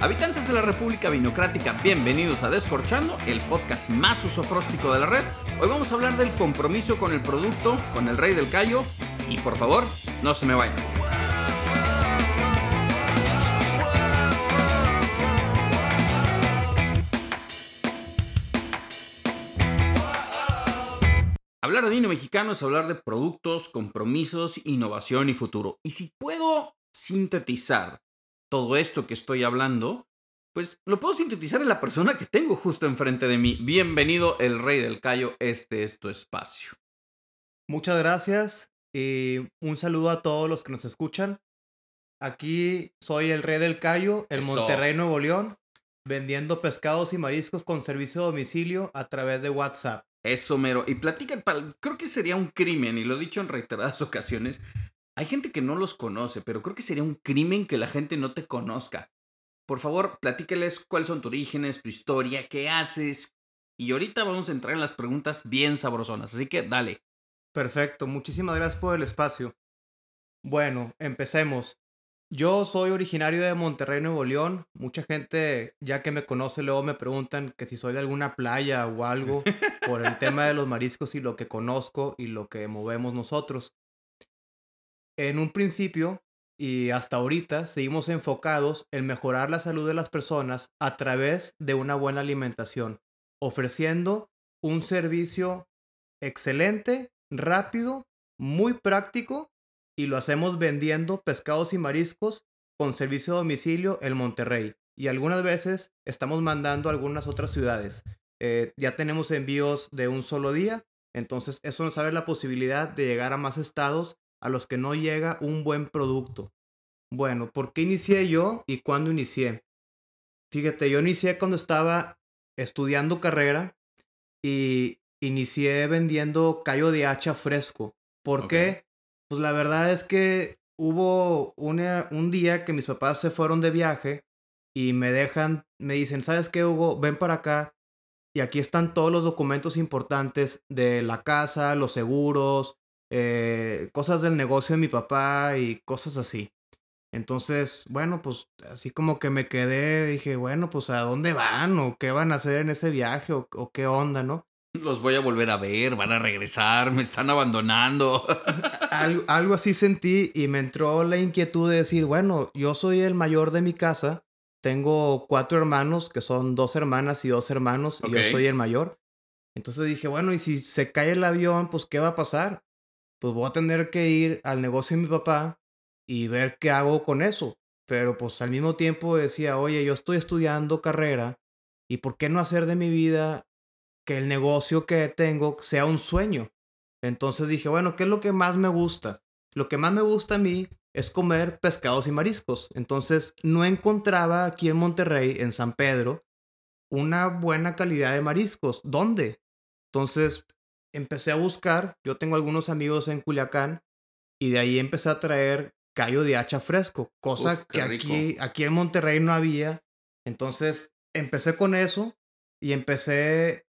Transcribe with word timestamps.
Habitantes 0.00 0.46
de 0.46 0.54
la 0.54 0.62
República 0.62 1.10
Vinocrática, 1.10 1.72
bienvenidos 1.82 2.44
a 2.44 2.50
Descorchando, 2.50 3.18
el 3.26 3.40
podcast 3.40 3.90
más 3.90 4.24
usofróstico 4.24 4.92
de 4.92 5.00
la 5.00 5.06
red. 5.06 5.24
Hoy 5.60 5.68
vamos 5.68 5.90
a 5.90 5.96
hablar 5.96 6.16
del 6.16 6.30
compromiso 6.34 6.98
con 6.98 7.12
el 7.12 7.20
producto, 7.20 7.76
con 7.94 8.06
el 8.06 8.16
rey 8.16 8.32
del 8.32 8.48
callo, 8.48 8.84
y 9.28 9.38
por 9.38 9.56
favor, 9.56 9.82
no 10.22 10.34
se 10.34 10.46
me 10.46 10.54
vayan. 10.54 10.76
Hablar 21.60 21.84
de 21.86 21.90
vino 21.90 22.08
mexicano 22.08 22.52
es 22.52 22.62
hablar 22.62 22.86
de 22.86 22.94
productos, 22.94 23.68
compromisos, 23.68 24.64
innovación 24.64 25.28
y 25.28 25.34
futuro. 25.34 25.80
Y 25.82 25.90
si 25.90 26.12
puedo 26.20 26.76
sintetizar 26.92 28.00
todo 28.50 28.76
esto 28.76 29.06
que 29.06 29.14
estoy 29.14 29.44
hablando, 29.44 30.08
pues 30.54 30.80
lo 30.86 30.98
puedo 31.00 31.14
sintetizar 31.14 31.60
en 31.60 31.68
la 31.68 31.80
persona 31.80 32.16
que 32.16 32.26
tengo 32.26 32.56
justo 32.56 32.86
enfrente 32.86 33.28
de 33.28 33.38
mí. 33.38 33.58
Bienvenido, 33.60 34.38
el 34.38 34.58
Rey 34.58 34.80
del 34.80 35.00
Cayo, 35.00 35.36
este 35.38 35.82
es 35.82 35.98
tu 35.98 36.08
espacio. 36.08 36.72
Muchas 37.68 37.98
gracias 37.98 38.70
y 38.94 39.46
un 39.60 39.76
saludo 39.76 40.10
a 40.10 40.22
todos 40.22 40.48
los 40.48 40.64
que 40.64 40.72
nos 40.72 40.84
escuchan. 40.84 41.40
Aquí 42.20 42.92
soy 43.00 43.30
el 43.30 43.42
Rey 43.42 43.58
del 43.58 43.78
Cayo, 43.78 44.26
el 44.30 44.40
Eso. 44.40 44.54
Monterrey, 44.54 44.94
Nuevo 44.94 45.20
León, 45.20 45.56
vendiendo 46.06 46.60
pescados 46.62 47.12
y 47.12 47.18
mariscos 47.18 47.62
con 47.62 47.82
servicio 47.82 48.22
a 48.22 48.26
domicilio 48.26 48.90
a 48.94 49.08
través 49.08 49.42
de 49.42 49.50
WhatsApp. 49.50 50.04
Eso, 50.24 50.58
mero. 50.58 50.84
Y 50.88 50.96
platican, 50.96 51.44
creo 51.78 51.96
que 51.96 52.08
sería 52.08 52.34
un 52.34 52.48
crimen, 52.48 52.98
y 52.98 53.04
lo 53.04 53.16
he 53.16 53.20
dicho 53.20 53.40
en 53.40 53.48
reiteradas 53.48 54.02
ocasiones. 54.02 54.60
Hay 55.18 55.26
gente 55.26 55.50
que 55.50 55.62
no 55.62 55.74
los 55.74 55.94
conoce, 55.94 56.42
pero 56.42 56.62
creo 56.62 56.76
que 56.76 56.82
sería 56.82 57.02
un 57.02 57.16
crimen 57.16 57.66
que 57.66 57.76
la 57.76 57.88
gente 57.88 58.16
no 58.16 58.34
te 58.34 58.46
conozca. 58.46 59.10
Por 59.66 59.80
favor, 59.80 60.20
platícales 60.20 60.84
cuáles 60.88 61.08
son 61.08 61.20
tus 61.20 61.30
orígenes, 61.30 61.82
tu 61.82 61.88
historia, 61.88 62.48
qué 62.48 62.70
haces. 62.70 63.34
Y 63.76 63.90
ahorita 63.90 64.22
vamos 64.22 64.48
a 64.48 64.52
entrar 64.52 64.74
en 64.74 64.80
las 64.80 64.92
preguntas 64.92 65.50
bien 65.50 65.76
sabrosonas, 65.76 66.32
así 66.32 66.46
que 66.46 66.62
dale. 66.62 67.02
Perfecto, 67.52 68.06
muchísimas 68.06 68.54
gracias 68.54 68.80
por 68.80 68.94
el 68.94 69.02
espacio. 69.02 69.56
Bueno, 70.44 70.92
empecemos. 71.00 71.80
Yo 72.30 72.64
soy 72.64 72.92
originario 72.92 73.42
de 73.42 73.54
Monterrey, 73.54 74.00
Nuevo 74.00 74.24
León. 74.24 74.66
Mucha 74.72 75.02
gente, 75.02 75.74
ya 75.80 76.00
que 76.00 76.12
me 76.12 76.26
conoce, 76.26 76.62
luego 76.62 76.84
me 76.84 76.94
preguntan 76.94 77.52
que 77.58 77.66
si 77.66 77.76
soy 77.76 77.92
de 77.92 77.98
alguna 77.98 78.36
playa 78.36 78.86
o 78.86 79.04
algo 79.04 79.42
por 79.84 80.06
el 80.06 80.16
tema 80.20 80.46
de 80.46 80.54
los 80.54 80.68
mariscos 80.68 81.16
y 81.16 81.20
lo 81.20 81.34
que 81.34 81.48
conozco 81.48 82.14
y 82.18 82.28
lo 82.28 82.46
que 82.46 82.68
movemos 82.68 83.14
nosotros. 83.14 83.74
En 85.18 85.40
un 85.40 85.50
principio 85.50 86.22
y 86.60 86.90
hasta 86.90 87.16
ahorita 87.16 87.66
seguimos 87.66 88.08
enfocados 88.08 88.86
en 88.92 89.04
mejorar 89.04 89.50
la 89.50 89.58
salud 89.58 89.86
de 89.86 89.94
las 89.94 90.10
personas 90.10 90.70
a 90.80 90.96
través 90.96 91.56
de 91.58 91.74
una 91.74 91.96
buena 91.96 92.20
alimentación, 92.20 93.00
ofreciendo 93.42 94.30
un 94.62 94.80
servicio 94.80 95.68
excelente, 96.22 97.10
rápido, 97.32 98.06
muy 98.38 98.74
práctico 98.74 99.50
y 99.98 100.06
lo 100.06 100.16
hacemos 100.16 100.60
vendiendo 100.60 101.22
pescados 101.22 101.72
y 101.72 101.78
mariscos 101.78 102.46
con 102.78 102.94
servicio 102.94 103.34
a 103.34 103.38
domicilio 103.38 103.98
en 104.02 104.16
Monterrey. 104.16 104.76
Y 104.96 105.08
algunas 105.08 105.42
veces 105.42 105.92
estamos 106.06 106.42
mandando 106.42 106.88
a 106.88 106.92
algunas 106.92 107.26
otras 107.26 107.50
ciudades. 107.50 108.04
Eh, 108.40 108.72
ya 108.76 108.94
tenemos 108.94 109.32
envíos 109.32 109.88
de 109.90 110.06
un 110.06 110.22
solo 110.22 110.52
día, 110.52 110.86
entonces 111.12 111.58
eso 111.64 111.82
nos 111.82 111.98
abre 111.98 112.12
la 112.12 112.24
posibilidad 112.24 112.88
de 112.88 113.06
llegar 113.06 113.32
a 113.32 113.36
más 113.36 113.58
estados 113.58 114.16
a 114.40 114.48
los 114.48 114.66
que 114.66 114.78
no 114.78 114.94
llega 114.94 115.38
un 115.40 115.64
buen 115.64 115.88
producto. 115.88 116.52
Bueno, 117.12 117.50
¿por 117.50 117.72
qué 117.72 117.82
inicié 117.82 118.28
yo 118.28 118.64
y 118.66 118.80
cuándo 118.80 119.10
inicié? 119.10 119.64
Fíjate, 120.52 120.90
yo 120.90 121.00
inicié 121.00 121.38
cuando 121.38 121.56
estaba 121.56 122.18
estudiando 122.58 123.20
carrera 123.20 123.76
y 124.44 124.98
inicié 125.22 125.86
vendiendo 125.86 126.62
callo 126.64 126.90
de 126.90 127.06
hacha 127.06 127.34
fresco. 127.34 127.96
¿Por 128.24 128.48
qué? 128.48 128.84
Pues 129.28 129.40
la 129.40 129.52
verdad 129.52 129.92
es 129.92 130.04
que 130.04 130.58
hubo 130.78 131.54
una- 131.56 132.08
un 132.10 132.30
día 132.30 132.64
que 132.64 132.72
mis 132.72 132.86
papás 132.86 133.20
se 133.20 133.30
fueron 133.30 133.60
de 133.60 133.70
viaje 133.70 134.24
y 134.76 134.92
me 134.92 135.10
dejan, 135.12 135.66
me 135.80 135.94
dicen, 135.94 136.22
¿sabes 136.22 136.48
qué, 136.48 136.64
Hugo? 136.64 136.98
Ven 137.00 137.16
para 137.16 137.34
acá 137.34 137.74
y 138.34 138.40
aquí 138.40 138.58
están 138.58 138.94
todos 138.94 139.10
los 139.10 139.24
documentos 139.24 139.76
importantes 139.76 140.64
de 140.70 141.02
la 141.02 141.22
casa, 141.22 141.74
los 141.74 141.92
seguros, 141.92 142.77
eh, 143.10 143.90
cosas 143.92 144.22
del 144.22 144.36
negocio 144.36 144.74
de 144.74 144.80
mi 144.80 144.88
papá 144.88 145.56
y 145.56 145.80
cosas 145.84 146.16
así. 146.16 146.50
Entonces, 147.12 147.84
bueno, 147.88 148.20
pues 148.20 148.48
así 148.70 148.90
como 148.90 149.18
que 149.18 149.30
me 149.30 149.48
quedé, 149.48 150.06
dije, 150.06 150.36
bueno, 150.36 150.68
pues 150.68 150.90
a 150.90 151.00
dónde 151.00 151.32
van 151.32 151.78
o 151.78 151.96
qué 151.98 152.10
van 152.10 152.32
a 152.32 152.36
hacer 152.36 152.60
en 152.60 152.70
ese 152.70 152.90
viaje 152.90 153.32
o, 153.32 153.48
o 153.54 153.70
qué 153.70 153.86
onda, 153.86 154.22
¿no? 154.22 154.46
Los 154.74 155.00
voy 155.00 155.14
a 155.14 155.20
volver 155.20 155.50
a 155.50 155.56
ver, 155.56 155.96
van 155.96 156.12
a 156.12 156.18
regresar, 156.18 156.92
me 156.92 157.02
están 157.02 157.30
abandonando. 157.30 158.26
Algo, 158.90 159.24
algo 159.26 159.54
así 159.54 159.74
sentí 159.74 160.32
y 160.34 160.48
me 160.48 160.58
entró 160.58 161.04
la 161.04 161.16
inquietud 161.16 161.70
de 161.70 161.76
decir, 161.76 162.04
bueno, 162.04 162.50
yo 162.54 162.74
soy 162.74 163.00
el 163.00 163.14
mayor 163.14 163.50
de 163.52 163.62
mi 163.62 163.72
casa, 163.72 164.24
tengo 164.62 165.26
cuatro 165.28 165.58
hermanos, 165.58 166.08
que 166.08 166.20
son 166.20 166.54
dos 166.54 166.74
hermanas 166.74 167.24
y 167.24 167.28
dos 167.28 167.50
hermanos, 167.50 168.00
y 168.04 168.10
yo 168.10 168.18
soy 168.30 168.46
el 168.46 168.54
mayor. 168.54 168.98
Entonces 169.54 169.86
dije, 169.86 170.08
bueno, 170.08 170.32
y 170.32 170.38
si 170.38 170.58
se 170.58 170.90
cae 170.90 171.12
el 171.12 171.24
avión, 171.24 171.68
pues 171.68 171.86
¿qué 171.86 171.98
va 171.98 172.08
a 172.08 172.16
pasar? 172.16 172.64
Pues 173.20 173.34
voy 173.34 173.46
a 173.48 173.52
tener 173.52 173.90
que 173.90 174.08
ir 174.08 174.40
al 174.44 174.60
negocio 174.62 174.96
de 174.96 175.02
mi 175.02 175.08
papá 175.08 175.60
y 176.06 176.28
ver 176.28 176.58
qué 176.58 176.70
hago 176.70 177.04
con 177.04 177.22
eso. 177.22 177.58
Pero 177.86 178.18
pues 178.18 178.40
al 178.42 178.50
mismo 178.50 178.76
tiempo 178.76 179.16
decía, 179.16 179.58
oye, 179.58 179.84
yo 179.84 179.94
estoy 179.94 180.18
estudiando 180.18 180.82
carrera 180.82 181.38
y 181.88 181.98
¿por 181.98 182.16
qué 182.16 182.28
no 182.28 182.38
hacer 182.38 182.66
de 182.66 182.76
mi 182.76 182.90
vida 182.90 183.46
que 184.06 184.18
el 184.18 184.28
negocio 184.28 184.86
que 184.86 185.08
tengo 185.08 185.56
sea 185.62 185.86
un 185.86 185.98
sueño? 185.98 186.50
Entonces 187.02 187.48
dije, 187.48 187.68
bueno, 187.68 187.96
¿qué 187.96 188.02
es 188.02 188.08
lo 188.08 188.20
que 188.20 188.32
más 188.32 188.56
me 188.56 188.68
gusta? 188.68 189.22
Lo 189.54 189.68
que 189.68 189.78
más 189.78 189.92
me 189.92 190.02
gusta 190.02 190.34
a 190.34 190.38
mí 190.38 190.68
es 190.94 191.10
comer 191.10 191.60
pescados 191.60 192.06
y 192.06 192.12
mariscos. 192.12 192.68
Entonces 192.74 193.34
no 193.42 193.64
encontraba 193.64 194.44
aquí 194.44 194.68
en 194.68 194.76
Monterrey, 194.76 195.36
en 195.38 195.52
San 195.52 195.72
Pedro, 195.72 196.24
una 196.90 197.28
buena 197.28 197.76
calidad 197.76 198.12
de 198.14 198.22
mariscos. 198.22 198.80
¿Dónde? 198.84 199.40
Entonces 199.92 200.44
empecé 200.98 201.32
a 201.32 201.36
buscar. 201.36 201.96
Yo 202.04 202.18
tengo 202.18 202.36
algunos 202.36 202.68
amigos 202.68 203.08
en 203.08 203.20
Culiacán 203.22 203.80
y 204.40 204.50
de 204.50 204.58
ahí 204.58 204.78
empecé 204.78 205.08
a 205.08 205.20
traer 205.20 205.72
callo 205.96 206.22
de 206.22 206.36
hacha 206.36 206.60
fresco, 206.60 207.10
cosa 207.20 207.54
Uf, 207.54 207.64
que 207.66 207.84
rico. 207.84 208.06
aquí, 208.06 208.36
aquí 208.38 208.64
en 208.64 208.72
Monterrey 208.72 209.20
no 209.20 209.32
había. 209.32 209.80
Entonces 210.26 210.92
empecé 211.14 211.56
con 211.56 211.74
eso 211.74 212.14
y 212.62 212.72
empecé 212.72 213.64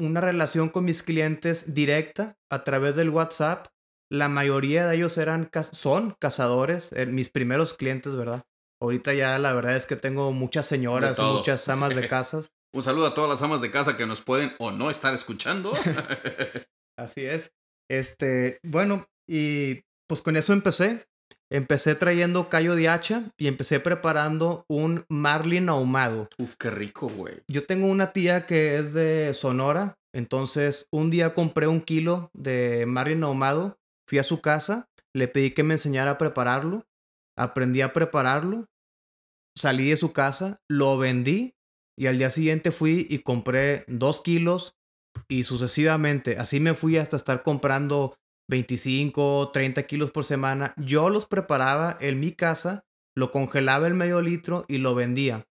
una 0.00 0.20
relación 0.20 0.68
con 0.68 0.84
mis 0.84 1.02
clientes 1.02 1.74
directa 1.74 2.36
a 2.50 2.64
través 2.64 2.96
del 2.96 3.10
WhatsApp. 3.10 3.66
La 4.10 4.28
mayoría 4.28 4.86
de 4.86 4.96
ellos 4.96 5.18
eran 5.18 5.50
son 5.72 6.14
cazadores, 6.20 6.92
eh, 6.92 7.06
mis 7.06 7.30
primeros 7.30 7.74
clientes, 7.74 8.14
¿verdad? 8.14 8.44
Ahorita 8.80 9.14
ya 9.14 9.38
la 9.38 9.52
verdad 9.52 9.76
es 9.76 9.86
que 9.86 9.96
tengo 9.96 10.30
muchas 10.32 10.66
señoras 10.66 11.18
muchas 11.18 11.68
amas 11.68 11.94
de 11.94 12.08
casas. 12.08 12.50
Un 12.74 12.82
saludo 12.82 13.06
a 13.06 13.14
todas 13.14 13.30
las 13.30 13.40
amas 13.40 13.60
de 13.60 13.70
casa 13.70 13.96
que 13.96 14.04
nos 14.04 14.20
pueden 14.20 14.52
o 14.58 14.72
no 14.72 14.90
estar 14.90 15.14
escuchando. 15.14 15.72
Así 16.98 17.24
es. 17.24 17.52
Este, 17.88 18.58
bueno, 18.64 19.06
y 19.28 19.82
pues 20.08 20.20
con 20.20 20.36
eso 20.36 20.52
empecé. 20.52 21.06
Empecé 21.52 21.94
trayendo 21.94 22.48
callo 22.48 22.74
de 22.74 22.88
hacha 22.88 23.30
y 23.38 23.46
empecé 23.46 23.78
preparando 23.78 24.64
un 24.68 25.04
marlin 25.08 25.68
ahumado. 25.68 26.28
Uf, 26.36 26.56
qué 26.58 26.72
rico, 26.72 27.08
güey. 27.08 27.42
Yo 27.46 27.64
tengo 27.64 27.86
una 27.86 28.12
tía 28.12 28.44
que 28.44 28.76
es 28.76 28.92
de 28.92 29.34
Sonora, 29.34 29.94
entonces 30.12 30.88
un 30.92 31.10
día 31.10 31.32
compré 31.32 31.68
un 31.68 31.80
kilo 31.80 32.30
de 32.34 32.86
marlin 32.88 33.22
ahumado, 33.22 33.78
fui 34.08 34.18
a 34.18 34.24
su 34.24 34.40
casa, 34.40 34.88
le 35.14 35.28
pedí 35.28 35.52
que 35.52 35.62
me 35.62 35.74
enseñara 35.74 36.12
a 36.12 36.18
prepararlo, 36.18 36.86
aprendí 37.38 37.82
a 37.82 37.92
prepararlo, 37.92 38.66
salí 39.56 39.90
de 39.90 39.96
su 39.96 40.12
casa, 40.12 40.58
lo 40.68 40.98
vendí 40.98 41.54
y 41.96 42.06
al 42.06 42.18
día 42.18 42.30
siguiente 42.30 42.72
fui 42.72 43.06
y 43.08 43.20
compré 43.20 43.84
dos 43.88 44.20
kilos 44.20 44.76
y 45.28 45.44
sucesivamente. 45.44 46.38
Así 46.38 46.60
me 46.60 46.74
fui 46.74 46.96
hasta 46.96 47.16
estar 47.16 47.42
comprando 47.42 48.16
25, 48.48 49.50
30 49.52 49.84
kilos 49.84 50.10
por 50.10 50.24
semana. 50.24 50.74
Yo 50.76 51.10
los 51.10 51.26
preparaba 51.26 51.96
en 52.00 52.20
mi 52.20 52.32
casa, 52.32 52.84
lo 53.14 53.30
congelaba 53.30 53.86
el 53.86 53.94
medio 53.94 54.20
litro 54.20 54.64
y 54.68 54.78
lo 54.78 54.94
vendía. 54.94 55.46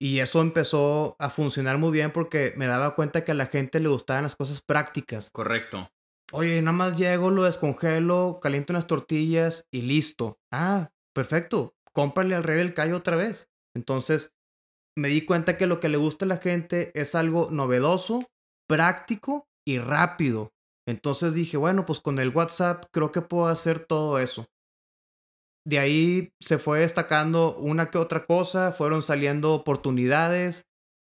Y 0.00 0.18
eso 0.18 0.40
empezó 0.40 1.14
a 1.20 1.30
funcionar 1.30 1.78
muy 1.78 1.92
bien 1.92 2.10
porque 2.10 2.54
me 2.56 2.66
daba 2.66 2.94
cuenta 2.94 3.24
que 3.24 3.32
a 3.32 3.36
la 3.36 3.46
gente 3.46 3.78
le 3.78 3.88
gustaban 3.88 4.24
las 4.24 4.34
cosas 4.34 4.60
prácticas. 4.60 5.30
Correcto. 5.30 5.90
Oye, 6.32 6.60
nada 6.62 6.76
más 6.76 6.96
llego, 6.96 7.30
lo 7.30 7.44
descongelo, 7.44 8.40
caliento 8.42 8.72
unas 8.72 8.86
tortillas 8.86 9.68
y 9.70 9.82
listo. 9.82 10.40
Ah, 10.50 10.90
perfecto. 11.14 11.76
Cómprale 11.92 12.34
al 12.34 12.42
rey 12.42 12.56
del 12.56 12.74
callo 12.74 12.96
otra 12.96 13.16
vez. 13.16 13.50
Entonces, 13.74 14.34
me 14.96 15.08
di 15.08 15.24
cuenta 15.24 15.56
que 15.56 15.66
lo 15.66 15.80
que 15.80 15.88
le 15.88 15.96
gusta 15.96 16.24
a 16.24 16.28
la 16.28 16.38
gente 16.38 16.90
es 16.94 17.14
algo 17.14 17.48
novedoso, 17.50 18.28
práctico 18.68 19.46
y 19.66 19.78
rápido. 19.78 20.52
Entonces 20.86 21.34
dije, 21.34 21.56
bueno, 21.56 21.86
pues 21.86 22.00
con 22.00 22.18
el 22.18 22.30
WhatsApp 22.30 22.84
creo 22.92 23.12
que 23.12 23.22
puedo 23.22 23.46
hacer 23.46 23.84
todo 23.84 24.18
eso. 24.18 24.48
de 25.64 25.78
ahí 25.78 26.32
se 26.40 26.58
fue 26.58 26.80
destacando 26.80 27.56
una 27.56 27.90
que 27.90 27.98
otra 27.98 28.26
cosa, 28.26 28.72
fueron 28.72 29.02
saliendo 29.02 29.54
oportunidades, 29.54 30.66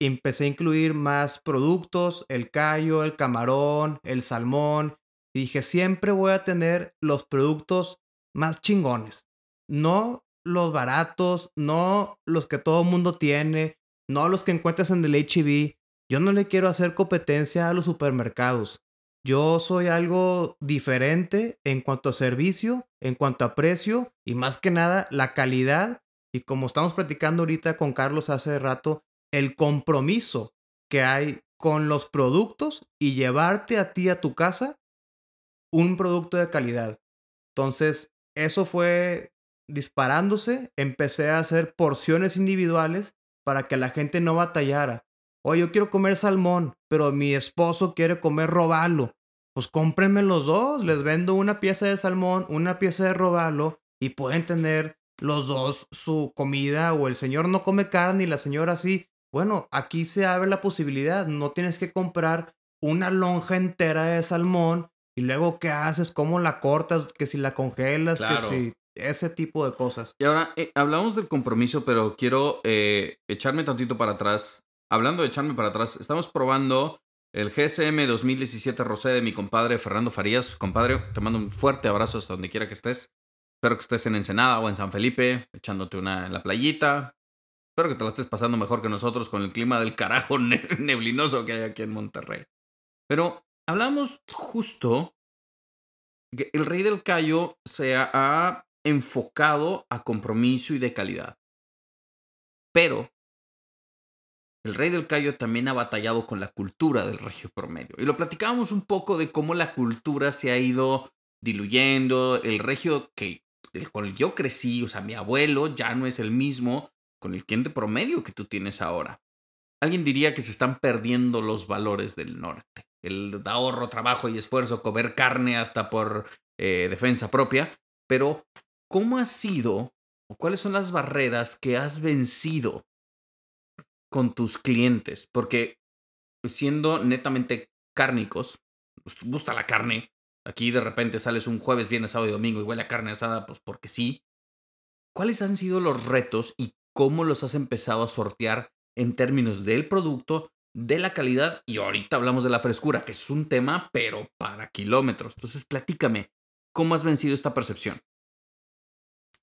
empecé 0.01 0.45
a 0.45 0.49
incluir 0.49 0.95
más 0.95 1.41
productos, 1.41 2.25
el 2.29 2.51
callo, 2.51 3.03
el 3.03 3.17
camarón, 3.17 3.99
el 4.05 4.23
salmón, 4.23 4.97
y 5.35 5.41
dije, 5.41 5.63
siempre 5.63 6.13
voy 6.13 6.33
a 6.33 6.45
tener 6.45 6.95
los 7.03 7.27
productos 7.27 7.99
más 8.35 8.61
chingones, 8.61 9.27
no 9.69 10.23
los 10.47 10.73
baratos, 10.73 11.53
no 11.57 12.21
los 12.25 12.47
que 12.47 12.59
todo 12.59 12.85
mundo 12.85 13.19
tiene, 13.19 13.79
no 14.09 14.29
los 14.29 14.43
que 14.43 14.53
encuentras 14.53 14.91
en 14.91 15.05
el 15.05 15.15
HB. 15.15 15.77
Yo 16.09 16.21
no 16.21 16.33
le 16.33 16.47
quiero 16.47 16.69
hacer 16.69 16.95
competencia 16.95 17.69
a 17.69 17.75
los 17.75 17.85
supermercados. 17.85 18.83
Yo 19.27 19.59
soy 19.59 19.89
algo 19.89 20.57
diferente 20.61 21.59
en 21.65 21.81
cuanto 21.81 22.11
a 22.11 22.13
servicio, 22.13 22.89
en 23.03 23.17
cuanto 23.17 23.45
a 23.45 23.57
precio 23.57 24.15
y 24.25 24.37
más 24.37 24.59
que 24.59 24.71
nada 24.71 25.09
la 25.11 25.35
calidad 25.35 26.03
y 26.33 26.43
como 26.43 26.67
estamos 26.67 26.95
platicando 26.95 27.43
ahorita 27.43 27.77
con 27.77 27.93
Carlos 27.93 28.31
hace 28.31 28.59
rato, 28.59 29.05
el 29.33 29.57
compromiso 29.57 30.55
que 30.89 31.03
hay 31.03 31.41
con 31.59 31.89
los 31.89 32.07
productos 32.07 32.87
y 33.01 33.15
llevarte 33.15 33.79
a 33.79 33.93
ti 33.93 34.09
a 34.11 34.21
tu 34.21 34.35
casa 34.35 34.79
un 35.73 35.97
producto 35.97 36.37
de 36.37 36.51
calidad. 36.51 37.01
Entonces, 37.57 38.13
eso 38.37 38.65
fue 38.65 39.33
disparándose, 39.69 40.73
empecé 40.77 41.31
a 41.31 41.39
hacer 41.39 41.75
porciones 41.75 42.37
individuales 42.37 43.15
para 43.45 43.69
que 43.69 43.77
la 43.77 43.91
gente 43.91 44.21
no 44.21 44.35
batallara. 44.35 45.05
Oye, 45.45 45.61
yo 45.61 45.73
quiero 45.73 45.91
comer 45.91 46.17
salmón, 46.17 46.75
pero 46.89 47.13
mi 47.13 47.35
esposo 47.35 47.95
quiere 47.95 48.19
comer 48.19 48.51
robalo. 48.51 49.15
Pues 49.55 49.69
cómprenme 49.69 50.23
los 50.23 50.45
dos, 50.45 50.85
les 50.85 51.03
vendo 51.03 51.35
una 51.35 51.61
pieza 51.61 51.87
de 51.87 51.97
salmón, 51.97 52.47
una 52.49 52.79
pieza 52.79 53.05
de 53.05 53.15
robalo 53.15 53.81
y 54.01 54.11
pueden 54.11 54.45
tener 54.45 54.99
los 55.19 55.47
dos 55.47 55.87
su 55.93 56.33
comida 56.35 56.93
o 56.93 57.09
el 57.09 57.15
señor 57.15 57.49
no 57.49 57.63
come 57.63 57.89
carne 57.89 58.25
y 58.25 58.27
la 58.27 58.39
señora 58.39 58.77
sí. 58.77 59.09
Bueno, 59.33 59.69
aquí 59.71 60.05
se 60.05 60.27
abre 60.27 60.49
la 60.49 60.61
posibilidad, 60.61 61.27
no 61.27 61.53
tienes 61.53 61.79
que 61.79 61.93
comprar 61.93 62.55
una 62.83 63.11
lonja 63.11 63.57
entera 63.57 64.05
de 64.05 64.23
salmón 64.23 64.91
y 65.17 65.23
luego 65.23 65.59
qué 65.59 65.71
haces, 65.71 66.11
cómo 66.11 66.41
la 66.41 66.61
cortas, 66.61 67.13
que 67.13 67.27
si 67.27 67.39
la 67.39 67.55
congelas, 67.55 68.21
que 68.21 68.37
si 68.37 68.73
ese 68.97 69.31
tipo 69.31 69.69
de 69.69 69.77
cosas. 69.77 70.15
Y 70.19 70.25
ahora, 70.25 70.53
eh, 70.57 70.73
hablamos 70.75 71.15
del 71.17 71.29
compromiso, 71.29 71.85
pero 71.85 72.17
quiero 72.17 72.61
eh, 72.65 73.19
echarme 73.29 73.65
tantito 73.65 73.97
para 73.97 74.13
atrás 74.13 74.67
hablando 74.91 75.23
de 75.23 75.29
echarme 75.29 75.55
para 75.55 75.69
atrás, 75.69 75.97
estamos 75.97 76.29
probando 76.29 77.01
el 77.35 77.51
GSM 77.51 78.07
2017 78.07 78.83
Rosé 78.85 79.11
de 79.11 79.23
mi 79.23 79.33
compadre 79.33 79.79
Fernando 79.79 80.11
Farías. 80.11 80.57
Compadre, 80.57 80.99
te 81.13 81.21
mando 81.21 81.39
un 81.39 81.51
fuerte 81.51 81.89
abrazo 81.89 82.19
hasta 82.19 82.35
donde 82.35 82.51
quiera 82.51 82.67
que 82.67 82.75
estés. 82.75 83.13
Espero 83.57 83.77
que 83.77 83.83
estés 83.83 84.07
en 84.07 84.15
Ensenada 84.15 84.61
o 84.61 84.69
en 84.69 84.77
San 84.77 84.93
Felipe, 84.93 85.49
echándote 85.53 85.97
una 85.97 86.27
en 86.27 86.33
la 86.33 86.43
playita. 86.43 87.17
Espero 87.71 87.91
que 87.91 87.95
te 87.97 88.05
la 88.05 88.11
estés 88.11 88.27
pasando 88.27 88.57
mejor 88.57 88.81
que 88.81 88.89
nosotros 88.89 89.29
con 89.29 89.43
el 89.43 89.53
clima 89.53 89.79
del 89.81 89.95
carajo 89.95 90.39
neblinoso 90.79 91.45
que 91.45 91.53
hay 91.53 91.63
aquí 91.63 91.83
en 91.83 91.91
Monterrey. 91.93 92.45
Pero 93.09 93.45
hablamos 93.69 94.23
justo 94.31 95.15
que 96.35 96.51
el 96.53 96.65
Rey 96.65 96.83
del 96.83 97.03
Cayo 97.03 97.59
se 97.65 97.97
ha 97.97 98.66
enfocado 98.87 99.87
a 99.91 100.03
compromiso 100.03 100.75
y 100.75 100.79
de 100.79 100.93
calidad. 100.93 101.39
Pero 102.73 103.11
el 104.65 104.75
rey 104.75 104.91
del 104.91 105.07
Cayo 105.07 105.37
también 105.37 105.69
ha 105.69 105.73
batallado 105.73 106.27
con 106.27 106.41
la 106.41 106.49
cultura 106.49 107.07
del 107.07 107.19
regio 107.19 107.51
promedio. 107.55 107.95
Y 107.99 108.05
lo 108.05 108.17
platicábamos 108.17 108.73
un 108.73 108.83
poco 108.83 109.17
de 109.17 109.31
cómo 109.31 109.55
la 109.55 109.75
cultura 109.75 110.33
se 110.33 110.51
ha 110.51 110.59
ido 110.59 111.13
diluyendo. 111.43 112.43
El 112.43 112.59
regio 112.59 113.13
que 113.15 113.43
el 113.73 114.15
yo 114.15 114.35
crecí, 114.35 114.83
o 114.83 114.89
sea, 114.89 115.01
mi 115.01 115.15
abuelo 115.15 115.75
ya 115.75 115.95
no 115.95 116.07
es 116.07 116.19
el 116.19 116.31
mismo 116.31 116.91
con 117.21 117.35
el 117.35 117.45
cliente 117.45 117.71
promedio 117.71 118.23
que 118.23 118.33
tú 118.33 118.45
tienes 118.45 118.83
ahora. 118.83 119.21
Alguien 119.83 120.05
diría 120.05 120.35
que 120.35 120.43
se 120.43 120.51
están 120.51 120.79
perdiendo 120.79 121.43
los 121.43 121.67
valores 121.67 122.17
del 122.17 122.41
norte. 122.41 122.87
El 123.03 123.43
ahorro, 123.45 123.89
trabajo 123.89 124.29
y 124.29 124.39
esfuerzo, 124.39 124.83
comer 124.83 125.15
carne 125.15 125.59
hasta 125.59 125.91
por 125.91 126.29
eh, 126.59 126.89
defensa 126.91 127.31
propia. 127.31 127.79
Pero, 128.09 128.47
¿cómo 128.89 129.19
ha 129.19 129.25
sido 129.25 129.95
o 130.29 130.37
cuáles 130.37 130.61
son 130.61 130.73
las 130.73 130.91
barreras 130.91 131.59
que 131.59 131.77
has 131.77 132.01
vencido 132.01 132.85
con 134.11 134.35
tus 134.35 134.59
clientes, 134.59 135.29
porque 135.31 135.79
siendo 136.45 137.03
netamente 137.03 137.71
cárnicos, 137.95 138.59
nos 139.05 139.17
gusta 139.23 139.53
la 139.53 139.67
carne, 139.67 140.11
aquí 140.47 140.71
de 140.71 140.81
repente 140.81 141.19
sales 141.19 141.47
un 141.47 141.59
jueves, 141.59 141.89
viernes, 141.89 142.13
sábado 142.13 142.31
y 142.31 142.33
domingo 142.33 142.61
y 142.61 142.65
huele 142.65 142.83
a 142.83 142.89
carne 142.89 143.13
asada, 143.13 143.47
pues 143.47 143.61
porque 143.61 143.89
sí. 143.89 144.23
¿Cuáles 145.15 145.43
han 145.43 145.57
sido 145.57 145.81
los 145.81 146.07
retos 146.07 146.55
y 146.57 146.75
cómo 146.95 147.25
los 147.25 147.43
has 147.43 147.55
empezado 147.55 148.03
a 148.03 148.09
sortear 148.09 148.71
en 148.97 149.15
términos 149.15 149.65
del 149.65 149.89
producto, 149.89 150.51
de 150.75 150.99
la 150.99 151.15
calidad 151.15 151.63
y 151.67 151.79
ahorita 151.79 152.17
hablamos 152.17 152.45
de 152.45 152.51
la 152.51 152.61
frescura, 152.61 153.05
que 153.05 153.13
es 153.13 153.31
un 153.31 153.49
tema, 153.49 153.89
pero 153.93 154.29
para 154.39 154.69
kilómetros. 154.69 155.35
Entonces, 155.37 155.65
platícame, 155.65 156.31
¿cómo 156.73 156.95
has 156.95 157.05
vencido 157.05 157.35
esta 157.35 157.55
percepción? 157.55 157.99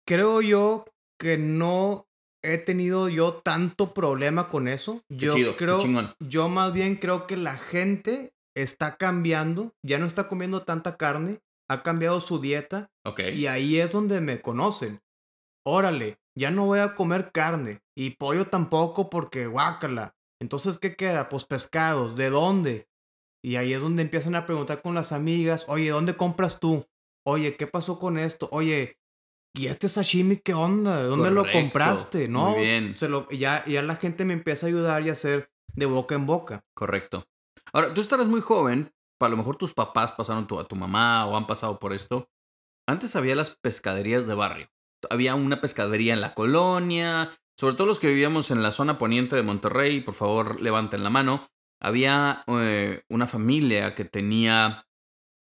Creo 0.05 0.41
yo 0.41 0.85
que 1.19 1.37
no 1.37 2.07
he 2.43 2.57
tenido 2.57 3.09
yo 3.09 3.35
tanto 3.35 3.93
problema 3.93 4.49
con 4.49 4.67
eso. 4.67 5.01
Yo 5.09 5.55
creo, 5.55 5.79
yo 6.19 6.49
más 6.49 6.73
bien 6.73 6.95
creo 6.97 7.25
que 7.25 7.37
la 7.37 7.57
gente 7.57 8.33
está 8.55 8.97
cambiando, 8.97 9.73
ya 9.83 9.97
no 9.99 10.05
está 10.05 10.27
comiendo 10.27 10.63
tanta 10.63 10.97
carne, 10.97 11.39
ha 11.69 11.83
cambiado 11.83 12.19
su 12.21 12.39
dieta. 12.39 12.91
Y 13.33 13.47
ahí 13.47 13.79
es 13.79 13.93
donde 13.93 14.21
me 14.21 14.41
conocen. 14.41 15.01
Órale, 15.65 16.19
ya 16.37 16.51
no 16.51 16.65
voy 16.65 16.79
a 16.79 16.95
comer 16.95 17.31
carne 17.31 17.81
y 17.95 18.11
pollo 18.11 18.45
tampoco 18.45 19.09
porque 19.09 19.47
guácala. 19.47 20.15
Entonces, 20.41 20.77
¿qué 20.77 20.95
queda? 20.95 21.29
Pues 21.29 21.45
pescados, 21.45 22.17
¿de 22.17 22.29
dónde? 22.29 22.89
Y 23.41 23.55
ahí 23.55 23.73
es 23.73 23.81
donde 23.81 24.01
empiezan 24.01 24.35
a 24.35 24.45
preguntar 24.45 24.81
con 24.81 24.93
las 24.93 25.13
amigas, 25.13 25.65
oye, 25.67 25.89
¿dónde 25.89 26.15
compras 26.15 26.59
tú? 26.59 26.85
Oye, 27.25 27.55
¿qué 27.55 27.67
pasó 27.67 27.99
con 27.99 28.17
esto? 28.17 28.49
Oye, 28.51 28.97
¿y 29.53 29.67
este 29.67 29.87
sashimi 29.87 30.37
qué 30.37 30.53
onda? 30.53 31.03
¿Dónde 31.03 31.31
lo 31.31 31.49
compraste? 31.51 32.27
¿No? 32.27 32.51
Muy 32.51 32.61
bien. 32.61 32.97
Se 32.97 33.07
lo, 33.07 33.29
ya, 33.29 33.63
ya 33.65 33.81
la 33.81 33.95
gente 33.95 34.25
me 34.25 34.33
empieza 34.33 34.65
a 34.65 34.69
ayudar 34.69 35.03
y 35.03 35.09
a 35.09 35.13
hacer 35.13 35.49
de 35.75 35.85
boca 35.85 36.15
en 36.15 36.25
boca. 36.25 36.63
Correcto. 36.73 37.25
Ahora, 37.71 37.93
tú 37.93 38.01
estarás 38.01 38.27
muy 38.27 38.41
joven, 38.41 38.91
a 39.19 39.29
lo 39.29 39.37
mejor 39.37 39.55
tus 39.55 39.73
papás 39.73 40.11
pasaron 40.11 40.47
a 40.59 40.63
tu 40.65 40.75
mamá 40.75 41.25
o 41.25 41.37
han 41.37 41.47
pasado 41.47 41.79
por 41.79 41.93
esto. 41.93 42.29
Antes 42.87 43.15
había 43.15 43.35
las 43.35 43.55
pescaderías 43.55 44.27
de 44.27 44.35
barrio. 44.35 44.67
Había 45.09 45.35
una 45.35 45.61
pescadería 45.61 46.13
en 46.13 46.21
la 46.21 46.33
colonia, 46.33 47.31
sobre 47.57 47.75
todo 47.75 47.87
los 47.87 47.99
que 47.99 48.07
vivíamos 48.07 48.51
en 48.51 48.63
la 48.63 48.71
zona 48.71 48.97
poniente 48.97 49.35
de 49.35 49.43
Monterrey, 49.43 50.01
por 50.01 50.13
favor 50.13 50.61
levanten 50.61 51.03
la 51.03 51.09
mano. 51.09 51.47
Había 51.81 52.43
eh, 52.47 53.03
una 53.09 53.27
familia 53.27 53.93
que 53.95 54.05
tenía 54.05 54.87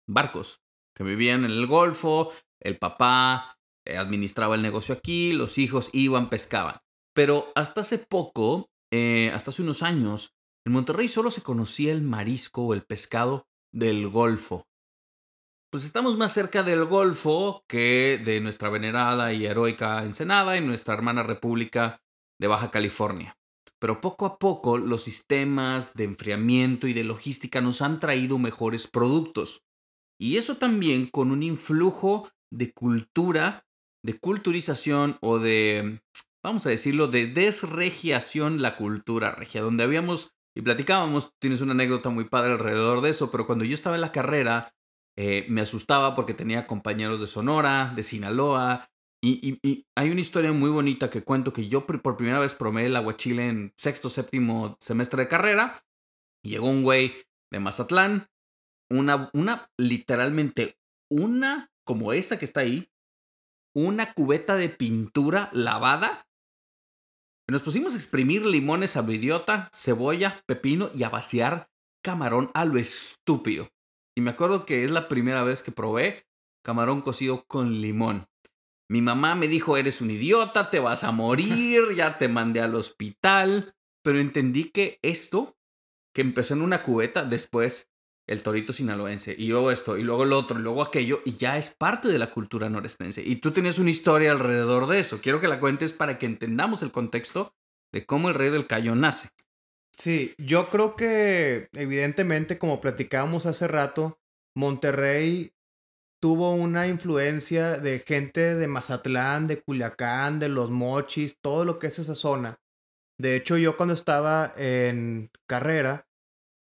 barcos, 0.08 0.62
que 0.94 1.04
vivían 1.04 1.44
en 1.44 1.50
el 1.50 1.66
Golfo, 1.66 2.32
el 2.60 2.78
papá 2.78 3.58
administraba 3.87 4.54
el 4.54 4.62
negocio 4.62 4.94
aquí, 4.94 5.32
los 5.32 5.58
hijos 5.58 5.90
iban, 5.92 6.30
pescaban. 6.30 6.76
Pero 7.14 7.52
hasta 7.54 7.80
hace 7.80 7.99
poco, 7.99 8.70
eh, 8.92 9.30
hasta 9.34 9.50
hace 9.50 9.62
unos 9.62 9.82
años, 9.82 10.34
en 10.66 10.72
Monterrey 10.72 11.08
solo 11.08 11.30
se 11.30 11.42
conocía 11.42 11.92
el 11.92 12.02
marisco 12.02 12.62
o 12.62 12.75
el 12.75 12.84
pescado 12.84 13.46
del 13.72 14.08
Golfo. 14.08 14.66
Pues 15.72 15.84
estamos 15.84 16.18
más 16.18 16.32
cerca 16.32 16.62
del 16.62 16.84
Golfo 16.84 17.62
que 17.68 18.20
de 18.25 18.40
nuestra 18.40 18.70
venerada 18.70 19.32
y 19.32 19.46
heroica 19.46 20.02
Ensenada 20.02 20.56
y 20.56 20.60
nuestra 20.60 20.94
hermana 20.94 21.22
República 21.22 22.02
de 22.40 22.49
Baja 22.49 22.70
California. 22.70 23.38
Pero 23.78 24.00
poco 24.00 24.26
a 24.26 24.38
poco 24.38 24.78
los 24.78 25.04
sistemas 25.04 25.94
de 25.94 26.04
enfriamiento 26.04 26.87
y 26.87 26.92
de 26.92 27.04
logística 27.04 27.60
nos 27.60 27.82
han 27.82 28.00
traído 28.00 28.37
mejores 28.38 28.88
productos. 28.88 29.62
Y 30.20 30.37
eso 30.37 30.56
también 30.56 31.06
con 31.06 31.30
un 31.30 31.42
influjo 31.42 32.28
de 32.52 32.72
cultura 32.72 33.64
de 34.02 34.19
culturización 34.19 35.19
o 35.21 35.38
de, 35.38 36.00
vamos 36.42 36.66
a 36.66 36.71
decirlo, 36.71 37.09
de 37.09 37.26
desregiación 37.26 38.62
la 38.62 38.76
cultura 38.76 39.33
regia, 39.33 39.62
donde 39.62 39.85
habíamos 39.85 40.33
y 40.57 40.62
platicábamos, 40.62 41.33
tienes 41.38 41.61
una 41.61 41.73
anécdota 41.73 42.11
muy 42.11 42.25
padre 42.25 42.52
alrededor 42.52 43.02
de 43.02 43.11
eso, 43.11 43.30
pero 43.30 43.47
cuando 43.47 43.64
yo 43.64 43.75
estaba 43.75 43.95
en 43.95 44.02
la 44.02 44.12
carrera, 44.12 44.75
eh, 45.16 45.47
me 45.49 45.61
asustaba 45.61 46.14
porque 46.14 46.35
tenía 46.35 46.66
compañeros 46.66 47.21
de 47.21 47.26
Sonora, 47.26 47.92
de 47.95 48.02
Sinaloa, 48.02 48.90
y, 49.23 49.61
hay 49.97 50.11
una 50.11 50.21
historia 50.21 50.52
muy 50.52 50.71
bonita 50.71 51.11
que 51.11 51.23
cuento 51.23 51.52
que 51.52 51.69
yo 51.69 51.87
por 51.87 52.16
primera 52.16 52.40
vez 52.40 52.54
probé 52.54 52.87
el 52.87 52.97
aguachile 52.97 53.49
en 53.49 53.73
sexto, 53.76 54.09
séptimo 54.09 54.78
semestre 54.80 55.25
de 55.25 55.28
carrera, 55.28 55.85
y 56.42 56.50
llegó 56.50 56.69
un 56.69 56.83
güey 56.83 57.12
de 57.52 57.61
Mazatlán, 57.61 58.28
una, 58.90 59.30
una, 59.35 59.71
literalmente, 59.76 60.78
una 61.11 61.71
como 61.85 62.12
esa 62.12 62.38
que 62.38 62.47
está 62.47 62.61
ahí, 62.61 62.89
una 63.74 64.12
cubeta 64.12 64.56
de 64.56 64.68
pintura 64.68 65.50
lavada. 65.52 66.26
Nos 67.48 67.62
pusimos 67.62 67.94
a 67.94 67.96
exprimir 67.96 68.46
limones 68.46 68.96
a 68.96 69.02
lo 69.02 69.12
idiota, 69.12 69.70
cebolla, 69.74 70.42
pepino 70.46 70.90
y 70.94 71.02
a 71.02 71.08
vaciar 71.08 71.68
camarón 72.02 72.50
a 72.54 72.64
lo 72.64 72.78
estúpido. 72.78 73.68
Y 74.16 74.20
me 74.20 74.30
acuerdo 74.30 74.66
que 74.66 74.84
es 74.84 74.90
la 74.90 75.08
primera 75.08 75.42
vez 75.42 75.62
que 75.62 75.72
probé 75.72 76.26
camarón 76.64 77.00
cocido 77.00 77.44
con 77.46 77.80
limón. 77.80 78.26
Mi 78.88 79.02
mamá 79.02 79.34
me 79.34 79.48
dijo, 79.48 79.76
eres 79.76 80.00
un 80.00 80.10
idiota, 80.10 80.70
te 80.70 80.80
vas 80.80 81.04
a 81.04 81.12
morir, 81.12 81.82
ya 81.96 82.18
te 82.18 82.28
mandé 82.28 82.60
al 82.60 82.74
hospital. 82.74 83.74
Pero 84.02 84.18
entendí 84.18 84.70
que 84.70 84.98
esto, 85.02 85.56
que 86.14 86.22
empezó 86.22 86.54
en 86.54 86.62
una 86.62 86.82
cubeta, 86.82 87.24
después 87.24 87.89
el 88.30 88.44
torito 88.44 88.72
sinaloense, 88.72 89.34
y 89.37 89.49
luego 89.49 89.72
esto, 89.72 89.99
y 89.99 90.04
luego 90.04 90.22
el 90.22 90.32
otro, 90.32 90.56
y 90.56 90.62
luego 90.62 90.82
aquello, 90.82 91.20
y 91.25 91.32
ya 91.32 91.58
es 91.58 91.70
parte 91.70 92.06
de 92.06 92.18
la 92.18 92.30
cultura 92.30 92.70
norestense. 92.70 93.22
Y 93.26 93.37
tú 93.37 93.50
tienes 93.50 93.80
una 93.80 93.90
historia 93.90 94.30
alrededor 94.30 94.87
de 94.87 95.00
eso. 95.00 95.20
Quiero 95.20 95.40
que 95.40 95.49
la 95.49 95.58
cuentes 95.58 95.92
para 95.92 96.16
que 96.16 96.26
entendamos 96.26 96.82
el 96.82 96.92
contexto 96.92 97.56
de 97.92 98.06
cómo 98.06 98.28
el 98.28 98.37
rey 98.37 98.50
del 98.50 98.68
Cayo 98.68 98.94
nace. 98.94 99.30
Sí, 99.99 100.32
yo 100.38 100.68
creo 100.68 100.94
que 100.94 101.70
evidentemente, 101.72 102.56
como 102.56 102.80
platicábamos 102.80 103.46
hace 103.46 103.66
rato, 103.66 104.20
Monterrey 104.54 105.52
tuvo 106.20 106.52
una 106.52 106.87
influencia 106.87 107.78
de 107.78 107.99
gente 107.99 108.54
de 108.54 108.68
Mazatlán, 108.68 109.49
de 109.49 109.60
Culiacán, 109.60 110.38
de 110.38 110.49
Los 110.49 110.70
Mochis, 110.70 111.37
todo 111.40 111.64
lo 111.64 111.80
que 111.80 111.88
es 111.88 111.99
esa 111.99 112.14
zona. 112.14 112.60
De 113.18 113.34
hecho, 113.34 113.56
yo 113.56 113.76
cuando 113.76 113.94
estaba 113.94 114.52
en 114.56 115.32
carrera, 115.49 116.06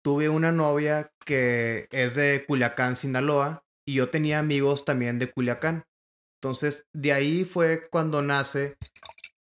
tuve 0.04 0.28
una 0.28 0.52
novia 0.52 1.11
que 1.25 1.88
es 1.90 2.14
de 2.14 2.44
Culiacán, 2.46 2.96
Sinaloa, 2.96 3.64
y 3.87 3.94
yo 3.94 4.11
tenía 4.11 4.38
amigos 4.38 4.84
también 4.84 5.18
de 5.18 5.30
Culiacán. 5.30 5.84
Entonces, 6.40 6.87
de 6.92 7.12
ahí 7.14 7.44
fue 7.44 7.88
cuando 7.90 8.20
nace 8.20 8.76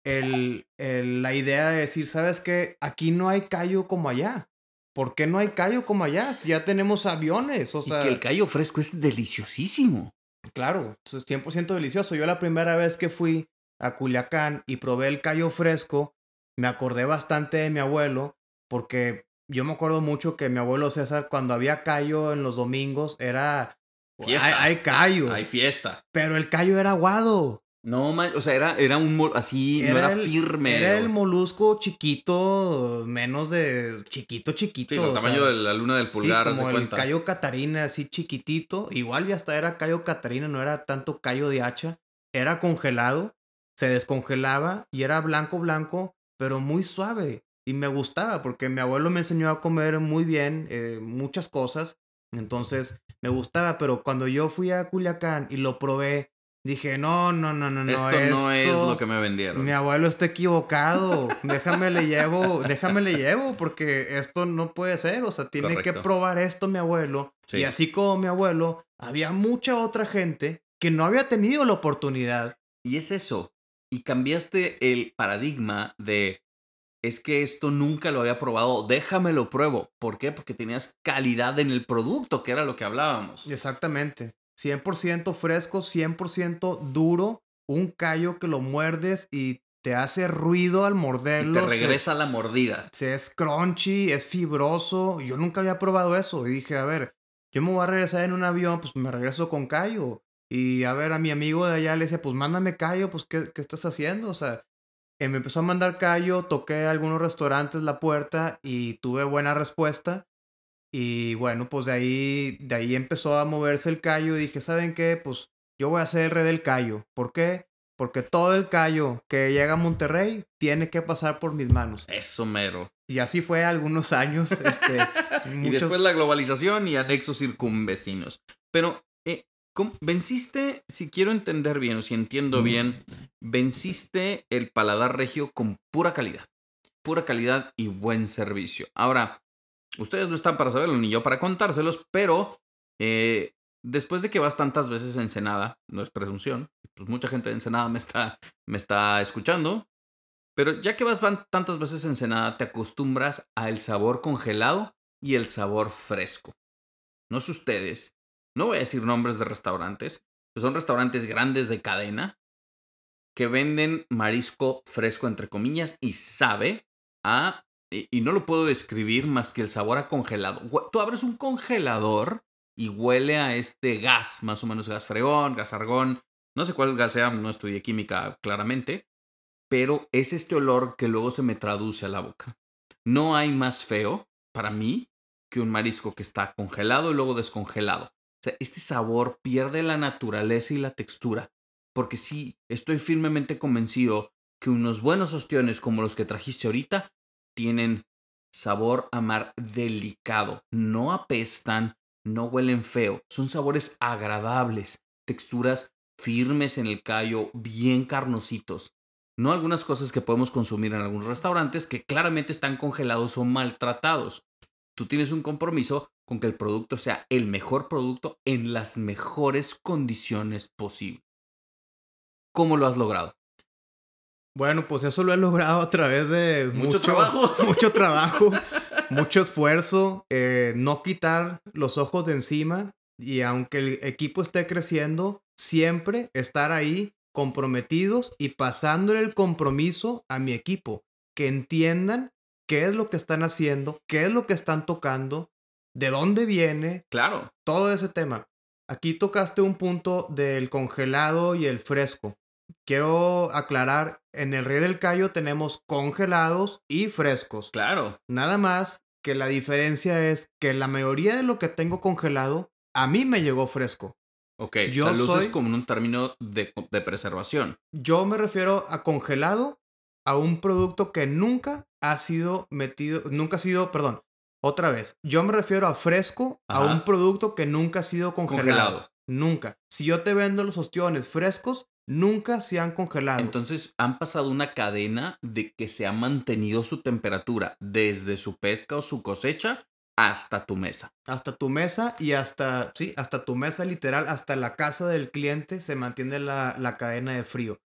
el, 0.06 0.66
la 0.78 1.34
idea 1.34 1.68
de 1.68 1.80
decir, 1.80 2.06
¿sabes 2.06 2.40
qué? 2.40 2.78
Aquí 2.80 3.10
no 3.10 3.28
hay 3.28 3.42
callo 3.42 3.86
como 3.86 4.08
allá. 4.08 4.48
¿Por 4.94 5.14
qué 5.14 5.26
no 5.26 5.38
hay 5.38 5.48
callo 5.48 5.84
como 5.84 6.04
allá? 6.04 6.32
Si 6.32 6.48
ya 6.48 6.64
tenemos 6.64 7.04
aviones, 7.04 7.74
o 7.74 7.82
sea... 7.82 8.00
Y 8.00 8.02
que 8.04 8.08
el 8.08 8.20
callo 8.20 8.46
fresco 8.46 8.80
es 8.80 9.00
deliciosísimo. 9.00 10.14
Claro, 10.54 10.96
es 11.04 11.26
100% 11.26 11.74
delicioso. 11.74 12.14
Yo 12.14 12.24
la 12.24 12.40
primera 12.40 12.74
vez 12.74 12.96
que 12.96 13.10
fui 13.10 13.48
a 13.78 13.96
Culiacán 13.96 14.64
y 14.66 14.76
probé 14.76 15.08
el 15.08 15.20
callo 15.20 15.50
fresco, 15.50 16.14
me 16.58 16.68
acordé 16.68 17.04
bastante 17.04 17.58
de 17.58 17.70
mi 17.70 17.80
abuelo, 17.80 18.38
porque 18.68 19.27
yo 19.48 19.64
me 19.64 19.72
acuerdo 19.72 20.00
mucho 20.00 20.36
que 20.36 20.48
mi 20.48 20.58
abuelo 20.58 20.90
César, 20.90 21.28
cuando 21.30 21.54
había 21.54 21.82
callo 21.82 22.32
en 22.32 22.42
los 22.42 22.56
domingos, 22.56 23.16
era... 23.18 23.78
Fiesta. 24.20 24.46
Hay, 24.46 24.54
hay 24.58 24.76
callo. 24.82 25.32
Hay 25.32 25.44
fiesta. 25.44 26.04
Pero 26.12 26.36
el 26.36 26.48
callo 26.48 26.78
era 26.78 26.90
aguado. 26.90 27.62
No, 27.84 28.10
o 28.10 28.40
sea, 28.40 28.54
era, 28.54 28.76
era 28.76 28.98
un 28.98 29.30
así, 29.34 29.82
no 29.82 29.96
era 29.96 30.10
firme. 30.10 30.76
Era 30.76 30.98
el 30.98 31.08
molusco 31.08 31.78
chiquito, 31.80 33.04
menos 33.06 33.50
de 33.50 34.02
chiquito, 34.10 34.52
chiquito. 34.52 34.94
Sí, 34.94 35.00
el 35.00 35.14
tamaño 35.14 35.46
de 35.46 35.54
la 35.54 35.72
luna 35.74 35.96
del 35.96 36.08
pulgar. 36.08 36.50
Sí, 36.50 36.58
como 36.58 36.70
el 36.70 36.88
callo 36.88 37.24
catarina, 37.24 37.84
así 37.84 38.08
chiquitito. 38.08 38.88
Igual 38.90 39.28
ya 39.28 39.36
hasta 39.36 39.56
era 39.56 39.78
callo 39.78 40.02
catarina, 40.02 40.48
no 40.48 40.60
era 40.60 40.84
tanto 40.84 41.20
callo 41.20 41.48
de 41.48 41.62
hacha. 41.62 41.98
Era 42.34 42.58
congelado, 42.58 43.36
se 43.78 43.88
descongelaba 43.88 44.88
y 44.90 45.04
era 45.04 45.20
blanco, 45.20 45.60
blanco, 45.60 46.16
pero 46.36 46.58
muy 46.58 46.82
suave. 46.82 47.44
Y 47.68 47.74
me 47.74 47.86
gustaba 47.86 48.40
porque 48.40 48.70
mi 48.70 48.80
abuelo 48.80 49.10
me 49.10 49.20
enseñó 49.20 49.50
a 49.50 49.60
comer 49.60 50.00
muy 50.00 50.24
bien 50.24 50.66
eh, 50.70 51.00
muchas 51.02 51.48
cosas. 51.48 51.98
Entonces 52.32 53.02
me 53.20 53.28
gustaba, 53.28 53.76
pero 53.76 54.02
cuando 54.02 54.26
yo 54.26 54.48
fui 54.48 54.70
a 54.70 54.88
Culiacán 54.88 55.48
y 55.50 55.58
lo 55.58 55.78
probé, 55.78 56.32
Dije, 56.64 56.96
no, 56.96 57.30
no, 57.32 57.52
no, 57.52 57.70
no, 57.70 57.84
no. 57.84 57.92
Esto 57.92 58.36
no 58.36 58.50
es 58.52 58.66
lo 58.66 58.96
que 58.96 59.04
me 59.04 59.20
vendieron. 59.20 59.64
Mi 59.64 59.70
abuelo 59.70 60.08
está 60.08 60.24
equivocado. 60.24 61.28
déjame 61.42 61.90
le 61.90 62.06
llevo, 62.06 62.62
déjame 62.62 63.02
le 63.02 63.14
llevo, 63.16 63.52
porque 63.54 64.18
esto 64.18 64.46
no 64.46 64.72
puede 64.72 64.96
ser. 64.96 65.24
O 65.24 65.30
sea, 65.30 65.48
tiene 65.50 65.82
que 65.82 65.92
probar 65.92 66.38
esto 66.38 66.68
mi 66.68 66.78
abuelo. 66.78 67.34
Y 67.52 67.64
así 67.64 67.92
como 67.92 68.16
mi 68.16 68.28
abuelo, 68.28 68.84
había 68.98 69.30
mucha 69.30 69.76
otra 69.76 70.06
gente 70.06 70.62
que 70.80 70.90
no 70.90 71.04
había 71.04 71.28
tenido 71.28 71.64
la 71.66 71.74
oportunidad. 71.74 72.58
Y 72.82 72.96
es 72.96 73.12
eso. 73.12 73.52
Y 73.90 74.02
cambiaste 74.02 74.90
el 74.92 75.12
paradigma 75.16 75.94
de 75.98 76.42
es 77.02 77.20
que 77.20 77.42
esto 77.42 77.70
nunca 77.70 78.10
lo 78.10 78.20
había 78.20 78.38
probado, 78.38 78.86
déjame 78.86 79.32
lo 79.32 79.50
pruebo. 79.50 79.90
¿Por 79.98 80.18
qué? 80.18 80.32
Porque 80.32 80.54
tenías 80.54 80.98
calidad 81.02 81.58
en 81.58 81.70
el 81.70 81.84
producto, 81.84 82.42
que 82.42 82.52
era 82.52 82.64
lo 82.64 82.76
que 82.76 82.84
hablábamos. 82.84 83.46
Exactamente. 83.50 84.32
100% 84.60 85.34
fresco, 85.34 85.82
100% 85.82 86.80
duro, 86.92 87.42
un 87.68 87.88
callo 87.88 88.38
que 88.38 88.48
lo 88.48 88.60
muerdes 88.60 89.28
y 89.30 89.60
te 89.84 89.94
hace 89.94 90.26
ruido 90.26 90.84
al 90.84 90.96
morderlo. 90.96 91.60
te 91.60 91.66
regresa 91.66 92.14
la 92.14 92.26
mordida. 92.26 92.88
Se, 92.92 93.14
es 93.14 93.32
crunchy, 93.34 94.10
es 94.10 94.26
fibroso. 94.26 95.20
Yo 95.20 95.36
nunca 95.36 95.60
había 95.60 95.78
probado 95.78 96.16
eso. 96.16 96.46
Y 96.48 96.50
dije, 96.50 96.76
a 96.76 96.84
ver, 96.84 97.14
yo 97.54 97.62
me 97.62 97.72
voy 97.72 97.84
a 97.84 97.86
regresar 97.86 98.24
en 98.24 98.32
un 98.32 98.42
avión, 98.42 98.80
pues 98.80 98.96
me 98.96 99.10
regreso 99.10 99.48
con 99.48 99.66
callo. 99.66 100.22
Y 100.50 100.84
a 100.84 100.94
ver, 100.94 101.12
a 101.12 101.18
mi 101.18 101.30
amigo 101.30 101.66
de 101.66 101.76
allá 101.76 101.94
le 101.94 102.06
decía, 102.06 102.20
pues 102.20 102.34
mándame 102.34 102.76
callo, 102.76 103.10
pues 103.10 103.24
¿qué, 103.28 103.52
qué 103.54 103.60
estás 103.60 103.84
haciendo? 103.84 104.30
O 104.30 104.34
sea, 104.34 104.64
me 105.26 105.38
empezó 105.38 105.60
a 105.60 105.62
mandar 105.62 105.98
callo, 105.98 106.44
toqué 106.44 106.86
a 106.86 106.90
algunos 106.90 107.20
restaurantes 107.20 107.82
la 107.82 107.98
puerta 107.98 108.60
y 108.62 108.94
tuve 108.94 109.24
buena 109.24 109.54
respuesta. 109.54 110.26
Y 110.92 111.34
bueno, 111.34 111.68
pues 111.68 111.86
de 111.86 111.92
ahí, 111.92 112.56
de 112.60 112.74
ahí 112.74 112.94
empezó 112.94 113.38
a 113.38 113.44
moverse 113.44 113.88
el 113.88 114.00
callo 114.00 114.36
y 114.36 114.40
dije, 114.40 114.60
¿saben 114.60 114.94
qué? 114.94 115.20
Pues 115.22 115.50
yo 115.80 115.88
voy 115.88 116.00
a 116.00 116.06
ser 116.06 116.22
el 116.22 116.30
rey 116.30 116.44
del 116.44 116.62
callo. 116.62 117.04
¿Por 117.14 117.32
qué? 117.32 117.66
Porque 117.96 118.22
todo 118.22 118.54
el 118.54 118.68
callo 118.68 119.24
que 119.28 119.52
llega 119.52 119.72
a 119.72 119.76
Monterrey 119.76 120.44
tiene 120.60 120.88
que 120.88 121.02
pasar 121.02 121.40
por 121.40 121.52
mis 121.52 121.72
manos. 121.72 122.04
Eso 122.08 122.46
mero. 122.46 122.92
Y 123.08 123.18
así 123.18 123.40
fue 123.40 123.64
algunos 123.64 124.12
años. 124.12 124.52
Este, 124.52 124.98
Y 125.52 125.70
después 125.70 126.00
la 126.00 126.12
globalización 126.12 126.88
y 126.88 126.96
anexos 126.96 127.38
circunvecinos. 127.38 128.40
Pero, 128.70 129.02
venciste, 130.00 130.84
si 130.88 131.10
quiero 131.10 131.30
entender 131.30 131.78
bien 131.78 131.96
o 131.98 132.02
si 132.02 132.14
entiendo 132.14 132.62
bien, 132.62 133.04
venciste 133.40 134.46
el 134.50 134.70
paladar 134.70 135.16
regio 135.16 135.50
con 135.52 135.76
pura 135.92 136.14
calidad. 136.14 136.44
Pura 137.02 137.24
calidad 137.24 137.72
y 137.76 137.88
buen 137.88 138.26
servicio. 138.26 138.86
Ahora, 138.94 139.40
Ustedes 139.98 140.28
no 140.28 140.36
están 140.36 140.56
para 140.56 140.70
saberlo 140.70 140.96
ni 140.96 141.10
yo 141.10 141.22
para 141.22 141.40
contárselos, 141.40 142.06
pero 142.12 142.60
eh, 143.00 143.52
después 143.82 144.22
de 144.22 144.30
que 144.30 144.38
vas 144.38 144.56
tantas 144.56 144.88
veces 144.88 145.16
a 145.16 145.22
Ensenada, 145.22 145.78
no 145.88 146.02
es 146.02 146.10
presunción, 146.10 146.68
pues 146.94 147.08
mucha 147.08 147.28
gente 147.28 147.48
de 147.48 147.56
Ensenada 147.56 147.88
me 147.88 147.98
está, 147.98 148.38
me 148.66 148.76
está 148.76 149.20
escuchando, 149.20 149.88
pero 150.54 150.80
ya 150.80 150.96
que 150.96 151.04
vas 151.04 151.20
tantas 151.50 151.78
veces 151.78 152.04
a 152.04 152.08
Ensenada, 152.08 152.56
te 152.56 152.64
acostumbras 152.64 153.48
al 153.56 153.80
sabor 153.80 154.20
congelado 154.20 154.94
y 155.20 155.34
el 155.34 155.48
sabor 155.48 155.90
fresco. 155.90 156.52
No 157.30 157.40
sé 157.40 157.50
ustedes, 157.50 158.14
no 158.56 158.66
voy 158.66 158.76
a 158.76 158.80
decir 158.80 159.02
nombres 159.02 159.38
de 159.38 159.44
restaurantes, 159.44 160.26
son 160.56 160.74
restaurantes 160.74 161.26
grandes 161.26 161.68
de 161.68 161.80
cadena 161.80 162.38
que 163.36 163.46
venden 163.46 164.06
marisco 164.10 164.82
fresco 164.86 165.28
entre 165.28 165.48
comillas 165.48 165.96
y 166.00 166.14
sabe 166.14 166.86
a 167.24 167.64
y, 167.90 168.20
no 168.20 168.32
lo 168.32 168.46
puedo 168.46 168.66
describir 168.66 169.26
más 169.26 169.52
que 169.52 169.62
el 169.62 169.70
sabor 169.70 169.98
a 169.98 170.08
congelado. 170.08 170.60
Tú 170.92 171.00
abres 171.00 171.22
un 171.22 171.36
congelador 171.36 172.44
y 172.76 172.88
huele 172.88 173.38
a 173.38 173.56
este 173.56 173.98
gas, 173.98 174.42
más 174.42 174.62
o 174.62 174.66
menos 174.66 174.88
gas 174.88 175.06
fregón, 175.06 175.54
gas 175.54 175.72
argón, 175.72 176.20
no 176.54 176.64
sé 176.64 176.74
cuál 176.74 176.96
gas 176.96 177.12
sea, 177.12 177.30
no 177.30 177.50
estudié 177.50 177.82
química 177.82 178.38
claramente, 178.42 179.06
pero 179.70 180.08
es 180.12 180.32
este 180.32 180.54
olor 180.54 180.96
que 180.96 181.08
luego 181.08 181.30
se 181.30 181.42
me 181.42 181.54
traduce 181.54 182.06
a 182.06 182.08
la 182.08 182.20
boca. 182.20 182.58
No 183.04 183.36
hay 183.36 183.50
más 183.50 183.84
feo 183.84 184.28
para 184.52 184.70
mí 184.70 185.08
que 185.50 185.60
un 185.60 185.70
marisco 185.70 186.12
que 186.12 186.22
está 186.22 186.52
congelado 186.52 187.10
y 187.10 187.14
luego 187.14 187.34
descongelado. 187.34 188.12
Este 188.60 188.80
sabor 188.80 189.40
pierde 189.42 189.82
la 189.82 189.96
naturaleza 189.96 190.74
y 190.74 190.78
la 190.78 190.92
textura, 190.92 191.50
porque 191.94 192.16
sí, 192.16 192.56
estoy 192.70 192.98
firmemente 192.98 193.58
convencido 193.58 194.30
que 194.60 194.70
unos 194.70 195.02
buenos 195.02 195.34
ostiones 195.34 195.80
como 195.80 196.02
los 196.02 196.14
que 196.14 196.24
trajiste 196.24 196.68
ahorita 196.68 197.10
tienen 197.56 198.04
sabor 198.52 199.08
a 199.12 199.20
mar 199.20 199.52
delicado, 199.56 200.62
no 200.72 201.12
apestan, 201.12 201.94
no 202.24 202.44
huelen 202.44 202.82
feo, 202.82 203.20
son 203.28 203.48
sabores 203.48 203.96
agradables, 204.00 205.02
texturas 205.26 205.92
firmes 206.18 206.78
en 206.78 206.86
el 206.86 207.02
callo, 207.02 207.50
bien 207.54 208.04
carnositos. 208.04 208.94
No 209.38 209.52
algunas 209.52 209.84
cosas 209.84 210.10
que 210.10 210.20
podemos 210.20 210.50
consumir 210.50 210.92
en 210.94 211.00
algunos 211.00 211.26
restaurantes 211.26 211.86
que 211.86 212.02
claramente 212.02 212.50
están 212.50 212.76
congelados 212.76 213.38
o 213.38 213.44
maltratados. 213.44 214.47
Tú 214.98 215.06
tienes 215.06 215.30
un 215.30 215.42
compromiso 215.42 216.10
con 216.26 216.40
que 216.40 216.48
el 216.48 216.56
producto 216.56 216.98
sea 216.98 217.24
el 217.30 217.46
mejor 217.46 217.88
producto 217.88 218.40
en 218.44 218.72
las 218.72 218.96
mejores 218.96 219.76
condiciones 219.80 220.72
posibles. 220.76 221.22
¿Cómo 222.52 222.76
lo 222.76 222.84
has 222.88 222.96
logrado? 222.96 223.36
Bueno, 224.56 224.88
pues 224.88 225.04
eso 225.04 225.22
lo 225.22 225.32
he 225.32 225.36
logrado 225.36 225.82
a 225.82 225.88
través 225.88 226.28
de 226.28 226.72
mucho, 226.74 227.00
trabajo. 227.00 227.54
Mucho 227.64 227.92
trabajo, 227.92 228.50
mucho 229.10 229.40
esfuerzo, 229.40 230.26
eh, 230.30 230.72
no 230.74 231.04
quitar 231.04 231.60
los 231.72 231.96
ojos 231.96 232.26
de 232.26 232.32
encima 232.32 232.90
y 233.16 233.42
aunque 233.42 233.78
el 233.78 234.00
equipo 234.02 234.42
esté 234.42 234.66
creciendo, 234.66 235.44
siempre 235.56 236.28
estar 236.34 236.72
ahí 236.72 237.12
comprometidos 237.32 238.32
y 238.36 238.48
pasándole 238.48 239.20
el 239.20 239.32
compromiso 239.34 240.24
a 240.28 240.40
mi 240.40 240.54
equipo, 240.54 241.04
que 241.36 241.46
entiendan 241.46 242.32
qué 242.68 242.84
es 242.84 242.94
lo 242.94 243.10
que 243.10 243.16
están 243.16 243.42
haciendo, 243.42 243.98
qué 244.06 244.26
es 244.26 244.30
lo 244.30 244.46
que 244.46 244.52
están 244.52 244.86
tocando, 244.86 245.50
de 245.96 246.10
dónde 246.10 246.46
viene. 246.46 247.06
Claro. 247.10 247.50
Todo 247.64 247.92
ese 247.92 248.08
tema. 248.08 248.46
Aquí 248.88 249.14
tocaste 249.14 249.60
un 249.62 249.74
punto 249.74 250.26
del 250.30 250.70
congelado 250.70 251.54
y 251.54 251.66
el 251.66 251.80
fresco. 251.80 252.36
quiero 252.86 253.50
aclarar, 253.54 254.20
en 254.32 254.54
el 254.54 254.64
Rey 254.64 254.80
del 254.80 254.98
Cayo 254.98 255.30
tenemos 255.30 255.82
congelados 255.86 256.82
y 256.88 257.06
frescos. 257.06 257.70
Claro. 257.72 258.20
Nada 258.28 258.58
más 258.58 259.02
que 259.24 259.34
la 259.34 259.46
diferencia 259.46 260.30
es 260.30 260.50
que 260.60 260.74
la 260.74 260.86
mayoría 260.86 261.36
de 261.36 261.42
lo 261.42 261.58
que 261.58 261.68
tengo 261.68 262.00
congelado, 262.00 262.70
a 262.94 263.06
mí 263.06 263.24
me 263.24 263.42
llegó 263.42 263.66
fresco. 263.66 264.16
Ok, 264.60 264.76
yo 264.92 265.06
o 265.06 265.08
sea, 265.08 265.16
lo 265.16 265.24
usas 265.24 265.46
como 265.46 265.68
en 265.68 265.74
un 265.74 265.86
término 265.86 266.34
de, 266.40 266.72
de 266.90 267.00
preservación. 267.00 267.76
Yo 267.92 268.24
me 268.26 268.36
refiero 268.36 268.86
a 268.88 269.02
congelado 269.02 269.80
a 270.28 270.36
un 270.36 270.60
producto 270.60 271.10
que 271.10 271.26
nunca 271.26 271.86
ha 272.02 272.18
sido 272.18 272.68
metido, 272.70 273.22
nunca 273.30 273.56
ha 273.56 273.58
sido, 273.58 273.90
perdón, 273.90 274.20
otra 274.62 274.90
vez, 274.90 275.16
yo 275.22 275.42
me 275.42 275.54
refiero 275.54 275.86
a 275.86 275.94
fresco 275.94 276.60
a 276.68 276.84
un 276.84 277.06
producto 277.06 277.54
que 277.54 277.64
nunca 277.64 278.00
ha 278.00 278.02
sido 278.02 278.34
congelado. 278.34 279.10
Nunca. 279.26 279.78
Si 279.90 280.04
yo 280.04 280.20
te 280.20 280.34
vendo 280.34 280.64
los 280.64 280.76
ostiones 280.76 281.26
frescos, 281.26 281.86
nunca 282.06 282.60
se 282.60 282.78
han 282.78 282.92
congelado. 282.92 283.40
Entonces 283.40 283.94
han 283.96 284.18
pasado 284.18 284.50
una 284.50 284.74
cadena 284.74 285.38
de 285.40 285.72
que 285.72 285.88
se 285.88 286.06
ha 286.06 286.12
mantenido 286.12 286.82
su 286.82 287.00
temperatura 287.00 287.78
desde 287.80 288.36
su 288.36 288.58
pesca 288.58 288.96
o 288.96 289.02
su 289.02 289.22
cosecha 289.22 289.88
hasta 290.14 290.66
tu 290.66 290.76
mesa. 290.76 291.14
Hasta 291.24 291.56
tu 291.56 291.70
mesa 291.70 292.16
y 292.18 292.32
hasta, 292.32 292.92
sí, 292.94 293.14
hasta 293.16 293.46
tu 293.46 293.54
mesa 293.54 293.86
literal, 293.86 294.26
hasta 294.28 294.56
la 294.56 294.76
casa 294.76 295.06
del 295.08 295.30
cliente 295.30 295.80
se 295.80 295.94
mantiene 295.94 296.38
la, 296.38 296.76
la 296.78 296.98
cadena 296.98 297.34
de 297.34 297.44
frío. 297.44 297.80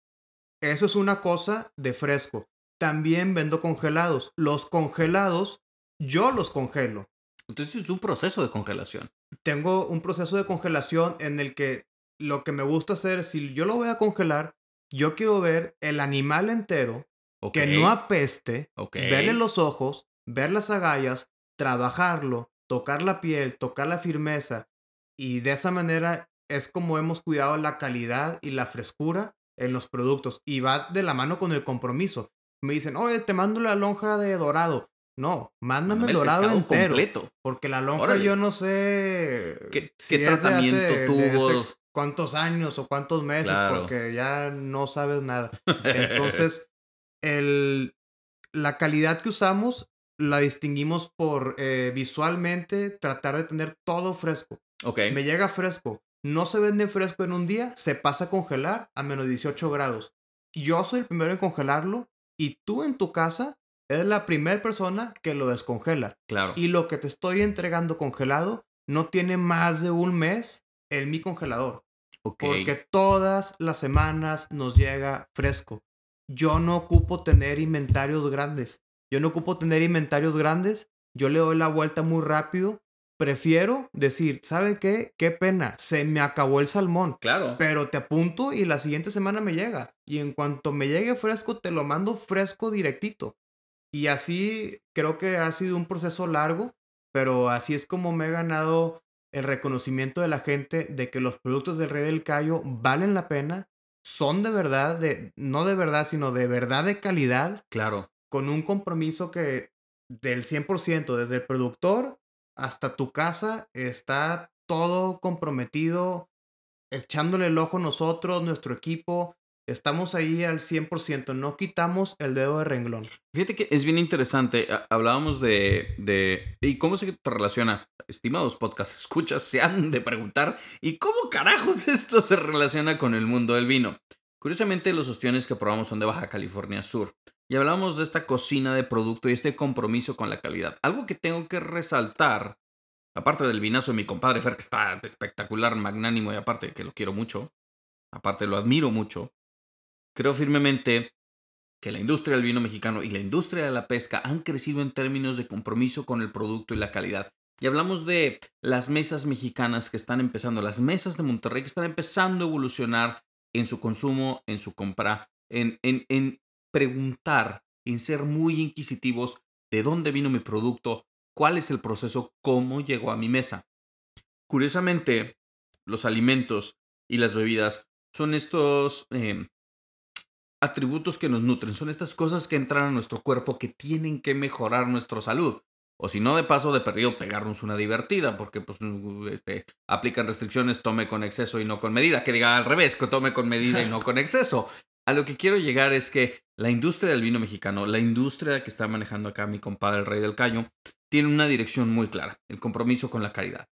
Eso 0.61 0.85
es 0.85 0.95
una 0.95 1.21
cosa 1.21 1.73
de 1.75 1.93
fresco. 1.93 2.47
También 2.79 3.33
vendo 3.33 3.61
congelados. 3.61 4.31
Los 4.35 4.65
congelados, 4.65 5.61
yo 5.99 6.31
los 6.31 6.51
congelo. 6.51 7.09
Entonces 7.47 7.83
es 7.83 7.89
un 7.89 7.99
proceso 7.99 8.43
de 8.43 8.49
congelación. 8.49 9.09
Tengo 9.43 9.87
un 9.87 10.01
proceso 10.01 10.37
de 10.37 10.45
congelación 10.45 11.15
en 11.19 11.39
el 11.39 11.55
que 11.55 11.85
lo 12.19 12.43
que 12.43 12.51
me 12.51 12.63
gusta 12.63 12.93
hacer, 12.93 13.23
si 13.23 13.53
yo 13.53 13.65
lo 13.65 13.75
voy 13.75 13.89
a 13.89 13.97
congelar, 13.97 14.55
yo 14.91 15.15
quiero 15.15 15.41
ver 15.41 15.75
el 15.81 15.99
animal 15.99 16.49
entero, 16.49 17.07
que 17.53 17.65
no 17.65 17.89
apeste, 17.89 18.71
verle 18.93 19.33
los 19.33 19.57
ojos, 19.57 20.07
ver 20.27 20.51
las 20.51 20.69
agallas, 20.69 21.31
trabajarlo, 21.57 22.51
tocar 22.67 23.01
la 23.01 23.19
piel, 23.19 23.57
tocar 23.57 23.87
la 23.87 23.97
firmeza. 23.97 24.69
Y 25.17 25.39
de 25.39 25.53
esa 25.53 25.71
manera 25.71 26.29
es 26.49 26.67
como 26.67 26.97
hemos 26.97 27.21
cuidado 27.21 27.57
la 27.57 27.77
calidad 27.77 28.37
y 28.41 28.51
la 28.51 28.65
frescura 28.65 29.35
en 29.57 29.73
los 29.73 29.87
productos. 29.87 30.41
Y 30.45 30.59
va 30.59 30.87
de 30.91 31.03
la 31.03 31.13
mano 31.13 31.39
con 31.39 31.51
el 31.51 31.63
compromiso. 31.63 32.31
Me 32.63 32.73
dicen, 32.73 32.95
oye, 32.95 33.19
te 33.19 33.33
mando 33.33 33.59
la 33.59 33.75
lonja 33.75 34.17
de 34.17 34.37
dorado. 34.37 34.89
No, 35.17 35.53
mándame 35.61 36.07
el 36.07 36.13
dorado 36.13 36.49
entero. 36.51 36.89
Completo. 36.89 37.29
Porque 37.43 37.69
la 37.69 37.81
lonja 37.81 38.15
yo 38.17 38.35
no 38.35 38.51
sé 38.51 39.57
qué, 39.71 39.93
tratamiento 40.25 41.05
tuvo. 41.05 41.65
cuántos 41.93 42.33
años 42.33 42.79
o 42.79 42.87
cuántos 42.87 43.23
meses, 43.23 43.57
porque 43.69 44.13
ya 44.13 44.49
no 44.49 44.87
sabes 44.87 45.21
nada. 45.21 45.51
Entonces, 45.83 46.69
el, 47.21 47.95
la 48.53 48.77
calidad 48.77 49.21
que 49.21 49.29
usamos 49.29 49.89
la 50.17 50.39
distinguimos 50.39 51.11
por 51.15 51.55
eh, 51.57 51.91
visualmente 51.93 52.89
tratar 52.89 53.37
de 53.37 53.43
tener 53.43 53.75
todo 53.83 54.13
fresco. 54.13 54.59
Me 55.11 55.23
llega 55.23 55.49
fresco. 55.49 56.01
No 56.23 56.45
se 56.45 56.59
vende 56.59 56.87
fresco 56.87 57.23
en 57.23 57.33
un 57.33 57.47
día, 57.47 57.73
se 57.75 57.95
pasa 57.95 58.25
a 58.25 58.29
congelar 58.29 58.91
a 58.95 59.03
menos 59.03 59.27
18 59.27 59.71
grados. 59.71 60.13
Yo 60.53 60.83
soy 60.83 60.99
el 60.99 61.05
primero 61.05 61.31
en 61.31 61.37
congelarlo 61.37 62.09
y 62.37 62.59
tú 62.65 62.83
en 62.83 62.97
tu 62.97 63.11
casa 63.11 63.57
eres 63.89 64.05
la 64.05 64.25
primera 64.25 64.61
persona 64.61 65.13
que 65.21 65.33
lo 65.33 65.47
descongela. 65.47 66.17
Claro. 66.27 66.53
Y 66.55 66.67
lo 66.67 66.87
que 66.87 66.97
te 66.97 67.07
estoy 67.07 67.41
entregando 67.41 67.97
congelado 67.97 68.65
no 68.87 69.07
tiene 69.07 69.37
más 69.37 69.81
de 69.81 69.91
un 69.91 70.13
mes 70.13 70.65
en 70.91 71.09
mi 71.09 71.21
congelador. 71.21 71.83
Porque 72.21 72.85
todas 72.91 73.55
las 73.57 73.77
semanas 73.77 74.47
nos 74.51 74.75
llega 74.75 75.29
fresco. 75.33 75.83
Yo 76.29 76.59
no 76.59 76.75
ocupo 76.75 77.23
tener 77.23 77.59
inventarios 77.59 78.29
grandes. 78.29 78.81
Yo 79.11 79.19
no 79.19 79.29
ocupo 79.29 79.57
tener 79.57 79.81
inventarios 79.81 80.37
grandes, 80.37 80.89
yo 81.13 81.29
le 81.29 81.39
doy 81.39 81.57
la 81.57 81.67
vuelta 81.67 82.01
muy 82.01 82.23
rápido. 82.23 82.81
Prefiero 83.21 83.87
decir, 83.93 84.39
¿sabe 84.41 84.79
qué? 84.79 85.13
Qué 85.15 85.29
pena, 85.29 85.75
se 85.77 86.03
me 86.05 86.21
acabó 86.21 86.59
el 86.59 86.65
salmón. 86.65 87.17
Claro. 87.21 87.55
Pero 87.59 87.89
te 87.89 87.97
apunto 87.97 88.51
y 88.51 88.65
la 88.65 88.79
siguiente 88.79 89.11
semana 89.11 89.41
me 89.41 89.53
llega. 89.53 89.93
Y 90.07 90.17
en 90.17 90.33
cuanto 90.33 90.71
me 90.71 90.87
llegue 90.87 91.15
fresco, 91.15 91.59
te 91.59 91.69
lo 91.69 91.83
mando 91.83 92.15
fresco 92.15 92.71
directito. 92.71 93.37
Y 93.93 94.07
así 94.07 94.81
creo 94.95 95.19
que 95.19 95.37
ha 95.37 95.51
sido 95.51 95.77
un 95.77 95.85
proceso 95.85 96.25
largo, 96.25 96.73
pero 97.13 97.49
así 97.49 97.75
es 97.75 97.85
como 97.85 98.11
me 98.11 98.25
he 98.25 98.31
ganado 98.31 99.03
el 99.31 99.43
reconocimiento 99.43 100.21
de 100.21 100.27
la 100.27 100.39
gente 100.39 100.85
de 100.85 101.11
que 101.11 101.19
los 101.19 101.37
productos 101.37 101.77
del 101.77 101.91
Rey 101.91 102.03
del 102.03 102.23
Cayo 102.23 102.63
valen 102.65 103.13
la 103.13 103.27
pena, 103.27 103.69
son 104.03 104.41
de 104.41 104.49
verdad, 104.49 104.97
de, 104.97 105.31
no 105.35 105.63
de 105.65 105.75
verdad, 105.75 106.07
sino 106.07 106.31
de 106.31 106.47
verdad 106.47 106.85
de 106.85 106.99
calidad. 106.99 107.63
Claro 107.69 108.09
con 108.31 108.47
un 108.47 108.61
compromiso 108.61 109.29
que 109.29 109.71
del 110.09 110.43
100%, 110.43 111.17
desde 111.17 111.35
el 111.35 111.45
productor 111.45 112.20
hasta 112.55 112.95
tu 112.95 113.11
casa, 113.11 113.69
está 113.73 114.51
todo 114.67 115.19
comprometido, 115.19 116.29
echándole 116.91 117.47
el 117.47 117.57
ojo 117.57 117.79
nosotros, 117.79 118.43
nuestro 118.43 118.73
equipo. 118.73 119.35
Estamos 119.67 120.15
ahí 120.15 120.43
al 120.43 120.59
100%, 120.59 121.35
no 121.35 121.55
quitamos 121.55 122.15
el 122.19 122.33
dedo 122.33 122.59
de 122.59 122.65
renglón. 122.65 123.07
Fíjate 123.33 123.55
que 123.55 123.67
es 123.71 123.85
bien 123.85 123.97
interesante. 123.97 124.67
Hablábamos 124.89 125.39
de, 125.39 125.95
de. 125.97 126.57
¿Y 126.61 126.77
cómo 126.77 126.97
se 126.97 127.13
te 127.13 127.29
relaciona? 127.29 127.87
Estimados 128.07 128.55
podcast 128.55 128.97
escuchas, 128.97 129.43
se 129.43 129.61
han 129.61 129.91
de 129.91 130.01
preguntar. 130.01 130.57
¿Y 130.81 130.97
cómo 130.97 131.29
carajos 131.29 131.87
esto 131.87 132.21
se 132.21 132.35
relaciona 132.35 132.97
con 132.97 133.13
el 133.13 133.27
mundo 133.27 133.53
del 133.53 133.67
vino? 133.67 133.97
Curiosamente, 134.39 134.91
los 134.93 135.07
ostiones 135.07 135.45
que 135.45 135.55
probamos 135.55 135.87
son 135.87 135.99
de 135.99 136.07
Baja 136.07 136.27
California 136.27 136.81
Sur 136.81 137.13
y 137.51 137.57
hablamos 137.57 137.97
de 137.97 138.03
esta 138.03 138.25
cocina 138.25 138.73
de 138.73 138.85
producto 138.85 139.27
y 139.27 139.33
este 139.33 139.57
compromiso 139.57 140.15
con 140.15 140.29
la 140.29 140.39
calidad. 140.39 140.79
Algo 140.81 141.05
que 141.05 141.15
tengo 141.15 141.49
que 141.49 141.59
resaltar, 141.59 142.57
aparte 143.13 143.45
del 143.45 143.59
vinazo 143.59 143.91
de 143.91 143.97
mi 143.97 144.05
compadre 144.05 144.41
Fer, 144.41 144.55
que 144.55 144.61
está 144.61 144.97
espectacular, 145.03 145.75
magnánimo 145.75 146.31
y 146.31 146.37
aparte 146.37 146.71
que 146.71 146.85
lo 146.85 146.93
quiero 146.93 147.11
mucho, 147.11 147.51
aparte 148.09 148.47
lo 148.47 148.55
admiro 148.55 148.89
mucho, 148.89 149.33
creo 150.15 150.33
firmemente 150.33 151.11
que 151.81 151.91
la 151.91 151.99
industria 151.99 152.37
del 152.37 152.45
vino 152.45 152.61
mexicano 152.61 153.03
y 153.03 153.09
la 153.09 153.19
industria 153.19 153.65
de 153.65 153.71
la 153.71 153.85
pesca 153.85 154.21
han 154.23 154.39
crecido 154.39 154.81
en 154.81 154.91
términos 154.91 155.35
de 155.35 155.47
compromiso 155.47 156.05
con 156.05 156.21
el 156.21 156.31
producto 156.31 156.73
y 156.73 156.77
la 156.77 156.93
calidad. 156.93 157.33
Y 157.59 157.67
hablamos 157.67 158.05
de 158.05 158.39
las 158.61 158.89
mesas 158.89 159.25
mexicanas 159.25 159.89
que 159.89 159.97
están 159.97 160.21
empezando, 160.21 160.61
las 160.61 160.79
mesas 160.79 161.17
de 161.17 161.23
Monterrey 161.23 161.63
que 161.63 161.67
están 161.67 161.83
empezando 161.83 162.45
a 162.45 162.47
evolucionar 162.47 163.25
en 163.53 163.65
su 163.65 163.81
consumo, 163.81 164.41
en 164.47 164.57
su 164.57 164.73
compra, 164.73 165.29
en, 165.49 165.79
en, 165.83 166.05
en 166.07 166.39
preguntar, 166.71 167.63
en 167.85 167.99
ser 167.99 168.23
muy 168.23 168.61
inquisitivos 168.61 169.41
de 169.71 169.83
dónde 169.83 170.11
vino 170.11 170.29
mi 170.29 170.39
producto, 170.39 171.05
cuál 171.35 171.57
es 171.57 171.71
el 171.71 171.79
proceso, 171.79 172.33
cómo 172.41 172.81
llegó 172.81 173.11
a 173.11 173.17
mi 173.17 173.29
mesa. 173.29 173.65
Curiosamente, 174.47 175.37
los 175.85 176.05
alimentos 176.05 176.77
y 177.09 177.17
las 177.17 177.33
bebidas 177.33 177.87
son 178.13 178.33
estos 178.33 179.07
em, 179.09 179.47
atributos 180.61 181.17
que 181.17 181.29
nos 181.29 181.41
nutren, 181.41 181.73
son 181.73 181.89
estas 181.89 182.13
cosas 182.13 182.47
que 182.47 182.55
entran 182.55 182.89
a 182.89 182.91
nuestro 182.91 183.21
cuerpo 183.21 183.57
que 183.57 183.69
tienen 183.69 184.21
que 184.21 184.33
mejorar 184.35 184.87
nuestra 184.87 185.21
salud. 185.21 185.61
O 186.03 186.09
si 186.09 186.19
no, 186.19 186.35
de 186.35 186.43
paso, 186.43 186.73
de 186.73 186.81
perdido, 186.81 187.19
pegarnos 187.19 187.61
una 187.61 187.77
divertida, 187.77 188.35
porque 188.35 188.59
pues 188.59 188.79
este, 189.31 189.65
aplican 189.87 190.25
restricciones, 190.25 190.81
tome 190.81 191.07
con 191.07 191.23
exceso 191.23 191.59
y 191.59 191.65
no 191.65 191.79
con 191.79 191.93
medida. 191.93 192.23
Que 192.23 192.31
diga 192.31 192.57
al 192.57 192.65
revés, 192.65 192.95
que 192.95 193.05
tome 193.05 193.33
con 193.33 193.47
medida 193.47 193.83
y 193.83 193.87
no 193.87 194.01
con 194.01 194.17
exceso. 194.17 194.71
A 195.05 195.13
lo 195.13 195.25
que 195.25 195.37
quiero 195.37 195.57
llegar 195.57 195.93
es 195.93 196.09
que 196.09 196.43
la 196.57 196.69
industria 196.69 197.11
del 197.11 197.23
vino 197.23 197.39
mexicano, 197.39 197.85
la 197.85 197.99
industria 197.99 198.63
que 198.63 198.69
está 198.69 198.87
manejando 198.87 199.29
acá 199.29 199.47
mi 199.47 199.59
compadre 199.59 199.99
el 199.99 200.05
Rey 200.05 200.21
del 200.21 200.35
Caño, 200.35 200.69
tiene 201.09 201.27
una 201.27 201.47
dirección 201.47 201.89
muy 201.89 202.07
clara, 202.07 202.39
el 202.47 202.59
compromiso 202.59 203.09
con 203.09 203.23
la 203.23 203.33
calidad. 203.33 203.67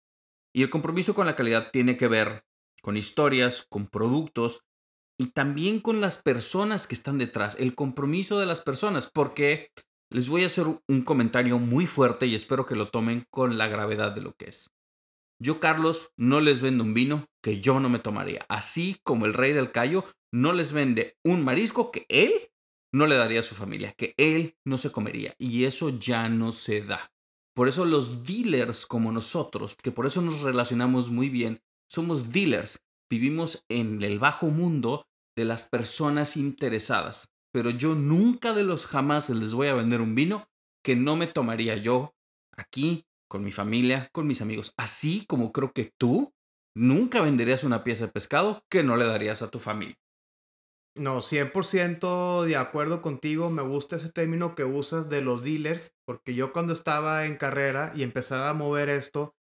Y 0.54 0.62
el 0.62 0.70
compromiso 0.70 1.14
con 1.14 1.26
la 1.26 1.36
calidad 1.36 1.70
tiene 1.70 1.96
que 1.96 2.08
ver 2.08 2.44
con 2.82 2.96
historias, 2.96 3.66
con 3.68 3.86
productos 3.88 4.60
y 5.20 5.32
también 5.32 5.80
con 5.80 6.00
las 6.00 6.22
personas 6.22 6.86
que 6.86 6.94
están 6.94 7.18
detrás, 7.18 7.56
el 7.58 7.74
compromiso 7.74 8.38
de 8.38 8.46
las 8.46 8.62
personas, 8.62 9.10
porque 9.12 9.70
les 10.10 10.28
voy 10.28 10.44
a 10.44 10.46
hacer 10.46 10.64
un 10.88 11.02
comentario 11.02 11.58
muy 11.58 11.86
fuerte 11.86 12.26
y 12.26 12.34
espero 12.34 12.64
que 12.64 12.76
lo 12.76 12.88
tomen 12.88 13.26
con 13.30 13.58
la 13.58 13.68
gravedad 13.68 14.12
de 14.12 14.22
lo 14.22 14.34
que 14.34 14.46
es. 14.46 14.70
Yo, 15.40 15.60
Carlos, 15.60 16.10
no 16.16 16.40
les 16.40 16.60
vendo 16.60 16.82
un 16.82 16.94
vino 16.94 17.26
que 17.42 17.60
yo 17.60 17.78
no 17.78 17.88
me 17.88 17.98
tomaría, 17.98 18.44
así 18.48 18.96
como 19.04 19.26
el 19.26 19.34
rey 19.34 19.52
del 19.52 19.70
Cayo 19.70 20.04
no 20.32 20.52
les 20.52 20.72
vende 20.72 21.16
un 21.24 21.44
marisco 21.44 21.90
que 21.90 22.06
él 22.08 22.32
no 22.92 23.06
le 23.06 23.16
daría 23.16 23.40
a 23.40 23.44
su 23.44 23.54
familia, 23.54 23.92
que 23.92 24.14
él 24.16 24.56
no 24.64 24.78
se 24.78 24.92
comería. 24.92 25.34
Y 25.38 25.64
eso 25.64 25.90
ya 25.98 26.28
no 26.28 26.52
se 26.52 26.82
da. 26.82 27.12
Por 27.54 27.68
eso 27.68 27.84
los 27.84 28.24
dealers 28.24 28.86
como 28.86 29.12
nosotros, 29.12 29.76
que 29.82 29.90
por 29.90 30.06
eso 30.06 30.22
nos 30.22 30.42
relacionamos 30.42 31.10
muy 31.10 31.28
bien, 31.28 31.60
somos 31.88 32.32
dealers. 32.32 32.78
Vivimos 33.10 33.64
en 33.68 34.02
el 34.02 34.18
bajo 34.18 34.48
mundo 34.48 35.06
de 35.36 35.44
las 35.44 35.68
personas 35.68 36.36
interesadas. 36.36 37.28
Pero 37.52 37.70
yo 37.70 37.94
nunca 37.94 38.52
de 38.52 38.64
los 38.64 38.86
jamás 38.86 39.30
les 39.30 39.54
voy 39.54 39.68
a 39.68 39.74
vender 39.74 40.00
un 40.00 40.14
vino 40.14 40.48
que 40.84 40.94
no 40.96 41.16
me 41.16 41.26
tomaría 41.26 41.76
yo 41.76 42.14
aquí, 42.56 43.06
con 43.28 43.44
mi 43.44 43.52
familia, 43.52 44.08
con 44.12 44.26
mis 44.26 44.42
amigos. 44.42 44.72
Así 44.76 45.24
como 45.26 45.52
creo 45.52 45.72
que 45.72 45.92
tú 45.98 46.32
nunca 46.74 47.20
venderías 47.22 47.64
una 47.64 47.84
pieza 47.84 48.06
de 48.06 48.12
pescado 48.12 48.64
que 48.70 48.82
no 48.82 48.96
le 48.96 49.04
darías 49.06 49.42
a 49.42 49.50
tu 49.50 49.58
familia. 49.58 49.96
No, 50.98 51.22
100% 51.22 52.44
de 52.44 52.56
acuerdo 52.56 53.02
contigo. 53.02 53.50
Me 53.50 53.62
gusta 53.62 53.96
ese 53.96 54.11
término 54.11 54.54
que 54.54 54.64
usas 54.64 55.08
de 55.08 55.22
los 55.22 55.42
dealers, 55.42 55.96
porque 56.04 56.34
yo 56.34 56.52
cuando 56.52 56.72
estaba 56.72 57.26
en 57.26 57.37
carrera 57.37 57.92
y 57.94 58.02
empezaba 58.02 58.48
a 58.50 58.54
mover 58.54 58.88
esto, 58.88 59.34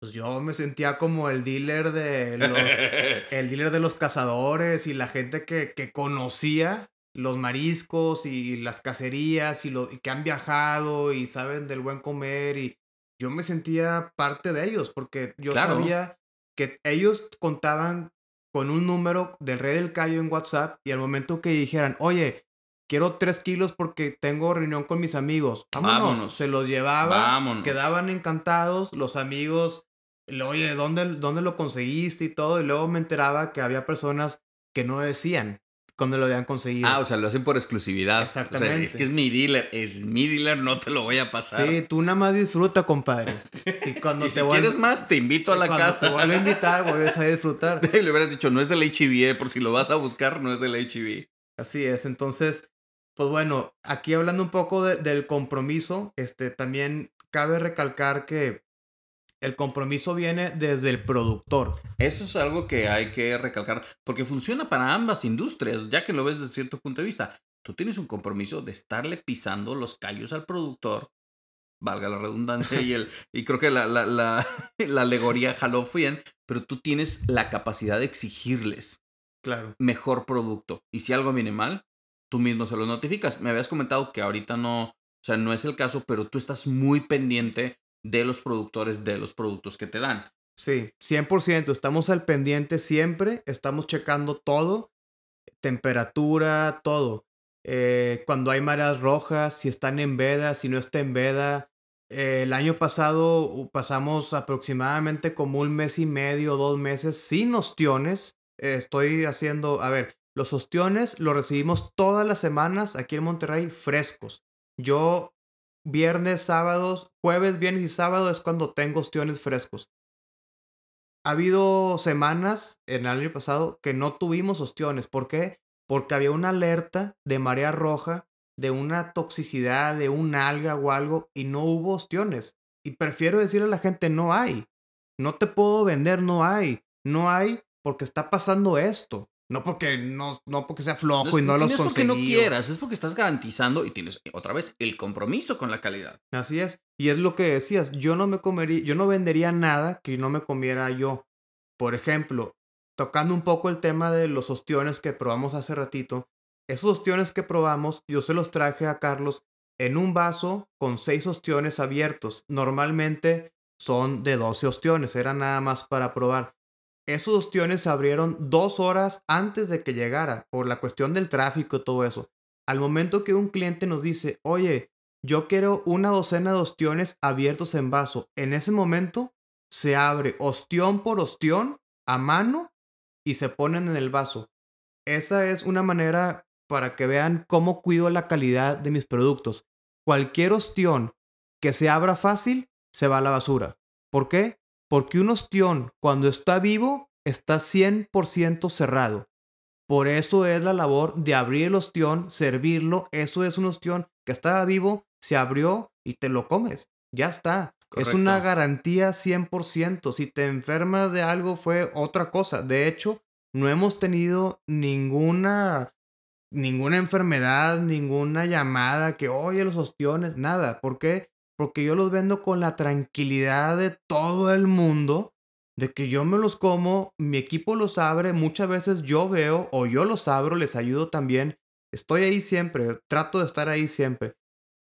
pues 0.00 0.12
yo 0.12 0.40
me 0.40 0.54
sentía 0.54 0.98
como 0.98 1.30
el 1.30 1.42
dealer 1.44 1.92
de 1.92 2.38
los, 2.38 2.50
el 3.32 3.48
dealer 3.48 3.70
de 3.70 3.80
los 3.80 3.94
cazadores 3.94 4.86
y 4.86 4.94
la 4.94 5.08
gente 5.08 5.44
que, 5.44 5.72
que 5.74 5.90
conocía 5.92 6.90
los 7.16 7.36
mariscos 7.36 8.26
y 8.26 8.58
las 8.58 8.80
cacerías 8.80 9.64
y, 9.64 9.70
lo, 9.70 9.90
y 9.90 9.98
que 9.98 10.10
han 10.10 10.22
viajado 10.24 11.12
y 11.12 11.26
saben 11.26 11.66
del 11.66 11.80
buen 11.80 11.98
comer 12.00 12.56
y 12.58 12.76
yo 13.20 13.30
me 13.30 13.42
sentía 13.42 14.12
parte 14.16 14.52
de 14.52 14.64
ellos 14.64 14.92
porque 14.94 15.34
yo 15.38 15.52
Claro. 15.52 15.74
sabía 15.76 16.16
que 16.56 16.78
ellos 16.84 17.28
contaban 17.40 18.10
con 18.58 18.70
un 18.70 18.88
número 18.88 19.36
del 19.38 19.60
Rey 19.60 19.76
del 19.76 19.92
Cayo 19.92 20.18
en 20.20 20.32
WhatsApp 20.32 20.80
y 20.84 20.90
al 20.90 20.98
momento 20.98 21.40
que 21.40 21.50
dijeran, 21.50 21.94
oye, 22.00 22.44
quiero 22.90 23.12
tres 23.12 23.38
kilos 23.38 23.70
porque 23.70 24.18
tengo 24.20 24.52
reunión 24.52 24.82
con 24.82 24.98
mis 25.00 25.14
amigos, 25.14 25.68
vámonos, 25.72 26.02
Vámonos. 26.02 26.32
se 26.34 26.48
los 26.48 26.66
llevaba, 26.66 27.18
Vámonos. 27.18 27.62
quedaban 27.62 28.10
encantados, 28.10 28.92
los 28.92 29.14
amigos, 29.14 29.84
oye, 30.44 30.74
¿dónde, 30.74 31.04
¿dónde 31.04 31.40
lo 31.40 31.54
conseguiste 31.54 32.24
y 32.24 32.34
todo? 32.34 32.60
Y 32.60 32.64
luego 32.64 32.88
me 32.88 32.98
enteraba 32.98 33.52
que 33.52 33.60
había 33.60 33.86
personas 33.86 34.42
que 34.74 34.82
no 34.82 34.98
decían 34.98 35.60
cuando 35.98 36.16
lo 36.16 36.26
habían 36.26 36.44
conseguido. 36.44 36.88
Ah, 36.88 37.00
o 37.00 37.04
sea, 37.04 37.16
lo 37.16 37.26
hacen 37.26 37.42
por 37.44 37.56
exclusividad. 37.56 38.22
O 38.22 38.28
sea, 38.28 38.42
Exactamente. 38.42 38.84
es 38.84 38.92
que 38.92 39.02
es 39.02 39.10
mi 39.10 39.28
dealer, 39.30 39.68
es 39.72 40.00
mi 40.04 40.28
dealer, 40.28 40.56
no 40.58 40.78
te 40.78 40.90
lo 40.90 41.02
voy 41.02 41.18
a 41.18 41.24
pasar. 41.24 41.68
Sí, 41.68 41.82
tú 41.82 42.00
nada 42.02 42.14
más 42.14 42.34
disfruta, 42.34 42.84
compadre. 42.84 43.40
Y 43.84 43.94
cuando 43.94 44.24
y 44.26 44.28
te 44.28 44.36
si 44.36 44.40
vuelve- 44.40 44.60
quieres 44.60 44.78
más, 44.78 45.08
te 45.08 45.16
invito 45.16 45.52
a 45.52 45.56
la 45.56 45.66
cuando 45.66 45.86
casa. 45.86 46.00
te 46.00 46.08
vuelve 46.10 46.34
a 46.34 46.38
invitar, 46.38 46.84
vuelves 46.84 47.16
a 47.18 47.24
disfrutar. 47.24 47.80
Le 47.92 48.10
hubieras 48.10 48.30
dicho, 48.30 48.48
no 48.48 48.60
es 48.60 48.68
del 48.68 48.82
HIV, 48.84 49.36
por 49.36 49.50
si 49.50 49.58
lo 49.58 49.72
vas 49.72 49.90
a 49.90 49.96
buscar, 49.96 50.40
no 50.40 50.52
es 50.54 50.60
del 50.60 50.76
HIV. 50.76 51.28
Así 51.58 51.84
es, 51.84 52.04
entonces, 52.06 52.70
pues 53.16 53.28
bueno, 53.28 53.74
aquí 53.82 54.14
hablando 54.14 54.44
un 54.44 54.50
poco 54.50 54.84
de- 54.84 54.94
del 54.96 55.26
compromiso, 55.26 56.12
este, 56.16 56.50
también 56.50 57.10
cabe 57.30 57.58
recalcar 57.58 58.24
que 58.24 58.62
el 59.40 59.56
compromiso 59.56 60.14
viene 60.14 60.50
desde 60.50 60.90
el 60.90 61.04
productor. 61.04 61.80
Eso 61.98 62.24
es 62.24 62.36
algo 62.36 62.66
que 62.66 62.88
hay 62.88 63.12
que 63.12 63.36
recalcar, 63.38 63.84
porque 64.04 64.24
funciona 64.24 64.68
para 64.68 64.94
ambas 64.94 65.24
industrias, 65.24 65.88
ya 65.90 66.04
que 66.04 66.12
lo 66.12 66.24
ves 66.24 66.38
desde 66.38 66.54
cierto 66.54 66.78
punto 66.78 67.00
de 67.00 67.06
vista. 67.06 67.38
Tú 67.64 67.74
tienes 67.74 67.98
un 67.98 68.06
compromiso 68.06 68.62
de 68.62 68.72
estarle 68.72 69.16
pisando 69.18 69.74
los 69.74 69.98
callos 69.98 70.32
al 70.32 70.44
productor, 70.46 71.10
valga 71.80 72.08
la 72.08 72.18
redundancia, 72.18 72.80
y, 72.80 72.92
el, 72.94 73.08
y 73.32 73.44
creo 73.44 73.58
que 73.58 73.70
la, 73.70 73.86
la, 73.86 74.06
la, 74.06 74.46
la 74.78 75.02
alegoría 75.02 75.54
jaló 75.54 75.88
bien, 75.92 76.22
pero 76.46 76.64
tú 76.64 76.80
tienes 76.80 77.28
la 77.28 77.50
capacidad 77.50 77.98
de 77.98 78.04
exigirles 78.06 79.00
Claro. 79.44 79.74
mejor 79.78 80.26
producto. 80.26 80.82
Y 80.92 81.00
si 81.00 81.12
algo 81.12 81.32
viene 81.32 81.52
mal, 81.52 81.84
tú 82.30 82.38
mismo 82.38 82.66
se 82.66 82.76
lo 82.76 82.86
notificas. 82.86 83.40
Me 83.40 83.50
habías 83.50 83.68
comentado 83.68 84.12
que 84.12 84.20
ahorita 84.20 84.56
no, 84.56 84.84
o 84.84 85.24
sea, 85.24 85.36
no 85.36 85.52
es 85.52 85.64
el 85.64 85.76
caso, 85.76 86.02
pero 86.06 86.26
tú 86.26 86.38
estás 86.38 86.66
muy 86.66 87.00
pendiente 87.00 87.78
de 88.10 88.24
los 88.24 88.40
productores 88.40 89.04
de 89.04 89.18
los 89.18 89.34
productos 89.34 89.76
que 89.76 89.86
te 89.86 89.98
dan. 89.98 90.24
Sí, 90.56 90.92
100%. 91.00 91.70
Estamos 91.70 92.10
al 92.10 92.24
pendiente 92.24 92.78
siempre, 92.78 93.42
estamos 93.46 93.86
checando 93.86 94.36
todo, 94.36 94.90
temperatura, 95.60 96.80
todo. 96.82 97.26
Eh, 97.64 98.24
cuando 98.26 98.50
hay 98.50 98.60
mareas 98.60 99.00
rojas, 99.00 99.54
si 99.54 99.68
están 99.68 99.98
en 99.98 100.16
veda, 100.16 100.54
si 100.54 100.68
no 100.68 100.78
está 100.78 101.00
en 101.00 101.12
veda. 101.12 101.70
Eh, 102.10 102.42
el 102.44 102.54
año 102.54 102.78
pasado 102.78 103.68
pasamos 103.72 104.32
aproximadamente 104.32 105.34
como 105.34 105.60
un 105.60 105.76
mes 105.76 105.98
y 105.98 106.06
medio, 106.06 106.56
dos 106.56 106.78
meses 106.78 107.18
sin 107.18 107.54
ostiones. 107.54 108.36
Estoy 108.58 109.26
haciendo, 109.26 109.82
a 109.82 109.90
ver, 109.90 110.16
los 110.34 110.52
ostiones 110.52 111.20
los 111.20 111.34
recibimos 111.34 111.94
todas 111.94 112.26
las 112.26 112.38
semanas 112.38 112.96
aquí 112.96 113.16
en 113.16 113.24
Monterrey 113.24 113.70
frescos. 113.70 114.44
Yo 114.76 115.34
viernes, 115.90 116.42
sábados, 116.42 117.10
jueves, 117.22 117.58
viernes 117.58 117.82
y 117.82 117.88
sábado 117.88 118.30
es 118.30 118.40
cuando 118.40 118.74
tengo 118.74 119.00
ostiones 119.00 119.40
frescos. 119.40 119.90
Ha 121.24 121.30
habido 121.30 121.98
semanas 121.98 122.80
en 122.86 123.02
el 123.02 123.06
año 123.06 123.32
pasado 123.32 123.80
que 123.82 123.94
no 123.94 124.14
tuvimos 124.16 124.60
ostiones. 124.60 125.08
¿Por 125.08 125.28
qué? 125.28 125.60
Porque 125.88 126.14
había 126.14 126.30
una 126.30 126.50
alerta 126.50 127.16
de 127.24 127.38
marea 127.38 127.72
roja, 127.72 128.26
de 128.58 128.70
una 128.70 129.12
toxicidad, 129.12 129.96
de 129.96 130.08
un 130.08 130.34
alga 130.34 130.76
o 130.76 130.90
algo, 130.90 131.30
y 131.34 131.44
no 131.44 131.64
hubo 131.64 131.94
ostiones. 131.94 132.56
Y 132.84 132.92
prefiero 132.92 133.38
decirle 133.38 133.66
a 133.66 133.70
la 133.70 133.78
gente, 133.78 134.10
no 134.10 134.34
hay. 134.34 134.66
No 135.18 135.36
te 135.36 135.46
puedo 135.46 135.84
vender, 135.84 136.22
no 136.22 136.44
hay. 136.44 136.84
No 137.04 137.30
hay 137.30 137.60
porque 137.82 138.04
está 138.04 138.30
pasando 138.30 138.78
esto. 138.78 139.30
No 139.50 139.64
porque 139.64 139.96
no, 139.96 140.40
no 140.46 140.66
porque 140.66 140.82
sea 140.82 140.94
flojo 140.94 141.38
y 141.38 141.42
no 141.42 141.56
los 141.56 141.70
es 141.70 141.80
porque 141.80 142.04
no 142.04 142.14
conseguí. 142.14 142.34
quieras, 142.34 142.68
es 142.68 142.76
porque 142.76 142.94
estás 142.94 143.14
garantizando 143.14 143.86
y 143.86 143.90
tienes 143.90 144.20
otra 144.32 144.52
vez 144.52 144.74
el 144.78 144.96
compromiso 144.96 145.56
con 145.56 145.70
la 145.70 145.80
calidad. 145.80 146.20
Así 146.32 146.60
es. 146.60 146.80
Y 146.98 147.08
es 147.08 147.16
lo 147.16 147.34
que 147.34 147.44
decías, 147.44 147.90
yo 147.92 148.14
no 148.14 148.26
me 148.26 148.40
comería, 148.40 148.80
yo 148.80 148.94
no 148.94 149.06
vendería 149.06 149.50
nada 149.50 150.00
que 150.02 150.18
no 150.18 150.28
me 150.28 150.42
comiera 150.42 150.90
yo. 150.90 151.24
Por 151.78 151.94
ejemplo, 151.94 152.56
tocando 152.98 153.32
un 153.32 153.42
poco 153.42 153.70
el 153.70 153.78
tema 153.78 154.10
de 154.10 154.28
los 154.28 154.50
ostiones 154.50 155.00
que 155.00 155.14
probamos 155.14 155.54
hace 155.54 155.74
ratito, 155.74 156.28
esos 156.68 156.98
ostiones 156.98 157.32
que 157.32 157.42
probamos, 157.42 158.02
yo 158.06 158.20
se 158.20 158.34
los 158.34 158.50
traje 158.50 158.86
a 158.86 158.98
Carlos 158.98 159.44
en 159.78 159.96
un 159.96 160.12
vaso 160.12 160.68
con 160.78 160.98
seis 160.98 161.26
ostiones 161.26 161.80
abiertos. 161.80 162.44
Normalmente 162.48 163.52
son 163.80 164.22
de 164.24 164.36
12 164.36 164.66
ostiones, 164.66 165.16
era 165.16 165.32
nada 165.32 165.60
más 165.60 165.84
para 165.84 166.12
probar. 166.12 166.57
Esos 167.08 167.46
ostiones 167.46 167.80
se 167.80 167.88
abrieron 167.88 168.36
dos 168.50 168.78
horas 168.78 169.24
antes 169.26 169.70
de 169.70 169.82
que 169.82 169.94
llegara, 169.94 170.46
por 170.50 170.66
la 170.66 170.78
cuestión 170.78 171.14
del 171.14 171.30
tráfico 171.30 171.76
y 171.76 171.84
todo 171.84 172.04
eso. 172.04 172.30
Al 172.68 172.80
momento 172.80 173.24
que 173.24 173.32
un 173.32 173.48
cliente 173.48 173.86
nos 173.86 174.02
dice, 174.02 174.40
oye, 174.42 174.92
yo 175.24 175.48
quiero 175.48 175.82
una 175.86 176.10
docena 176.10 176.52
de 176.52 176.58
ostiones 176.58 177.16
abiertos 177.22 177.74
en 177.74 177.90
vaso. 177.90 178.28
En 178.36 178.52
ese 178.52 178.72
momento 178.72 179.32
se 179.72 179.96
abre 179.96 180.36
ostión 180.38 181.02
por 181.02 181.18
ostión 181.18 181.78
a 182.06 182.18
mano 182.18 182.74
y 183.26 183.34
se 183.34 183.48
ponen 183.48 183.88
en 183.88 183.96
el 183.96 184.10
vaso. 184.10 184.50
Esa 185.06 185.48
es 185.48 185.62
una 185.62 185.82
manera 185.82 186.46
para 186.68 186.94
que 186.94 187.06
vean 187.06 187.46
cómo 187.48 187.80
cuido 187.80 188.10
la 188.10 188.28
calidad 188.28 188.76
de 188.76 188.90
mis 188.90 189.06
productos. 189.06 189.66
Cualquier 190.06 190.52
ostión 190.52 191.14
que 191.62 191.72
se 191.72 191.88
abra 191.88 192.16
fácil 192.16 192.68
se 192.92 193.08
va 193.08 193.16
a 193.16 193.22
la 193.22 193.30
basura. 193.30 193.78
¿Por 194.10 194.28
qué? 194.28 194.57
Porque 194.88 195.20
un 195.20 195.30
ostión 195.30 195.90
cuando 196.00 196.28
está 196.28 196.58
vivo 196.58 197.08
está 197.26 197.56
100% 197.56 198.70
cerrado. 198.70 199.26
Por 199.88 200.06
eso 200.06 200.46
es 200.46 200.62
la 200.62 200.72
labor 200.72 201.14
de 201.16 201.34
abrir 201.34 201.66
el 201.66 201.74
ostión, 201.74 202.30
servirlo. 202.30 203.08
Eso 203.10 203.44
es 203.44 203.56
un 203.58 203.66
ostión 203.66 204.06
que 204.26 204.32
estaba 204.32 204.64
vivo, 204.64 205.04
se 205.22 205.36
abrió 205.36 205.90
y 206.06 206.14
te 206.14 206.28
lo 206.28 206.48
comes. 206.48 206.88
Ya 207.14 207.28
está. 207.28 207.74
Es 207.96 208.12
una 208.12 208.40
garantía 208.40 209.10
100%. 209.10 210.12
Si 210.12 210.26
te 210.26 210.46
enfermas 210.46 211.12
de 211.12 211.22
algo 211.22 211.56
fue 211.56 211.90
otra 211.94 212.30
cosa. 212.30 212.62
De 212.62 212.86
hecho, 212.86 213.22
no 213.54 213.68
hemos 213.68 213.98
tenido 213.98 214.60
ninguna 214.68 215.94
ninguna 216.52 216.96
enfermedad, 216.96 217.80
ninguna 217.80 218.46
llamada 218.46 219.16
que, 219.16 219.28
oye, 219.28 219.64
los 219.64 219.76
ostiones, 219.76 220.36
nada. 220.36 220.80
¿Por 220.80 220.98
qué? 220.98 221.30
Porque 221.58 221.84
yo 221.84 221.96
los 221.96 222.12
vendo 222.12 222.40
con 222.40 222.60
la 222.60 222.76
tranquilidad 222.76 223.76
de 223.76 223.98
todo 224.08 224.54
el 224.54 224.68
mundo, 224.68 225.34
de 225.76 225.92
que 225.92 226.08
yo 226.08 226.24
me 226.24 226.38
los 226.38 226.54
como, 226.56 227.14
mi 227.18 227.36
equipo 227.36 227.74
los 227.74 227.98
abre, 227.98 228.32
muchas 228.32 228.68
veces 228.68 229.02
yo 229.02 229.28
veo 229.28 229.68
o 229.72 229.86
yo 229.86 230.04
los 230.04 230.28
abro, 230.28 230.54
les 230.54 230.76
ayudo 230.76 231.08
también. 231.08 231.58
Estoy 231.92 232.22
ahí 232.22 232.40
siempre, 232.40 233.00
trato 233.08 233.40
de 233.40 233.46
estar 233.46 233.68
ahí 233.68 233.88
siempre. 233.88 234.34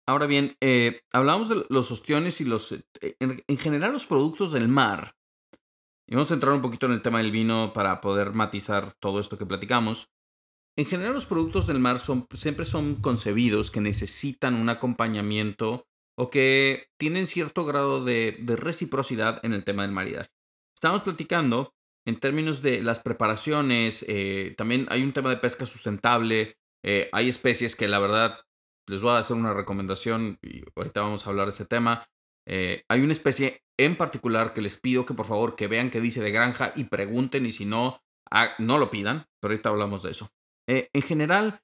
Ahora 0.09 0.27
bien, 0.27 0.57
eh, 0.63 1.03
hablamos 1.13 1.51
de 1.51 1.65
los 1.69 1.91
ostiones 1.91 2.41
y 2.41 2.45
los, 2.45 2.73
eh, 2.73 2.85
en, 3.21 3.45
en 3.47 3.59
general 3.59 3.93
los 3.93 4.07
productos 4.07 4.51
del 4.53 4.69
mar. 4.69 5.15
Y 6.09 6.15
vamos 6.15 6.31
a 6.31 6.35
entrar 6.35 6.55
un 6.55 6.63
poquito 6.63 6.87
en 6.87 6.93
el 6.93 7.03
tema 7.03 7.19
del 7.19 7.31
vino 7.31 7.73
para 7.75 8.01
poder 8.01 8.33
matizar 8.33 8.95
todo 8.99 9.21
esto 9.21 9.37
que 9.37 9.47
platicamos. 9.47 10.11
En 10.77 10.87
general 10.87 11.13
los 11.13 11.27
productos 11.27 11.67
del 11.67 11.79
mar 11.79 11.99
siempre 12.01 12.65
son 12.65 12.97
concebidos 12.97 13.71
que 13.71 13.83
necesitan 13.83 14.55
un 14.55 14.71
acompañamiento 14.71 15.87
o 16.17 16.31
que 16.31 16.89
tienen 16.99 17.27
cierto 17.27 17.65
grado 17.65 18.05
de, 18.05 18.37
reciprocidad 18.47 19.41
en 19.45 19.53
el 19.53 19.65
tema 19.65 19.83
del 19.83 19.93
maridaje. 19.93 20.31
Estamos 20.75 21.03
platicando 21.03 21.75
en 22.07 22.19
términos 22.19 22.63
de 22.63 22.83
las 22.83 23.01
preparaciones, 23.01 24.05
eh, 24.09 24.55
también 24.57 24.87
hay 24.91 25.03
un 25.03 25.13
tema 25.13 25.31
de 25.31 25.37
pesca 25.37 25.67
sustentable, 25.67 26.57
eh, 26.85 27.09
hay 27.13 27.29
especies 27.29 27.77
que 27.77 27.87
la 27.87 28.01
verdad 28.01 28.41
les 28.89 29.01
voy 29.01 29.13
a 29.13 29.19
hacer 29.19 29.37
una 29.37 29.55
recomendación 29.55 30.39
y 30.43 30.63
ahorita 30.75 31.03
vamos 31.03 31.27
a 31.27 31.31
hablar 31.31 31.47
de 31.47 31.51
ese 31.51 31.67
tema. 31.67 32.09
Eh, 32.47 32.83
hay 32.89 33.03
una 33.03 33.13
especie 33.13 33.63
en 33.79 33.97
particular 33.97 34.53
que 34.53 34.63
les 34.63 34.81
pido 34.81 35.07
que 35.07 35.15
por 35.15 35.27
favor 35.27 35.55
que 35.55 35.69
vean 35.69 35.91
que 35.91 36.01
dice 36.01 36.21
de 36.21 36.33
granja 36.33 36.73
y 36.75 36.85
pregunten 36.85 37.47
y 37.47 37.53
si 37.53 37.65
no, 37.65 38.01
ah, 38.31 38.51
no 38.59 38.79
lo 38.79 38.91
pidan, 38.91 39.27
pero 39.41 39.53
ahorita 39.53 39.69
hablamos 39.69 40.03
de 40.03 40.11
eso. 40.11 40.31
En 40.67 41.03
general, 41.03 41.61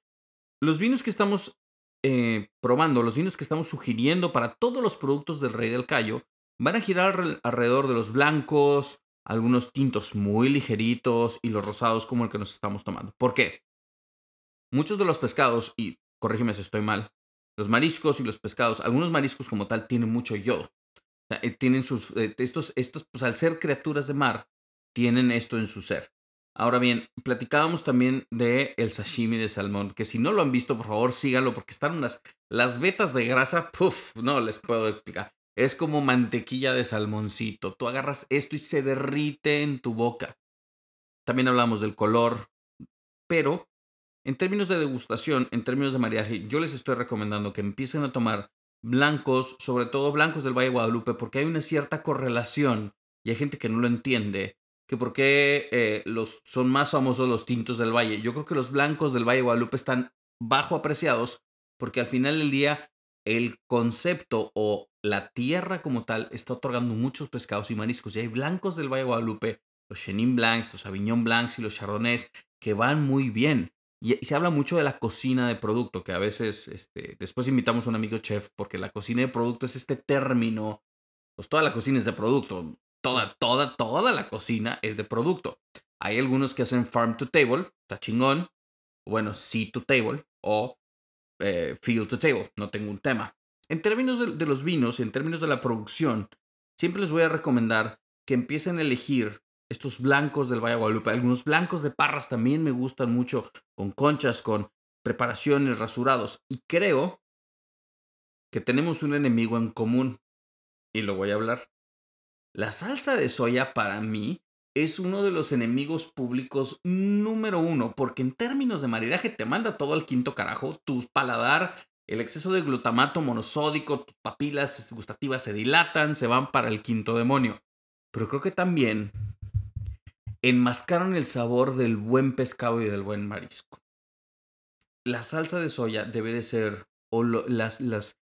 los 0.61 0.77
vinos 0.77 1.03
que 1.03 1.09
estamos 1.09 1.57
eh, 2.03 2.49
probando, 2.61 3.03
los 3.03 3.15
vinos 3.15 3.37
que 3.37 3.43
estamos 3.43 3.67
sugiriendo 3.67 4.31
para 4.31 4.55
todos 4.55 4.81
los 4.81 4.95
productos 4.95 5.39
del 5.39 5.53
Rey 5.53 5.69
del 5.69 5.85
Cayo, 5.85 6.23
van 6.59 6.75
a 6.75 6.81
girar 6.81 7.15
alre- 7.15 7.39
alrededor 7.43 7.87
de 7.87 7.93
los 7.93 8.11
blancos, 8.11 9.01
algunos 9.25 9.71
tintos 9.71 10.15
muy 10.15 10.49
ligeritos 10.49 11.39
y 11.41 11.49
los 11.49 11.65
rosados 11.65 12.05
como 12.05 12.23
el 12.23 12.29
que 12.29 12.39
nos 12.39 12.53
estamos 12.53 12.83
tomando. 12.83 13.13
¿Por 13.17 13.33
qué? 13.33 13.61
muchos 14.71 14.97
de 14.97 15.05
los 15.05 15.17
pescados, 15.17 15.73
y 15.77 15.99
corrígeme 16.21 16.53
si 16.53 16.61
estoy 16.61 16.81
mal, 16.81 17.11
los 17.57 17.67
mariscos 17.67 18.19
y 18.19 18.23
los 18.23 18.39
pescados, 18.39 18.79
algunos 18.79 19.11
mariscos 19.11 19.49
como 19.49 19.67
tal 19.67 19.87
tienen 19.87 20.09
mucho 20.11 20.35
yodo. 20.35 20.69
Eh, 21.41 21.51
tienen 21.51 21.83
sus, 21.83 22.15
eh, 22.17 22.33
estos, 22.37 22.73
estos, 22.75 23.07
pues 23.11 23.23
al 23.23 23.35
ser 23.35 23.59
criaturas 23.59 24.07
de 24.07 24.13
mar, 24.13 24.47
tienen 24.95 25.31
esto 25.31 25.57
en 25.57 25.67
su 25.67 25.81
ser. 25.81 26.11
Ahora 26.59 26.77
bien, 26.77 27.07
platicábamos 27.23 27.85
también 27.85 28.27
de 28.31 28.73
el 28.75 28.91
sashimi 28.91 29.37
de 29.37 29.47
salmón, 29.47 29.93
que 29.93 30.03
si 30.03 30.19
no 30.19 30.33
lo 30.33 30.41
han 30.41 30.51
visto, 30.51 30.75
por 30.75 30.87
favor 30.87 31.13
síganlo, 31.13 31.53
porque 31.53 31.71
están 31.71 31.95
unas, 31.95 32.21
las 32.51 32.81
vetas 32.81 33.13
de 33.13 33.25
grasa, 33.25 33.71
puff, 33.71 34.13
no 34.17 34.41
les 34.41 34.59
puedo 34.59 34.89
explicar. 34.89 35.31
Es 35.57 35.73
como 35.73 36.01
mantequilla 36.01 36.73
de 36.73 36.83
salmoncito. 36.83 37.75
Tú 37.75 37.87
agarras 37.87 38.27
esto 38.29 38.57
y 38.57 38.59
se 38.59 38.81
derrite 38.81 39.63
en 39.63 39.79
tu 39.79 39.93
boca. 39.93 40.37
También 41.25 41.47
hablamos 41.47 41.79
del 41.79 41.95
color, 41.95 42.49
pero 43.29 43.69
en 44.25 44.35
términos 44.35 44.67
de 44.67 44.79
degustación, 44.79 45.47
en 45.51 45.63
términos 45.63 45.93
de 45.93 45.99
mariaje, 45.99 46.45
yo 46.47 46.59
les 46.59 46.73
estoy 46.73 46.95
recomendando 46.95 47.53
que 47.53 47.61
empiecen 47.61 48.03
a 48.03 48.11
tomar 48.11 48.51
blancos, 48.83 49.55
sobre 49.59 49.85
todo 49.85 50.11
blancos 50.11 50.43
del 50.43 50.57
Valle 50.57 50.67
de 50.67 50.73
Guadalupe, 50.73 51.13
porque 51.13 51.39
hay 51.39 51.45
una 51.45 51.61
cierta 51.61 52.03
correlación 52.03 52.91
y 53.25 53.29
hay 53.29 53.37
gente 53.37 53.57
que 53.57 53.69
no 53.69 53.79
lo 53.79 53.87
entiende, 53.87 54.57
que 54.89 54.97
por 54.97 55.13
qué 55.13 55.69
eh, 55.71 56.01
los, 56.05 56.41
son 56.45 56.67
más 56.67 56.91
famosos 56.91 57.29
los 57.29 57.45
tintos 57.45 57.77
del 57.77 57.95
Valle. 57.95 58.21
Yo 58.21 58.33
creo 58.33 58.45
que 58.45 58.55
los 58.55 58.71
blancos 58.71 59.13
del 59.13 59.23
Valle 59.23 59.43
Guadalupe 59.43 59.77
están 59.77 60.11
bajo 60.41 60.75
apreciados 60.75 61.43
porque 61.79 61.99
al 61.99 62.07
final 62.07 62.39
del 62.39 62.49
día 62.49 62.91
el 63.23 63.59
concepto 63.67 64.51
o 64.55 64.87
la 65.03 65.29
tierra 65.29 65.83
como 65.83 66.05
tal 66.05 66.27
está 66.31 66.53
otorgando 66.53 66.95
muchos 66.95 67.29
pescados 67.29 67.69
y 67.69 67.75
mariscos. 67.75 68.15
Y 68.15 68.21
hay 68.21 68.27
blancos 68.27 68.75
del 68.75 68.91
Valle 68.91 69.03
Guadalupe, 69.03 69.61
los 69.91 69.99
Chenin 69.99 70.35
Blancs, 70.35 70.73
los 70.73 70.87
Avignon 70.87 71.23
Blancs 71.23 71.59
y 71.59 71.61
los 71.61 71.75
Chardonnays, 71.75 72.31
que 72.59 72.73
van 72.73 73.05
muy 73.05 73.29
bien. 73.29 73.71
Y, 74.01 74.15
se 74.25 74.33
habla 74.33 74.49
mucho 74.49 74.77
de 74.77 74.83
la 74.83 74.97
cocina 74.97 75.47
de 75.47 75.55
producto, 75.55 76.03
que 76.03 76.13
a 76.13 76.19
veces, 76.19 76.67
este, 76.67 77.15
después 77.19 77.47
invitamos 77.47 77.85
a 77.85 77.89
un 77.91 77.95
amigo 77.95 78.17
chef, 78.17 78.49
porque 78.55 78.79
la 78.79 78.89
cocina 78.89 79.21
de 79.21 79.27
producto 79.27 79.67
es 79.67 79.75
este 79.75 79.97
término, 79.97 80.81
pues 81.35 81.47
toda 81.47 81.61
la 81.61 81.73
cocina 81.73 81.99
es 81.99 82.05
de 82.05 82.13
producto, 82.13 82.75
toda, 83.01 83.35
toda, 83.39 83.75
toda 83.75 84.11
la 84.11 84.29
cocina 84.29 84.79
es 84.81 84.97
de 84.97 85.03
producto. 85.03 85.59
Hay 86.01 86.17
algunos 86.17 86.53
que 86.53 86.63
hacen 86.63 86.85
farm 86.85 87.17
to 87.17 87.29
table, 87.29 87.71
está 87.81 87.99
chingón, 87.99 88.49
bueno, 89.07 89.33
sea 89.33 89.71
to 89.71 89.83
table 89.83 90.25
o 90.43 90.77
eh, 91.39 91.77
field 91.81 92.07
to 92.07 92.19
table, 92.19 92.51
no 92.55 92.69
tengo 92.69 92.89
un 92.91 92.99
tema. 92.99 93.35
En 93.69 93.81
términos 93.81 94.19
de, 94.19 94.35
de 94.35 94.45
los 94.45 94.63
vinos 94.63 94.99
y 94.99 95.03
en 95.03 95.11
términos 95.11 95.41
de 95.41 95.47
la 95.47 95.61
producción, 95.61 96.29
siempre 96.79 97.01
les 97.01 97.11
voy 97.11 97.23
a 97.23 97.29
recomendar 97.29 97.99
que 98.25 98.33
empiecen 98.33 98.77
a 98.77 98.81
elegir 98.81 99.41
estos 99.69 99.99
blancos 99.99 100.49
del 100.49 100.59
Valle 100.59 100.75
de 100.75 100.79
Guadalupe. 100.79 101.11
Algunos 101.11 101.43
blancos 101.43 101.83
de 101.83 101.91
Parras 101.91 102.29
también 102.29 102.63
me 102.63 102.71
gustan 102.71 103.11
mucho, 103.11 103.51
con 103.75 103.91
conchas, 103.91 104.41
con 104.41 104.69
preparaciones, 105.03 105.79
rasurados. 105.79 106.43
Y 106.49 106.61
creo 106.67 107.21
que 108.51 108.61
tenemos 108.61 109.03
un 109.03 109.13
enemigo 109.13 109.57
en 109.57 109.71
común. 109.71 110.19
Y 110.93 111.03
lo 111.03 111.15
voy 111.15 111.31
a 111.31 111.35
hablar. 111.35 111.69
La 112.53 112.71
salsa 112.71 113.15
de 113.15 113.29
soya 113.29 113.73
para 113.73 114.01
mí 114.01 114.41
es 114.75 114.99
uno 114.99 115.23
de 115.23 115.31
los 115.31 115.51
enemigos 115.51 116.11
públicos 116.11 116.79
número 116.83 117.59
uno, 117.59 117.93
porque 117.95 118.21
en 118.21 118.31
términos 118.31 118.81
de 118.81 118.87
maridaje 118.87 119.29
te 119.29 119.45
manda 119.45 119.77
todo 119.77 119.93
al 119.93 120.05
quinto 120.05 120.35
carajo. 120.35 120.81
Tu 120.85 121.05
paladar, 121.11 121.75
el 122.07 122.21
exceso 122.21 122.51
de 122.51 122.61
glutamato 122.61 123.21
monosódico, 123.21 124.01
tus 124.01 124.15
papilas 124.21 124.91
gustativas 124.91 125.43
se 125.43 125.53
dilatan, 125.53 126.15
se 126.15 126.27
van 126.27 126.51
para 126.51 126.69
el 126.69 126.81
quinto 126.81 127.17
demonio. 127.17 127.61
Pero 128.11 128.29
creo 128.29 128.41
que 128.41 128.51
también 128.51 129.11
enmascaran 130.41 131.15
el 131.15 131.25
sabor 131.25 131.75
del 131.75 131.97
buen 131.97 132.35
pescado 132.35 132.81
y 132.81 132.85
del 132.85 133.03
buen 133.03 133.27
marisco. 133.27 133.81
La 135.03 135.23
salsa 135.23 135.59
de 135.59 135.69
soya 135.69 136.05
debe 136.05 136.33
de 136.33 136.43
ser, 136.43 136.87
o 137.11 137.23
las, 137.23 137.81
las 137.81 138.19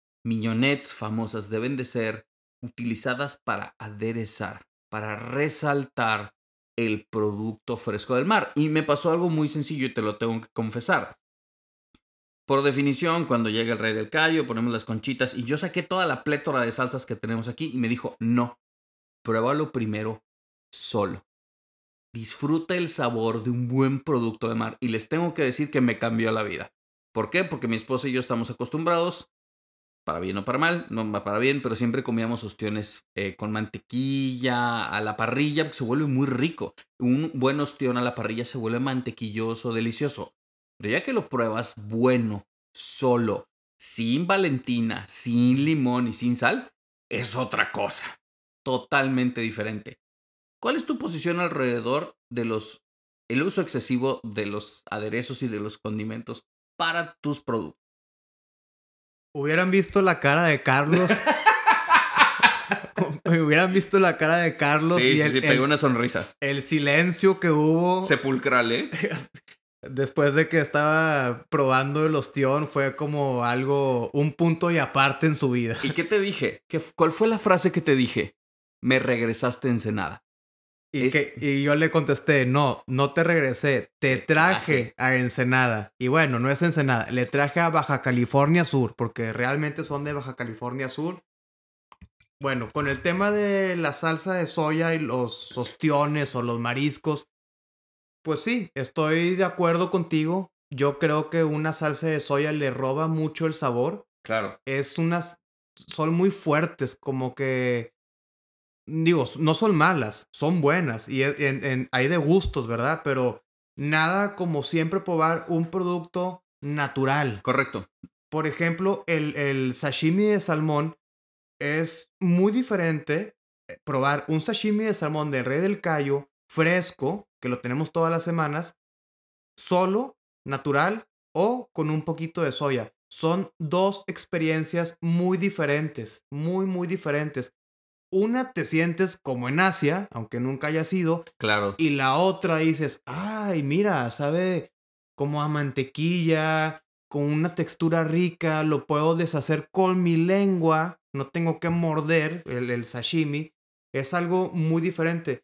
famosas 0.94 1.50
deben 1.50 1.78
de 1.78 1.86
ser 1.86 2.28
utilizadas 2.66 3.40
para 3.44 3.76
aderezar, 3.80 4.64
para 4.90 5.16
resaltar 5.16 6.34
el 6.78 7.08
producto 7.10 7.78
fresco 7.78 8.16
del 8.16 8.26
mar. 8.26 8.52
Y 8.56 8.70
me 8.70 8.84
pasó 8.84 9.12
algo 9.12 9.30
muy 9.30 9.48
sencillo 9.48 9.86
y 9.88 9.94
te 9.94 10.02
lo 10.02 10.18
tengo 10.18 10.42
que 10.42 10.50
confesar. 10.54 11.16
Por 12.48 12.62
definición, 12.62 13.26
cuando 13.26 13.50
llega 13.50 13.74
el 13.74 13.80
rey 13.80 13.94
del 13.94 14.10
callo, 14.10 14.46
ponemos 14.46 14.72
las 14.72 14.86
conchitas 14.86 15.34
y 15.34 15.44
yo 15.44 15.58
saqué 15.58 15.82
toda 15.82 16.06
la 16.06 16.24
plétora 16.24 16.62
de 16.62 16.72
salsas 16.72 17.06
que 17.06 17.16
tenemos 17.16 17.48
aquí 17.48 17.72
y 17.74 17.78
me 17.78 17.90
dijo, 17.90 18.16
no, 18.20 18.60
pruébalo 19.24 19.72
primero 19.72 20.24
solo 20.72 21.26
disfruta 22.16 22.78
el 22.78 22.90
sabor 22.90 23.44
de 23.44 23.50
un 23.50 23.68
buen 23.68 24.00
producto 24.00 24.48
de 24.48 24.56
mar. 24.56 24.78
Y 24.80 24.88
les 24.88 25.10
tengo 25.10 25.34
que 25.34 25.44
decir 25.44 25.70
que 25.70 25.82
me 25.82 26.00
cambió 26.00 26.32
la 26.32 26.44
vida. 26.44 26.72
¿Por 27.14 27.30
qué? 27.30 27.44
Porque 27.44 27.68
mi 27.68 27.76
esposa 27.76 28.08
y 28.08 28.14
yo 28.14 28.22
estamos 28.22 28.50
acostumbrados, 28.50 29.30
para 30.06 30.20
bien 30.20 30.38
o 30.38 30.46
para 30.46 30.60
mal, 30.60 30.86
no 30.90 31.12
para 31.24 31.40
bien, 31.40 31.62
pero 31.62 31.76
siempre 31.76 32.04
comíamos 32.04 32.44
ostiones 32.44 33.06
eh, 33.16 33.36
con 33.36 33.52
mantequilla 33.52 34.86
a 34.86 35.02
la 35.02 35.18
parrilla, 35.18 35.64
porque 35.64 35.78
se 35.78 35.84
vuelve 35.84 36.06
muy 36.06 36.28
rico. 36.28 36.76
Un 37.00 37.32
buen 37.34 37.60
ostión 37.60 37.98
a 37.98 38.02
la 38.02 38.16
parrilla 38.16 38.46
se 38.46 38.60
vuelve 38.60 38.80
mantequilloso, 38.80 39.74
delicioso. 39.74 40.34
Pero 40.78 40.92
ya 40.92 41.04
que 41.04 41.12
lo 41.12 41.28
pruebas 41.28 41.74
bueno, 41.88 42.46
solo, 42.74 43.50
sin 43.80 44.28
Valentina, 44.28 45.08
sin 45.08 45.66
limón 45.66 46.08
y 46.08 46.14
sin 46.14 46.36
sal, 46.36 46.72
es 47.10 47.36
otra 47.36 47.72
cosa. 47.72 48.06
Totalmente 48.64 49.42
diferente. 49.42 50.00
¿Cuál 50.62 50.76
es 50.76 50.86
tu 50.86 50.98
posición 50.98 51.40
alrededor 51.40 52.16
de 52.30 52.46
los 52.46 52.84
el 53.28 53.42
uso 53.42 53.62
excesivo 53.62 54.20
de 54.24 54.46
los 54.46 54.84
aderezos 54.90 55.42
y 55.42 55.48
de 55.48 55.60
los 55.60 55.80
condimentos 55.80 56.46
para 56.78 57.16
tus 57.22 57.42
productos? 57.42 57.85
Hubieran 59.36 59.70
visto 59.70 60.02
la 60.02 60.22
cara 60.22 60.46
de 60.46 60.64
Carlos. 60.64 61.12
hubieran 63.26 63.74
visto 63.74 64.00
la 64.00 64.16
cara 64.16 64.38
de 64.38 64.56
Carlos 64.56 65.02
y 65.02 65.20
el, 65.20 65.34
sí, 65.34 65.42
pegó 65.42 65.66
una 65.66 65.76
sonrisa. 65.76 66.26
El 66.40 66.64
silencio 66.64 67.38
que 67.38 67.52
hubo. 67.52 68.08
Sepulcral, 68.08 68.72
¿eh? 68.72 68.90
Después 69.82 70.36
de 70.36 70.48
que 70.48 70.62
estaba 70.62 71.46
probando 71.50 72.06
el 72.06 72.16
ostión, 72.16 72.70
fue 72.70 72.96
como 72.96 73.44
algo, 73.44 74.10
un 74.14 74.32
punto 74.32 74.72
y 74.72 74.78
aparte 74.78 75.28
en 75.28 75.36
su 75.36 75.52
vida. 75.52 75.76
¿Y 75.84 75.92
qué 75.92 76.06
te 76.06 76.22
dije? 76.22 76.62
¿Qué, 76.70 76.82
¿Cuál 76.96 77.12
fue 77.12 77.28
la 77.28 77.38
frase 77.38 77.74
que 77.74 77.82
te 77.82 77.98
dije? 77.98 78.38
Me 78.82 79.00
regresaste 79.00 79.68
Ensenada. 79.68 80.24
Y, 80.98 81.62
yo 81.62 81.76
le 81.76 81.92
contesté, 81.92 82.46
no, 82.46 82.82
no 82.88 83.14
te 83.14 83.26
regresé, 83.26 83.92
te 84.00 84.16
traje 84.16 84.94
a 84.96 85.16
Ensenada. 85.16 85.94
Y 86.00 86.08
bueno, 86.08 86.40
no 86.40 86.50
es 86.50 86.62
Ensenada, 86.62 87.12
le 87.12 87.26
traje 87.26 87.60
a 87.60 87.70
Baja 87.70 88.02
California 88.02 88.64
Sur, 88.64 88.96
porque 88.96 89.34
realmente 89.34 89.84
son 89.84 90.06
de 90.06 90.14
Baja 90.14 90.38
California 90.38 90.88
Sur. 90.88 91.22
Bueno, 92.42 92.70
con 92.72 92.88
el 92.88 93.02
tema 93.02 93.30
de 93.32 93.76
la 93.76 93.92
salsa 93.92 94.36
de 94.36 94.48
soya 94.48 94.94
y 94.94 95.00
los 95.00 95.58
ostiones 95.58 96.34
o 96.34 96.42
los 96.42 96.62
mariscos, 96.62 97.28
pues 98.24 98.40
sí, 98.40 98.72
estoy 98.74 99.36
de 99.36 99.44
acuerdo 99.44 99.92
contigo. 99.92 100.54
Yo 100.74 100.98
creo 100.98 101.30
que 101.30 101.44
una 101.44 101.74
salsa 101.74 102.08
de 102.08 102.22
soya 102.22 102.54
le 102.54 102.72
roba 102.72 103.08
mucho 103.08 103.48
el 103.48 103.54
sabor. 103.54 104.08
Claro. 104.24 104.62
Es 104.66 104.98
unas, 104.98 105.42
son 105.76 106.14
muy 106.14 106.32
fuertes, 106.32 106.96
como 106.96 107.36
que 107.36 107.95
digo, 108.88 109.26
no 109.40 109.54
son 109.54 109.76
malas, 109.76 110.28
son 110.32 110.62
buenas 110.62 111.10
y 111.10 111.24
e, 111.24 111.88
hay 111.92 112.08
de 112.08 112.18
gustos, 112.18 112.68
¿verdad? 112.68 113.02
Pero 113.04 113.44
nada 113.78 114.36
como 114.36 114.64
siempre 114.64 115.00
probar 115.00 115.46
un 115.48 115.70
producto 115.70 116.44
natural. 116.62 117.42
Correcto. 117.42 117.88
Por 118.30 118.48
ejemplo, 118.48 119.04
el, 119.08 119.36
el 119.36 119.74
sashimi 119.74 120.24
de 120.24 120.40
salmón 120.40 120.96
es 121.60 122.12
muy 122.20 122.52
diferente 122.52 123.36
eh, 123.70 123.78
probar 123.84 124.26
un 124.28 124.42
sashimi 124.42 124.86
de 124.86 124.94
salmón 124.94 125.32
de 125.32 125.44
Rey 125.44 125.62
del 125.62 125.82
Cayo 125.82 126.30
fresco, 126.50 127.28
que 127.42 127.50
lo 127.50 127.60
tenemos 127.60 127.92
todas 127.92 128.12
las 128.12 128.24
semanas, 128.24 128.78
solo, 129.58 130.18
natural 130.46 131.08
o 131.34 131.70
con 131.74 131.90
un 131.90 132.04
poquito 132.04 132.44
de 132.44 132.52
soya. 132.52 132.94
Son 133.10 133.52
dos 133.60 134.04
experiencias 134.08 134.98
muy 135.02 135.38
diferentes, 135.38 136.24
muy, 136.32 136.66
muy 136.66 136.88
diferentes 136.88 137.54
una 138.16 138.54
te 138.54 138.64
sientes 138.64 139.20
como 139.22 139.50
en 139.50 139.60
Asia, 139.60 140.08
aunque 140.12 140.40
nunca 140.40 140.68
haya 140.68 140.86
sido. 140.86 141.26
Claro. 141.38 141.76
Y 141.78 141.92
la 141.92 142.16
otra 142.16 142.58
dices, 142.58 143.02
ay, 143.06 143.62
mira, 143.62 144.10
sabe 144.10 144.72
como 145.18 145.42
a 145.42 145.50
mantequilla, 145.50 146.84
con 147.10 147.24
una 147.24 147.56
textura 147.56 148.06
rica, 148.06 148.64
lo 148.64 148.86
puedo 148.86 149.16
deshacer 149.16 149.68
con 149.70 150.02
mi 150.02 150.16
lengua, 150.16 151.00
no 151.14 151.28
tengo 151.28 151.60
que 151.60 151.70
morder 151.70 152.44
el, 152.46 152.86
sashimi. 152.86 153.54
Es 153.94 154.14
algo 154.14 154.50
muy 154.54 154.82
diferente. 154.82 155.44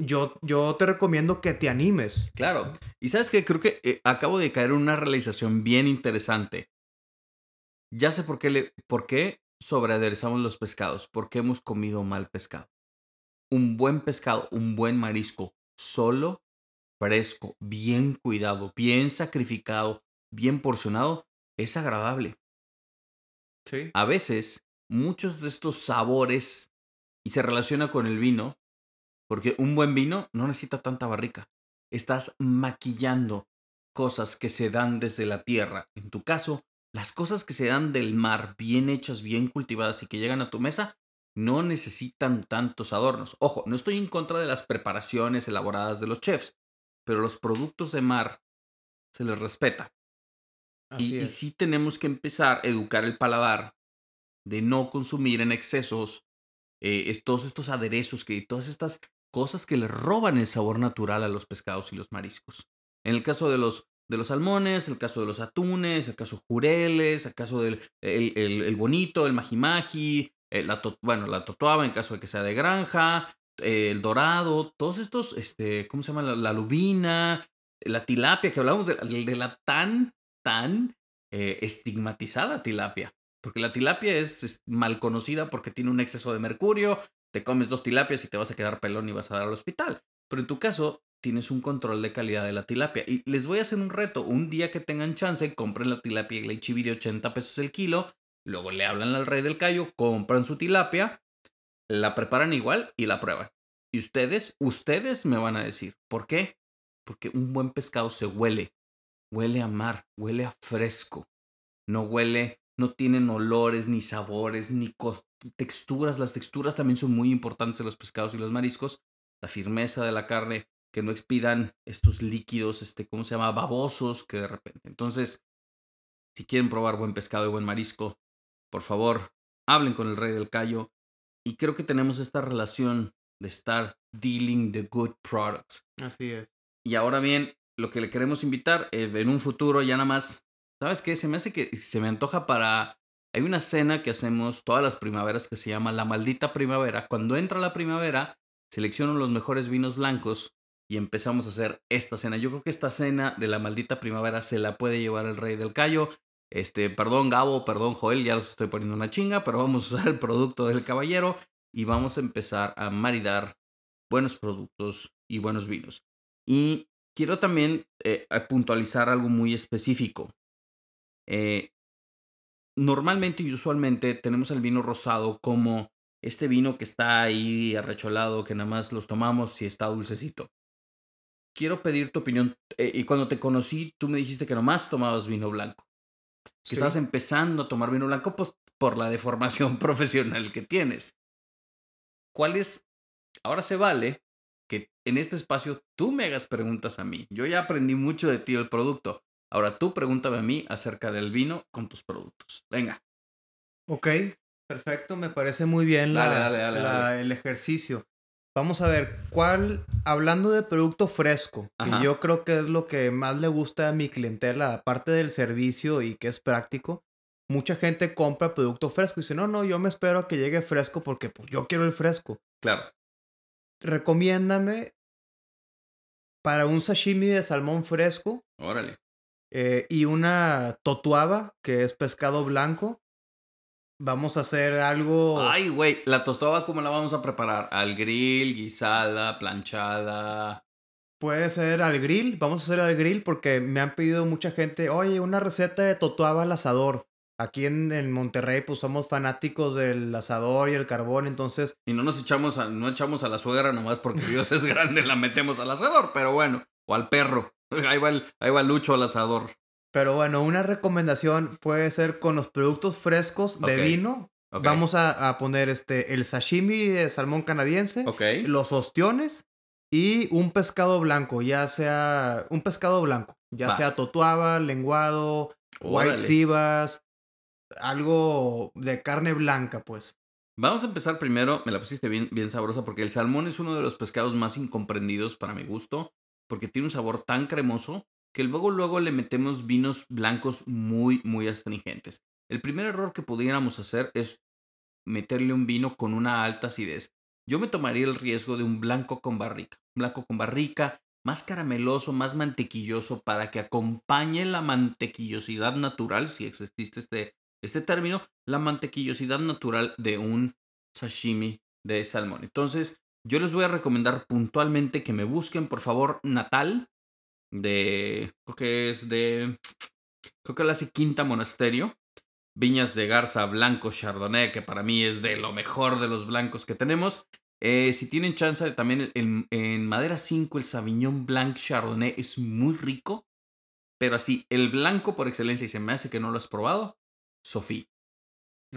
Yo, 0.00 0.34
yo 0.42 0.74
te 0.74 0.86
recomiendo 0.86 1.40
que 1.40 1.54
te 1.54 1.68
animes. 1.68 2.30
Claro. 2.34 2.72
Y 3.00 3.10
sabes 3.10 3.30
que 3.30 3.44
creo 3.44 3.60
que 3.60 3.80
eh, 3.84 4.00
acabo 4.02 4.38
de 4.40 4.50
caer 4.50 4.70
en 4.70 4.76
una 4.76 4.96
realización 4.96 5.62
bien 5.62 5.86
interesante. 5.86 6.68
Ya 7.92 8.10
sé 8.10 8.24
por 8.24 8.40
qué, 8.40 8.50
le, 8.50 8.72
por 8.88 9.06
qué 9.06 9.38
sobreaderezamos 9.64 10.40
los 10.40 10.58
pescados 10.58 11.08
porque 11.08 11.38
hemos 11.38 11.60
comido 11.60 12.04
mal 12.04 12.28
pescado. 12.28 12.68
Un 13.50 13.76
buen 13.76 14.00
pescado, 14.00 14.48
un 14.50 14.76
buen 14.76 14.96
marisco, 14.96 15.54
solo, 15.76 16.42
fresco, 17.00 17.56
bien 17.60 18.14
cuidado, 18.14 18.72
bien 18.76 19.10
sacrificado, 19.10 20.02
bien 20.30 20.60
porcionado, 20.60 21.26
es 21.58 21.76
agradable. 21.76 22.36
Sí. 23.66 23.90
A 23.94 24.04
veces, 24.04 24.66
muchos 24.90 25.40
de 25.40 25.48
estos 25.48 25.78
sabores, 25.78 26.70
y 27.24 27.30
se 27.30 27.42
relaciona 27.42 27.90
con 27.90 28.06
el 28.06 28.18
vino, 28.18 28.58
porque 29.28 29.54
un 29.58 29.74
buen 29.74 29.94
vino 29.94 30.28
no 30.32 30.46
necesita 30.46 30.82
tanta 30.82 31.06
barrica. 31.06 31.48
Estás 31.90 32.34
maquillando 32.38 33.48
cosas 33.94 34.36
que 34.36 34.50
se 34.50 34.68
dan 34.68 35.00
desde 35.00 35.24
la 35.24 35.42
tierra. 35.42 35.88
En 35.94 36.10
tu 36.10 36.22
caso, 36.22 36.64
las 36.94 37.12
cosas 37.12 37.42
que 37.42 37.54
se 37.54 37.66
dan 37.66 37.92
del 37.92 38.14
mar, 38.14 38.54
bien 38.56 38.88
hechas, 38.88 39.22
bien 39.22 39.48
cultivadas 39.48 40.02
y 40.02 40.06
que 40.06 40.18
llegan 40.18 40.40
a 40.40 40.50
tu 40.50 40.60
mesa, 40.60 40.96
no 41.36 41.64
necesitan 41.64 42.44
tantos 42.44 42.92
adornos. 42.92 43.36
Ojo, 43.40 43.64
no 43.66 43.74
estoy 43.74 43.98
en 43.98 44.06
contra 44.06 44.38
de 44.38 44.46
las 44.46 44.64
preparaciones 44.64 45.48
elaboradas 45.48 45.98
de 45.98 46.06
los 46.06 46.20
chefs, 46.20 46.56
pero 47.04 47.20
los 47.20 47.36
productos 47.36 47.90
de 47.90 48.00
mar 48.00 48.42
se 49.12 49.24
les 49.24 49.36
respeta. 49.40 49.92
Así 50.88 51.16
Y, 51.16 51.26
sí 51.26 51.52
tenemos 51.52 51.98
que 51.98 52.06
empezar 52.06 52.60
a 52.62 52.68
educar 52.68 53.02
el 53.04 53.18
paladar 53.18 53.74
de 54.46 54.62
no 54.62 54.90
consumir 54.90 55.40
en 55.40 55.50
excesos 55.50 56.24
eh, 56.80 57.20
todos 57.24 57.44
estos 57.44 57.70
aderezos, 57.70 58.24
que, 58.24 58.40
todas 58.42 58.68
estas 58.68 59.00
cosas 59.32 59.66
que 59.66 59.76
le 59.76 59.88
roban 59.88 60.38
el 60.38 60.46
sabor 60.46 60.78
natural 60.78 61.24
a 61.24 61.28
los 61.28 61.44
pescados 61.44 61.92
y 61.92 61.96
los 61.96 62.12
mariscos. 62.12 62.68
En 63.04 63.16
el 63.16 63.24
caso 63.24 63.50
de 63.50 63.58
los, 63.58 63.88
de 64.08 64.16
los 64.16 64.28
salmones, 64.28 64.88
el 64.88 64.98
caso 64.98 65.20
de 65.20 65.26
los 65.26 65.40
atunes, 65.40 66.08
el 66.08 66.16
caso 66.16 66.42
jureles, 66.48 67.26
el 67.26 67.34
caso 67.34 67.62
del 67.62 67.80
el, 68.02 68.32
el- 68.36 68.62
el 68.62 68.76
bonito, 68.76 69.26
el 69.26 69.32
majimaji, 69.32 70.30
eh, 70.52 70.62
la, 70.62 70.80
bueno, 71.02 71.26
la 71.26 71.44
totuaba 71.44 71.84
en 71.84 71.92
caso 71.92 72.14
de 72.14 72.20
que 72.20 72.26
sea 72.26 72.42
de 72.42 72.54
granja, 72.54 73.34
eh, 73.60 73.90
el 73.90 74.02
dorado, 74.02 74.72
todos 74.76 74.98
estos, 74.98 75.36
este, 75.36 75.86
¿cómo 75.88 76.02
se 76.02 76.12
llama? 76.12 76.22
La, 76.34 76.52
lubina, 76.52 77.46
la 77.80 78.04
tilapia, 78.04 78.52
que 78.52 78.60
hablamos 78.60 78.86
de, 78.86 78.94
de 78.96 79.36
la 79.36 79.58
tan, 79.64 80.12
tan 80.44 80.96
eh, 81.32 81.58
estigmatizada 81.62 82.62
tilapia. 82.62 83.12
Porque 83.42 83.60
la 83.60 83.72
tilapia 83.72 84.16
es, 84.16 84.42
es 84.42 84.62
mal 84.66 84.98
conocida 84.98 85.50
porque 85.50 85.70
tiene 85.70 85.90
un 85.90 86.00
exceso 86.00 86.32
de 86.32 86.38
mercurio, 86.38 86.98
te 87.32 87.44
comes 87.44 87.68
dos 87.68 87.82
tilapias 87.82 88.24
y 88.24 88.28
te 88.28 88.36
vas 88.36 88.50
a 88.50 88.54
quedar 88.54 88.80
pelón 88.80 89.08
y 89.08 89.12
vas 89.12 89.30
a 89.30 89.34
dar 89.34 89.44
al 89.44 89.52
hospital. 89.52 90.00
Pero 90.28 90.40
en 90.40 90.46
tu 90.46 90.58
caso, 90.58 91.02
tienes 91.24 91.50
un 91.50 91.62
control 91.62 92.02
de 92.02 92.12
calidad 92.12 92.44
de 92.44 92.52
la 92.52 92.66
tilapia. 92.66 93.02
Y 93.06 93.22
les 93.24 93.46
voy 93.46 93.58
a 93.58 93.62
hacer 93.62 93.78
un 93.78 93.88
reto. 93.88 94.20
Un 94.20 94.50
día 94.50 94.70
que 94.70 94.78
tengan 94.78 95.14
chance, 95.14 95.54
compren 95.54 95.88
la 95.88 96.02
tilapia 96.02 96.38
y 96.38 96.46
la 96.46 96.60
chibi 96.60 96.82
de 96.82 96.92
80 96.92 97.32
pesos 97.32 97.56
el 97.56 97.72
kilo. 97.72 98.14
Luego 98.46 98.70
le 98.70 98.84
hablan 98.84 99.14
al 99.14 99.24
rey 99.24 99.40
del 99.40 99.56
callo, 99.56 99.90
compran 99.96 100.44
su 100.44 100.58
tilapia, 100.58 101.22
la 101.88 102.14
preparan 102.14 102.52
igual 102.52 102.92
y 102.98 103.06
la 103.06 103.20
prueban. 103.20 103.48
Y 103.90 104.00
ustedes, 104.00 104.54
ustedes 104.60 105.24
me 105.24 105.38
van 105.38 105.56
a 105.56 105.64
decir, 105.64 105.94
¿por 106.10 106.26
qué? 106.26 106.58
Porque 107.06 107.30
un 107.32 107.54
buen 107.54 107.70
pescado 107.70 108.10
se 108.10 108.26
huele. 108.26 108.74
Huele 109.32 109.62
a 109.62 109.66
mar, 109.68 110.04
huele 110.18 110.44
a 110.44 110.54
fresco. 110.60 111.26
No 111.88 112.02
huele, 112.02 112.60
no 112.78 112.92
tienen 112.92 113.30
olores, 113.30 113.88
ni 113.88 114.02
sabores, 114.02 114.70
ni 114.70 114.94
texturas. 115.56 116.18
Las 116.18 116.34
texturas 116.34 116.76
también 116.76 116.98
son 116.98 117.16
muy 117.16 117.30
importantes 117.30 117.80
en 117.80 117.86
los 117.86 117.96
pescados 117.96 118.34
y 118.34 118.36
los 118.36 118.52
mariscos. 118.52 119.02
La 119.42 119.48
firmeza 119.48 120.04
de 120.04 120.12
la 120.12 120.26
carne, 120.26 120.68
que 120.94 121.02
no 121.02 121.10
expidan 121.10 121.74
estos 121.84 122.22
líquidos, 122.22 122.80
este, 122.80 123.08
¿cómo 123.08 123.24
se 123.24 123.34
llama? 123.34 123.50
Babosos 123.50 124.24
que 124.24 124.36
de 124.36 124.46
repente. 124.46 124.88
Entonces, 124.88 125.44
si 126.36 126.46
quieren 126.46 126.70
probar 126.70 126.96
buen 126.96 127.14
pescado 127.14 127.46
y 127.46 127.50
buen 127.50 127.64
marisco, 127.64 128.20
por 128.70 128.82
favor, 128.82 129.32
hablen 129.68 129.94
con 129.94 130.06
el 130.06 130.16
rey 130.16 130.32
del 130.32 130.50
callo. 130.50 130.92
Y 131.44 131.56
creo 131.56 131.74
que 131.74 131.82
tenemos 131.82 132.20
esta 132.20 132.40
relación 132.40 133.12
de 133.42 133.48
estar 133.48 133.98
dealing 134.12 134.70
the 134.70 134.82
good 134.82 135.16
products. 135.20 135.84
Así 136.00 136.30
es. 136.30 136.48
Y 136.86 136.94
ahora 136.94 137.18
bien, 137.18 137.54
lo 137.76 137.90
que 137.90 138.00
le 138.00 138.08
queremos 138.08 138.44
invitar 138.44 138.88
eh, 138.92 139.10
en 139.12 139.28
un 139.28 139.40
futuro 139.40 139.82
ya 139.82 139.96
nada 139.96 140.04
más, 140.04 140.46
¿sabes 140.80 141.02
qué? 141.02 141.16
Se 141.16 141.26
me 141.26 141.38
hace 141.38 141.52
que 141.52 141.76
se 141.76 142.00
me 142.00 142.06
antoja 142.06 142.46
para... 142.46 143.00
Hay 143.34 143.42
una 143.42 143.58
cena 143.58 144.04
que 144.04 144.10
hacemos 144.10 144.62
todas 144.62 144.84
las 144.84 144.94
primaveras 144.94 145.48
que 145.48 145.56
se 145.56 145.70
llama 145.70 145.90
La 145.90 146.04
Maldita 146.04 146.52
Primavera. 146.52 147.08
Cuando 147.08 147.36
entra 147.36 147.58
la 147.58 147.72
primavera, 147.72 148.38
selecciono 148.72 149.14
los 149.14 149.30
mejores 149.30 149.68
vinos 149.68 149.96
blancos 149.96 150.54
y 150.88 150.96
empezamos 150.96 151.46
a 151.46 151.50
hacer 151.50 151.82
esta 151.90 152.16
cena. 152.16 152.36
Yo 152.36 152.50
creo 152.50 152.62
que 152.62 152.70
esta 152.70 152.90
cena 152.90 153.34
de 153.38 153.48
La 153.48 153.58
Maldita 153.58 154.00
Primavera 154.00 154.42
se 154.42 154.58
la 154.58 154.76
puede 154.76 155.00
llevar 155.00 155.26
el 155.26 155.36
Rey 155.36 155.56
del 155.56 155.72
Callo. 155.72 156.10
Este, 156.52 156.90
perdón 156.90 157.30
Gabo, 157.30 157.64
perdón 157.64 157.94
Joel, 157.94 158.24
ya 158.24 158.36
los 158.36 158.50
estoy 158.50 158.68
poniendo 158.68 158.94
una 158.94 159.10
chinga, 159.10 159.44
pero 159.44 159.58
vamos 159.58 159.90
a 159.90 159.94
usar 159.94 160.08
el 160.08 160.18
producto 160.18 160.66
del 160.66 160.84
caballero 160.84 161.38
y 161.74 161.84
vamos 161.84 162.16
a 162.16 162.20
empezar 162.20 162.74
a 162.76 162.90
maridar 162.90 163.56
buenos 164.10 164.38
productos 164.38 165.12
y 165.28 165.38
buenos 165.38 165.66
vinos. 165.66 166.04
Y 166.46 166.86
quiero 167.16 167.38
también 167.38 167.86
eh, 168.04 168.26
puntualizar 168.48 169.08
algo 169.08 169.28
muy 169.28 169.54
específico. 169.54 170.30
Eh, 171.26 171.70
normalmente 172.76 173.42
y 173.42 173.52
usualmente 173.52 174.14
tenemos 174.14 174.50
el 174.50 174.60
vino 174.60 174.82
rosado 174.82 175.38
como 175.40 175.90
este 176.22 176.48
vino 176.48 176.78
que 176.78 176.84
está 176.84 177.22
ahí 177.22 177.76
arrecholado, 177.76 178.44
que 178.44 178.54
nada 178.54 178.68
más 178.68 178.92
los 178.92 179.06
tomamos 179.06 179.52
si 179.52 179.66
está 179.66 179.86
dulcecito. 179.86 180.50
Quiero 181.54 181.82
pedir 181.82 182.10
tu 182.10 182.20
opinión. 182.20 182.56
eh, 182.76 182.90
y 182.92 183.04
cuando 183.04 183.28
te 183.28 183.38
conocí, 183.38 183.94
tú 183.98 184.08
me 184.08 184.18
dijiste 184.18 184.46
que 184.46 184.54
nomás 184.54 184.90
tomabas 184.90 185.26
vino 185.28 185.48
blanco. 185.50 185.86
Que 186.44 186.70
Sí. 186.70 186.74
estabas 186.76 186.96
empezando 186.96 187.62
a 187.62 187.68
tomar 187.68 187.90
vino 187.90 188.06
blanco, 188.06 188.34
pues 188.34 188.52
por 188.78 188.96
la 188.98 189.08
deformación 189.08 189.78
profesional 189.78 190.52
que 190.52 190.62
tienes. 190.62 191.16
¿Cuál 192.34 192.56
es? 192.56 192.84
Ahora 193.44 193.62
se 193.62 193.76
vale 193.76 194.22
que 194.68 194.90
en 195.06 195.18
este 195.18 195.36
espacio 195.36 195.82
tú 195.96 196.10
me 196.10 196.24
hagas 196.24 196.46
preguntas 196.46 196.98
a 196.98 197.04
mí. 197.04 197.26
Yo 197.30 197.46
ya 197.46 197.60
aprendí 197.60 197.94
mucho 197.94 198.28
de 198.28 198.38
ti 198.38 198.54
el 198.54 198.68
producto. 198.68 199.22
Ahora 199.52 199.78
tú 199.78 199.94
pregúntame 199.94 200.38
a 200.38 200.42
mí 200.42 200.64
acerca 200.68 201.12
del 201.12 201.30
vino 201.30 201.64
con 201.70 201.88
tus 201.88 202.02
productos. 202.02 202.64
Venga. 202.70 203.00
Ok, 203.88 204.08
perfecto, 204.68 205.16
me 205.16 205.28
parece 205.28 205.66
muy 205.66 205.84
bien 205.86 206.14
la- 206.14 206.26
Dale, 206.26 206.40
dale, 206.40 206.58
dale, 206.58 206.80
la- 206.82 206.92
dale. 206.92 207.20
el 207.20 207.30
ejercicio. 207.32 208.04
Vamos 208.56 208.80
a 208.82 208.88
ver, 208.88 209.18
¿cuál, 209.30 209.84
hablando 210.04 210.50
de 210.50 210.62
producto 210.62 211.08
fresco, 211.08 211.70
Ajá. 211.76 211.98
que 211.98 212.04
yo 212.04 212.20
creo 212.20 212.44
que 212.44 212.58
es 212.58 212.64
lo 212.64 212.86
que 212.86 213.10
más 213.10 213.40
le 213.40 213.48
gusta 213.48 213.88
a 213.88 213.92
mi 213.92 214.08
clientela, 214.08 214.74
aparte 214.74 215.10
del 215.10 215.32
servicio 215.32 216.02
y 216.02 216.14
que 216.14 216.28
es 216.28 216.38
práctico, 216.38 217.02
mucha 217.50 217.74
gente 217.74 218.14
compra 218.14 218.54
producto 218.54 218.90
fresco 218.90 219.18
y 219.18 219.22
dice, 219.22 219.34
no, 219.34 219.48
no, 219.48 219.64
yo 219.64 219.80
me 219.80 219.88
espero 219.88 220.20
a 220.20 220.28
que 220.28 220.36
llegue 220.36 220.62
fresco 220.62 221.02
porque 221.02 221.30
pues, 221.30 221.50
yo 221.50 221.66
quiero 221.66 221.84
el 221.84 221.92
fresco. 221.92 222.38
Claro. 222.62 222.82
Recomiéndame 223.80 224.94
para 226.42 226.66
un 226.66 226.80
sashimi 226.80 227.26
de 227.26 227.42
salmón 227.42 227.84
fresco 227.84 228.44
Órale. 228.60 228.98
eh, 229.50 229.86
y 229.88 230.04
una 230.04 230.78
totuaba, 230.84 231.54
que 231.62 231.82
es 231.82 231.92
pescado 231.92 232.44
blanco. 232.44 233.00
Vamos 234.00 234.36
a 234.36 234.40
hacer 234.40 234.74
algo... 234.74 235.40
Ay, 235.40 235.68
güey, 235.68 236.02
la 236.04 236.24
tostada, 236.24 236.66
¿cómo 236.66 236.80
la 236.80 236.90
vamos 236.90 237.12
a 237.12 237.22
preparar? 237.22 237.68
Al 237.70 237.94
grill, 237.94 238.54
guisada, 238.54 239.38
planchada. 239.38 240.64
Puede 241.20 241.48
ser 241.48 241.80
al 241.80 242.00
grill, 242.00 242.36
vamos 242.36 242.62
a 242.62 242.64
hacer 242.64 242.80
al 242.80 242.96
grill 242.96 243.22
porque 243.22 243.60
me 243.60 243.80
han 243.80 243.94
pedido 243.94 244.26
mucha 244.26 244.50
gente, 244.50 244.90
oye, 244.90 245.20
una 245.20 245.40
receta 245.40 245.82
de 245.82 245.94
totuaba 245.94 246.42
al 246.42 246.52
asador. 246.52 247.06
Aquí 247.40 247.66
en, 247.66 247.90
en 247.92 248.12
Monterrey 248.12 248.60
pues 248.60 248.78
somos 248.80 249.08
fanáticos 249.08 249.74
del 249.74 250.14
asador 250.14 250.68
y 250.70 250.74
el 250.74 250.86
carbón, 250.86 251.26
entonces 251.26 251.74
Y 251.86 251.92
no 251.92 252.02
nos 252.04 252.20
echamos 252.20 252.58
a, 252.58 252.68
no 252.68 252.88
echamos 252.88 253.24
a 253.24 253.28
la 253.28 253.38
suegra 253.38 253.72
nomás 253.72 253.98
porque 253.98 254.22
Dios 254.22 254.52
es 254.52 254.64
grande, 254.64 255.02
la 255.02 255.16
metemos 255.16 255.58
al 255.60 255.70
asador, 255.70 256.10
pero 256.12 256.32
bueno. 256.32 256.62
O 256.86 256.94
al 256.94 257.08
perro. 257.08 257.52
Ahí 257.88 257.98
va, 257.98 258.10
el- 258.10 258.24
ahí 258.40 258.50
va 258.50 258.62
Lucho 258.62 258.94
al 258.94 259.02
asador. 259.04 259.50
Pero 259.94 260.16
bueno, 260.16 260.42
una 260.42 260.64
recomendación 260.64 261.56
puede 261.60 261.88
ser 261.92 262.18
con 262.18 262.34
los 262.34 262.48
productos 262.48 262.96
frescos 262.96 263.60
de 263.60 263.76
vino. 263.76 264.28
Vamos 264.50 264.96
a, 264.96 265.28
a 265.28 265.38
poner 265.38 265.68
este 265.68 266.14
el 266.14 266.24
sashimi 266.24 266.88
de 266.88 267.08
salmón 267.08 267.42
canadiense, 267.42 268.04
los 268.44 268.72
ostiones 268.72 269.46
y 269.92 270.26
un 270.34 270.50
pescado 270.50 270.98
blanco, 270.98 271.42
ya 271.42 271.68
sea 271.68 272.44
un 272.50 272.62
pescado 272.62 273.02
blanco, 273.02 273.36
ya 273.52 273.68
Va. 273.68 273.76
sea 273.76 273.94
totuaba, 273.94 274.58
lenguado, 274.58 275.54
white 275.80 276.16
sivas, 276.16 277.04
algo 277.76 278.72
de 278.74 279.00
carne 279.00 279.32
blanca, 279.32 279.84
pues. 279.84 280.16
Vamos 280.58 280.82
a 280.82 280.86
empezar 280.86 281.20
primero, 281.20 281.62
me 281.66 281.70
la 281.70 281.78
pusiste 281.78 282.08
bien, 282.08 282.28
bien 282.32 282.50
sabrosa 282.50 282.84
porque 282.84 283.02
el 283.02 283.12
salmón 283.12 283.46
es 283.46 283.60
uno 283.60 283.76
de 283.76 283.82
los 283.82 283.94
pescados 283.94 284.34
más 284.34 284.56
incomprendidos 284.56 285.36
para 285.36 285.54
mi 285.54 285.64
gusto 285.64 286.12
porque 286.48 286.66
tiene 286.66 286.86
un 286.86 286.90
sabor 286.90 287.22
tan 287.22 287.46
cremoso 287.46 288.08
que 288.34 288.44
luego 288.44 288.70
luego 288.70 289.00
le 289.00 289.12
metemos 289.12 289.66
vinos 289.66 290.06
blancos 290.08 290.66
muy 290.66 291.20
muy 291.24 291.48
astringentes. 291.48 292.22
El 292.50 292.60
primer 292.60 292.86
error 292.86 293.12
que 293.12 293.22
pudiéramos 293.22 293.78
hacer 293.78 294.10
es 294.14 294.42
meterle 295.06 295.52
un 295.52 295.66
vino 295.66 295.96
con 295.96 296.14
una 296.14 296.44
alta 296.44 296.66
acidez. 296.66 297.14
Yo 297.48 297.58
me 297.58 297.68
tomaría 297.68 298.06
el 298.06 298.16
riesgo 298.16 298.56
de 298.56 298.64
un 298.64 298.80
blanco 298.80 299.20
con 299.20 299.38
barrica, 299.38 299.78
blanco 299.96 300.24
con 300.26 300.38
barrica 300.38 301.00
más 301.26 301.42
carameloso, 301.42 302.12
más 302.12 302.34
mantequilloso 302.34 303.22
para 303.22 303.50
que 303.50 303.60
acompañe 303.60 304.44
la 304.44 304.60
mantequillosidad 304.60 305.76
natural, 305.76 306.28
si 306.28 306.44
existe 306.44 307.00
este 307.00 307.34
este 307.64 307.80
término, 307.80 308.22
la 308.46 308.58
mantequillosidad 308.58 309.38
natural 309.38 309.94
de 309.96 310.18
un 310.18 310.54
sashimi 310.94 311.62
de 311.82 312.04
salmón. 312.04 312.44
Entonces, 312.44 312.98
yo 313.26 313.40
les 313.40 313.52
voy 313.52 313.64
a 313.64 313.68
recomendar 313.68 314.26
puntualmente 314.26 315.02
que 315.02 315.14
me 315.14 315.24
busquen, 315.24 315.66
por 315.68 315.80
favor, 315.80 316.20
Natal, 316.22 316.88
de, 317.54 318.34
creo 318.44 318.56
que 318.56 318.90
es 318.90 319.08
de 319.08 319.58
Creo 320.44 320.54
que 320.54 320.64
la 320.64 320.72
hace 320.72 320.90
Quinta 320.90 321.24
Monasterio. 321.24 321.96
Viñas 322.56 322.94
de 322.94 323.06
Garza 323.08 323.46
Blanco 323.46 323.90
Chardonnay, 323.90 324.52
que 324.52 324.62
para 324.62 324.82
mí 324.82 325.02
es 325.02 325.22
de 325.22 325.36
lo 325.36 325.52
mejor 325.52 325.98
de 325.98 326.06
los 326.06 326.26
blancos 326.26 326.66
que 326.66 326.74
tenemos. 326.74 327.26
Eh, 327.60 327.92
si 327.92 328.08
tienen 328.10 328.34
chance, 328.34 328.70
también 328.72 329.10
en, 329.14 329.48
en 329.50 329.88
Madera 329.88 330.18
5 330.18 330.58
el 330.58 330.64
Sauvignon 330.64 331.26
Blanc 331.26 331.56
Chardonnay 331.56 332.14
es 332.16 332.38
muy 332.38 332.76
rico. 332.76 333.26
Pero 333.98 334.16
así, 334.16 334.46
el 334.50 334.68
blanco 334.68 335.16
por 335.16 335.28
excelencia, 335.28 335.64
y 335.64 335.70
se 335.70 335.80
me 335.80 335.92
hace 335.92 336.10
que 336.10 336.20
no 336.20 336.30
lo 336.30 336.36
has 336.36 336.46
probado, 336.46 336.98
Sofía. 337.44 337.86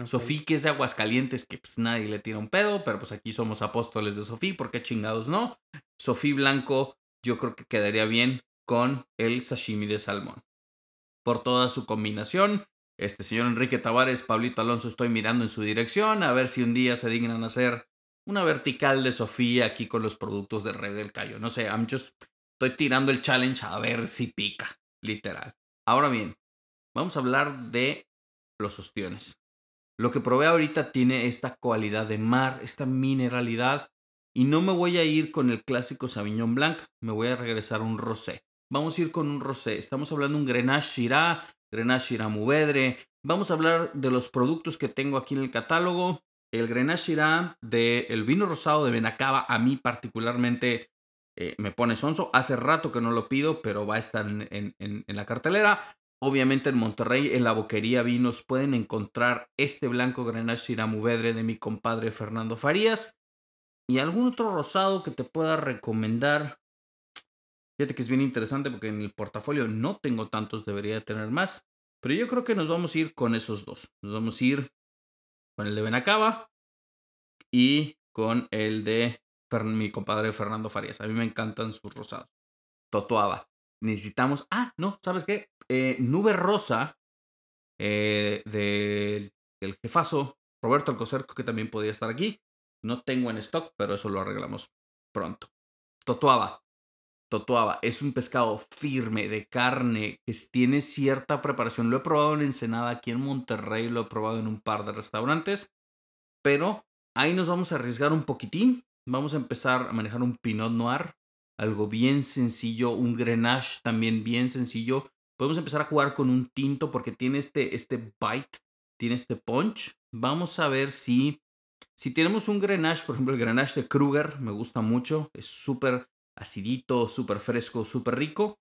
Sofía, 0.06 0.44
que 0.46 0.54
es 0.54 0.62
de 0.62 0.70
Aguascalientes, 0.70 1.44
que 1.44 1.58
pues 1.58 1.76
nadie 1.76 2.06
le 2.06 2.20
tira 2.20 2.38
un 2.38 2.48
pedo, 2.48 2.84
pero 2.84 3.00
pues 3.00 3.10
aquí 3.12 3.32
somos 3.32 3.62
apóstoles 3.62 4.14
de 4.16 4.24
Sofía, 4.24 4.56
¿por 4.56 4.70
qué 4.70 4.80
chingados 4.80 5.28
no? 5.28 5.58
Sofía 6.00 6.36
Blanco, 6.36 6.96
yo 7.24 7.36
creo 7.36 7.56
que 7.56 7.64
quedaría 7.64 8.04
bien 8.04 8.42
con 8.68 9.06
el 9.16 9.42
sashimi 9.42 9.86
de 9.86 9.98
salmón. 9.98 10.44
Por 11.24 11.42
toda 11.42 11.70
su 11.70 11.86
combinación, 11.86 12.66
este 12.98 13.24
señor 13.24 13.46
Enrique 13.46 13.78
Tavares, 13.78 14.20
Pablito 14.20 14.60
Alonso, 14.60 14.88
estoy 14.88 15.08
mirando 15.08 15.42
en 15.42 15.48
su 15.48 15.62
dirección, 15.62 16.22
a 16.22 16.32
ver 16.32 16.48
si 16.48 16.62
un 16.62 16.74
día 16.74 16.98
se 16.98 17.08
dignan 17.08 17.44
hacer 17.44 17.88
una 18.26 18.44
vertical 18.44 19.02
de 19.02 19.12
Sofía 19.12 19.64
aquí 19.64 19.88
con 19.88 20.02
los 20.02 20.16
productos 20.16 20.64
de 20.64 20.74
Rey 20.74 20.92
del 20.92 21.12
Cayo. 21.12 21.38
No 21.38 21.48
sé, 21.48 21.64
I'm 21.64 21.86
just, 21.90 22.14
estoy 22.60 22.76
tirando 22.76 23.10
el 23.10 23.22
challenge 23.22 23.64
a 23.64 23.78
ver 23.78 24.06
si 24.06 24.34
pica, 24.34 24.78
literal. 25.02 25.54
Ahora 25.86 26.10
bien, 26.10 26.36
vamos 26.94 27.16
a 27.16 27.20
hablar 27.20 27.70
de 27.70 28.06
los 28.60 28.78
ostiones. 28.78 29.38
Lo 29.98 30.10
que 30.10 30.20
probé 30.20 30.44
ahorita 30.44 30.92
tiene 30.92 31.26
esta 31.26 31.56
cualidad 31.56 32.04
de 32.04 32.18
mar, 32.18 32.60
esta 32.62 32.84
mineralidad. 32.84 33.88
Y 34.36 34.44
no 34.44 34.60
me 34.60 34.72
voy 34.72 34.98
a 34.98 35.04
ir 35.04 35.32
con 35.32 35.48
el 35.48 35.64
clásico 35.64 36.06
Sauvignon 36.06 36.54
Blanc, 36.54 36.78
me 37.02 37.12
voy 37.12 37.28
a 37.28 37.36
regresar 37.36 37.80
a 37.80 37.84
un 37.84 37.96
rosé. 37.96 38.42
Vamos 38.70 38.98
a 38.98 39.02
ir 39.02 39.10
con 39.10 39.30
un 39.30 39.40
rosé. 39.40 39.78
Estamos 39.78 40.12
hablando 40.12 40.36
de 40.36 40.42
un 40.42 40.46
Grenache 40.46 41.02
Shiraz, 41.02 41.48
Grenache 41.72 42.14
Shiraz 42.14 42.30
Mouvedre. 42.30 42.98
Vamos 43.24 43.50
a 43.50 43.54
hablar 43.54 43.92
de 43.94 44.10
los 44.10 44.28
productos 44.28 44.76
que 44.76 44.88
tengo 44.88 45.16
aquí 45.16 45.34
en 45.34 45.42
el 45.42 45.50
catálogo. 45.50 46.20
El 46.52 46.68
Grenache 46.68 47.12
Shiraz 47.12 47.56
del 47.62 48.24
vino 48.24 48.44
rosado 48.44 48.84
de 48.84 48.90
Benacaba, 48.90 49.46
a 49.48 49.58
mí 49.58 49.78
particularmente 49.78 50.90
eh, 51.38 51.54
me 51.56 51.72
pone 51.72 51.96
sonso. 51.96 52.30
Hace 52.34 52.56
rato 52.56 52.92
que 52.92 53.00
no 53.00 53.10
lo 53.10 53.28
pido, 53.28 53.62
pero 53.62 53.86
va 53.86 53.96
a 53.96 54.00
estar 54.00 54.26
en 54.28 55.04
la 55.06 55.24
cartelera. 55.24 55.82
Obviamente 56.20 56.70
en 56.70 56.76
Monterrey, 56.76 57.34
en 57.34 57.44
la 57.44 57.52
Boquería 57.52 58.02
Vinos, 58.02 58.44
pueden 58.44 58.74
encontrar 58.74 59.48
este 59.56 59.88
blanco 59.88 60.24
Grenache 60.24 60.66
Siramuvedre 60.66 61.32
de 61.32 61.42
mi 61.42 61.56
compadre 61.56 62.10
Fernando 62.10 62.56
Farías. 62.56 63.16
Y 63.88 63.98
algún 64.00 64.28
otro 64.28 64.50
rosado 64.50 65.02
que 65.02 65.10
te 65.10 65.24
pueda 65.24 65.56
recomendar. 65.56 66.58
Fíjate 67.78 67.94
que 67.94 68.02
es 68.02 68.08
bien 68.08 68.20
interesante 68.20 68.70
porque 68.70 68.88
en 68.88 69.00
el 69.00 69.12
portafolio 69.12 69.68
no 69.68 69.98
tengo 69.98 70.28
tantos, 70.28 70.64
debería 70.64 71.00
tener 71.00 71.30
más. 71.30 71.66
Pero 72.00 72.14
yo 72.14 72.28
creo 72.28 72.44
que 72.44 72.54
nos 72.54 72.68
vamos 72.68 72.94
a 72.94 72.98
ir 72.98 73.14
con 73.14 73.34
esos 73.34 73.64
dos. 73.64 73.88
Nos 74.02 74.12
vamos 74.12 74.40
a 74.40 74.44
ir 74.44 74.72
con 75.56 75.66
el 75.66 75.74
de 75.74 75.82
Benacaba 75.82 76.50
y 77.52 77.96
con 78.12 78.48
el 78.50 78.84
de 78.84 79.20
mi 79.64 79.90
compadre 79.90 80.32
Fernando 80.32 80.68
Farías. 80.68 81.00
A 81.00 81.06
mí 81.06 81.14
me 81.14 81.24
encantan 81.24 81.72
sus 81.72 81.94
rosados. 81.94 82.28
Totoaba 82.90 83.48
necesitamos. 83.80 84.46
Ah, 84.50 84.72
no, 84.76 84.98
¿sabes 85.02 85.24
qué? 85.24 85.50
Eh, 85.68 85.96
Nube 86.00 86.32
Rosa 86.32 86.98
eh, 87.78 88.42
del, 88.44 89.32
jefazo 89.82 90.38
Roberto 90.62 90.90
Alcocer, 90.90 91.24
que 91.24 91.44
también 91.44 91.70
podría 91.70 91.92
estar 91.92 92.10
aquí. 92.10 92.40
No 92.82 93.02
tengo 93.02 93.30
en 93.30 93.38
stock, 93.38 93.72
pero 93.76 93.94
eso 93.94 94.08
lo 94.08 94.20
arreglamos 94.20 94.72
pronto. 95.12 95.48
Totuaba. 96.04 96.62
Totuaba 97.30 97.78
es 97.82 98.02
un 98.02 98.12
pescado 98.12 98.62
firme 98.70 99.28
de 99.28 99.46
carne 99.46 100.20
que 100.26 100.34
tiene 100.50 100.80
cierta 100.80 101.42
preparación. 101.42 101.90
Lo 101.90 101.98
he 101.98 102.00
probado 102.00 102.34
en 102.34 102.42
Ensenada, 102.42 102.90
aquí 102.90 103.10
en 103.10 103.20
Monterrey, 103.20 103.88
lo 103.88 104.02
he 104.02 104.06
probado 104.06 104.38
en 104.38 104.46
un 104.46 104.60
par 104.60 104.84
de 104.84 104.92
restaurantes, 104.92 105.72
pero 106.42 106.84
ahí 107.16 107.34
nos 107.34 107.48
vamos 107.48 107.72
a 107.72 107.76
arriesgar 107.76 108.12
un 108.12 108.22
poquitín. 108.22 108.84
Vamos 109.06 109.34
a 109.34 109.38
empezar 109.38 109.88
a 109.88 109.92
manejar 109.92 110.22
un 110.22 110.36
Pinot 110.36 110.72
Noir 110.72 111.14
algo 111.58 111.88
bien 111.88 112.22
sencillo, 112.22 112.90
un 112.90 113.16
Grenache 113.16 113.80
también 113.82 114.22
bien 114.22 114.50
sencillo. 114.50 115.10
Podemos 115.36 115.58
empezar 115.58 115.82
a 115.82 115.86
jugar 115.86 116.14
con 116.14 116.30
un 116.30 116.48
tinto 116.54 116.90
porque 116.90 117.12
tiene 117.12 117.38
este, 117.38 117.74
este 117.74 117.96
bite, 117.96 118.58
tiene 118.98 119.16
este 119.16 119.36
punch. 119.36 119.94
Vamos 120.12 120.58
a 120.58 120.68
ver 120.68 120.92
si, 120.92 121.40
si 121.96 122.14
tenemos 122.14 122.48
un 122.48 122.60
Grenache, 122.60 123.04
por 123.04 123.16
ejemplo 123.16 123.34
el 123.34 123.40
Grenache 123.40 123.82
de 123.82 123.88
Kruger, 123.88 124.38
me 124.40 124.52
gusta 124.52 124.80
mucho, 124.80 125.30
es 125.34 125.46
súper 125.46 126.08
acidito, 126.38 127.08
súper 127.08 127.40
fresco, 127.40 127.84
súper 127.84 128.16
rico. 128.16 128.58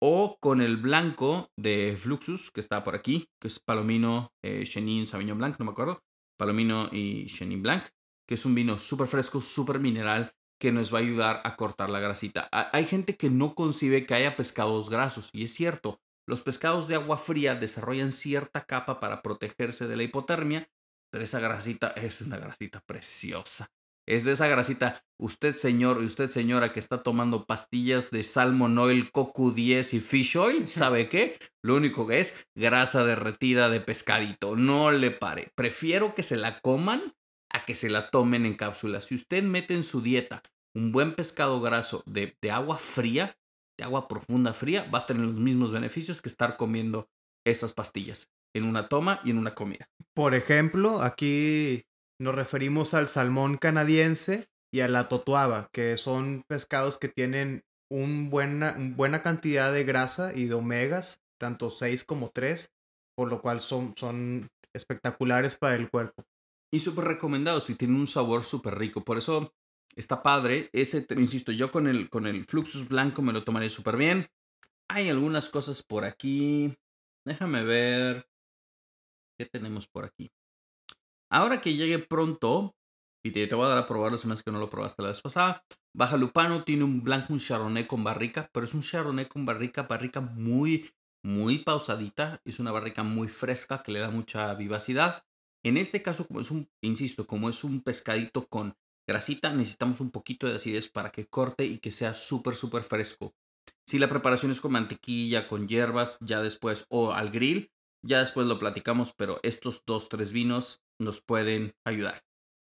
O 0.00 0.36
con 0.40 0.60
el 0.60 0.76
blanco 0.76 1.50
de 1.56 1.96
Fluxus, 1.96 2.50
que 2.50 2.60
está 2.60 2.82
por 2.82 2.96
aquí, 2.96 3.28
que 3.40 3.48
es 3.48 3.60
Palomino, 3.60 4.32
eh, 4.42 4.64
Chenin, 4.64 5.06
Sauvignon 5.06 5.38
Blanc, 5.38 5.58
no 5.58 5.64
me 5.64 5.70
acuerdo. 5.70 6.02
Palomino 6.36 6.88
y 6.90 7.26
Chenin 7.26 7.62
Blanc, 7.62 7.84
que 8.26 8.34
es 8.34 8.44
un 8.44 8.54
vino 8.54 8.78
súper 8.78 9.06
fresco, 9.06 9.40
súper 9.40 9.78
mineral, 9.78 10.32
que 10.60 10.72
nos 10.72 10.92
va 10.92 10.98
a 10.98 11.02
ayudar 11.02 11.40
a 11.44 11.56
cortar 11.56 11.90
la 11.90 12.00
grasita. 12.00 12.48
Hay 12.50 12.86
gente 12.86 13.16
que 13.16 13.30
no 13.30 13.54
concibe 13.54 14.06
que 14.06 14.14
haya 14.14 14.36
pescados 14.36 14.90
grasos 14.90 15.28
y 15.32 15.44
es 15.44 15.54
cierto. 15.54 16.00
Los 16.26 16.42
pescados 16.42 16.86
de 16.86 16.94
agua 16.94 17.18
fría 17.18 17.56
desarrollan 17.56 18.12
cierta 18.12 18.64
capa 18.64 19.00
para 19.00 19.22
protegerse 19.22 19.88
de 19.88 19.96
la 19.96 20.04
hipotermia, 20.04 20.68
pero 21.10 21.24
esa 21.24 21.40
grasita 21.40 21.88
es 21.88 22.20
una 22.20 22.38
grasita 22.38 22.80
preciosa. 22.80 23.70
Es 24.06 24.24
de 24.24 24.32
esa 24.32 24.48
grasita, 24.48 25.04
usted 25.20 25.54
señor 25.54 25.98
y 26.02 26.06
usted 26.06 26.28
señora 26.30 26.72
que 26.72 26.80
está 26.80 27.02
tomando 27.02 27.46
pastillas 27.46 28.10
de 28.10 28.24
salmon 28.24 28.76
oil, 28.78 29.12
coco 29.12 29.52
10 29.52 29.94
y 29.94 30.00
fish 30.00 30.36
oil, 30.36 30.66
¿sabe 30.66 31.08
qué? 31.08 31.38
Lo 31.62 31.76
único 31.76 32.06
que 32.06 32.20
es 32.20 32.34
grasa 32.56 33.04
derretida 33.04 33.68
de 33.68 33.80
pescadito. 33.80 34.56
No 34.56 34.90
le 34.90 35.12
pare. 35.12 35.52
Prefiero 35.54 36.14
que 36.14 36.24
se 36.24 36.36
la 36.36 36.60
coman 36.60 37.14
a 37.52 37.64
que 37.64 37.74
se 37.74 37.90
la 37.90 38.10
tomen 38.10 38.46
en 38.46 38.54
cápsulas. 38.54 39.04
Si 39.04 39.14
usted 39.14 39.44
mete 39.44 39.74
en 39.74 39.84
su 39.84 40.00
dieta 40.00 40.42
un 40.74 40.90
buen 40.90 41.14
pescado 41.14 41.60
graso 41.60 42.02
de, 42.06 42.34
agua 42.50 42.78
fría, 42.78 43.36
de 43.78 43.84
agua 43.84 44.08
profunda 44.08 44.52
fría, 44.52 44.88
va 44.92 45.00
a 45.00 45.06
tener 45.06 45.26
los 45.26 45.34
mismos 45.34 45.70
beneficios 45.70 46.22
que 46.22 46.28
estar 46.28 46.56
comiendo 46.56 47.08
esas 47.46 47.72
pastillas 47.72 48.30
en 48.54 48.64
una 48.64 48.88
toma 48.88 49.20
y 49.24 49.30
en 49.30 49.38
una 49.38 49.54
comida. 49.54 49.88
Por 50.14 50.34
ejemplo, 50.34 51.02
aquí 51.02 51.84
nos 52.22 52.34
referimos 52.36 52.94
al 52.94 53.08
salmón 53.08 53.58
canadiense 53.58 54.48
y 54.72 54.80
a 54.80 54.88
la 54.88 55.08
totuaba, 55.08 55.68
que 55.72 55.96
son 55.96 56.44
pescados 56.46 56.96
que 56.96 57.08
tienen 57.08 57.64
un 57.90 58.30
buena, 58.30 59.22
cantidad 59.22 59.72
de 59.72 59.84
grasa 59.84 60.32
y 60.32 60.46
de 60.46 60.54
omegas, 60.54 61.20
tanto 61.38 61.68
6 61.70 62.04
como 62.04 62.30
3, 62.30 62.72
por 63.16 63.28
lo 63.28 63.42
cual 63.42 63.60
son, 63.60 63.94
son 63.96 64.48
espectaculares 64.72 65.56
para 65.56 65.74
el 65.74 65.90
cuerpo. 65.90 66.24
Y 66.72 66.80
súper 66.80 67.04
recomendados 67.04 67.68
y 67.68 67.74
tienen 67.74 67.98
un 67.98 68.06
sabor 68.06 68.44
súper 68.44 68.78
rico. 68.78 69.04
Por 69.04 69.18
eso 69.18 69.52
está 69.94 70.22
padre. 70.22 70.70
Ese, 70.72 71.06
insisto, 71.16 71.52
yo 71.52 71.70
con 71.70 71.86
el, 71.86 72.08
con 72.08 72.26
el 72.26 72.46
Fluxus 72.46 72.88
blanco 72.88 73.20
me 73.20 73.34
lo 73.34 73.44
tomaré 73.44 73.68
súper 73.68 73.96
bien. 73.96 74.30
Hay 74.88 75.10
algunas 75.10 75.50
cosas 75.50 75.82
por 75.82 76.04
aquí. 76.04 76.74
Déjame 77.26 77.64
ver. 77.64 78.26
¿Qué 79.36 79.44
tenemos 79.44 79.86
por 79.86 80.06
aquí? 80.06 80.30
Ahora 81.32 81.62
que 81.62 81.74
llegue 81.74 81.98
pronto, 81.98 82.76
y 83.24 83.30
te, 83.30 83.46
te 83.46 83.54
voy 83.54 83.64
a 83.64 83.70
dar 83.70 83.78
a 83.78 83.86
probarlo, 83.86 84.18
si 84.18 84.28
más 84.28 84.42
que 84.42 84.52
no 84.52 84.58
lo 84.58 84.68
probaste 84.68 85.00
la 85.00 85.08
vez 85.08 85.22
pasada. 85.22 85.64
Baja 85.96 86.18
Lupano 86.18 86.62
tiene 86.62 86.84
un 86.84 87.02
blanco, 87.02 87.32
un 87.32 87.38
Chardonnay 87.38 87.86
con 87.86 88.04
barrica, 88.04 88.50
pero 88.52 88.66
es 88.66 88.74
un 88.74 88.82
Chardonnay 88.82 89.28
con 89.28 89.46
barrica, 89.46 89.84
barrica 89.84 90.20
muy, 90.20 90.90
muy 91.24 91.60
pausadita. 91.60 92.42
Es 92.44 92.60
una 92.60 92.70
barrica 92.70 93.02
muy 93.02 93.28
fresca 93.28 93.82
que 93.82 93.92
le 93.92 94.00
da 94.00 94.10
mucha 94.10 94.52
vivacidad. 94.52 95.24
En 95.64 95.78
este 95.78 96.02
caso, 96.02 96.26
como 96.26 96.40
es 96.40 96.50
un, 96.50 96.68
insisto, 96.82 97.26
como 97.26 97.48
es 97.48 97.64
un 97.64 97.80
pescadito 97.80 98.46
con 98.46 98.74
grasita, 99.08 99.54
necesitamos 99.54 100.00
un 100.00 100.10
poquito 100.10 100.46
de 100.46 100.56
acidez 100.56 100.90
para 100.90 101.12
que 101.12 101.28
corte 101.28 101.64
y 101.64 101.78
que 101.78 101.92
sea 101.92 102.12
súper, 102.12 102.56
súper 102.56 102.82
fresco. 102.82 103.32
Si 103.88 103.98
la 103.98 104.08
preparación 104.08 104.52
es 104.52 104.60
con 104.60 104.72
mantequilla, 104.72 105.48
con 105.48 105.66
hierbas, 105.66 106.18
ya 106.20 106.42
después, 106.42 106.84
o 106.90 107.12
al 107.12 107.30
grill, 107.30 107.70
ya 108.04 108.18
después 108.18 108.46
lo 108.46 108.58
platicamos, 108.58 109.14
pero 109.14 109.40
estos 109.42 109.82
dos, 109.86 110.10
tres 110.10 110.32
vinos 110.32 110.81
nos 110.98 111.20
pueden 111.20 111.74
ayudar. 111.84 112.22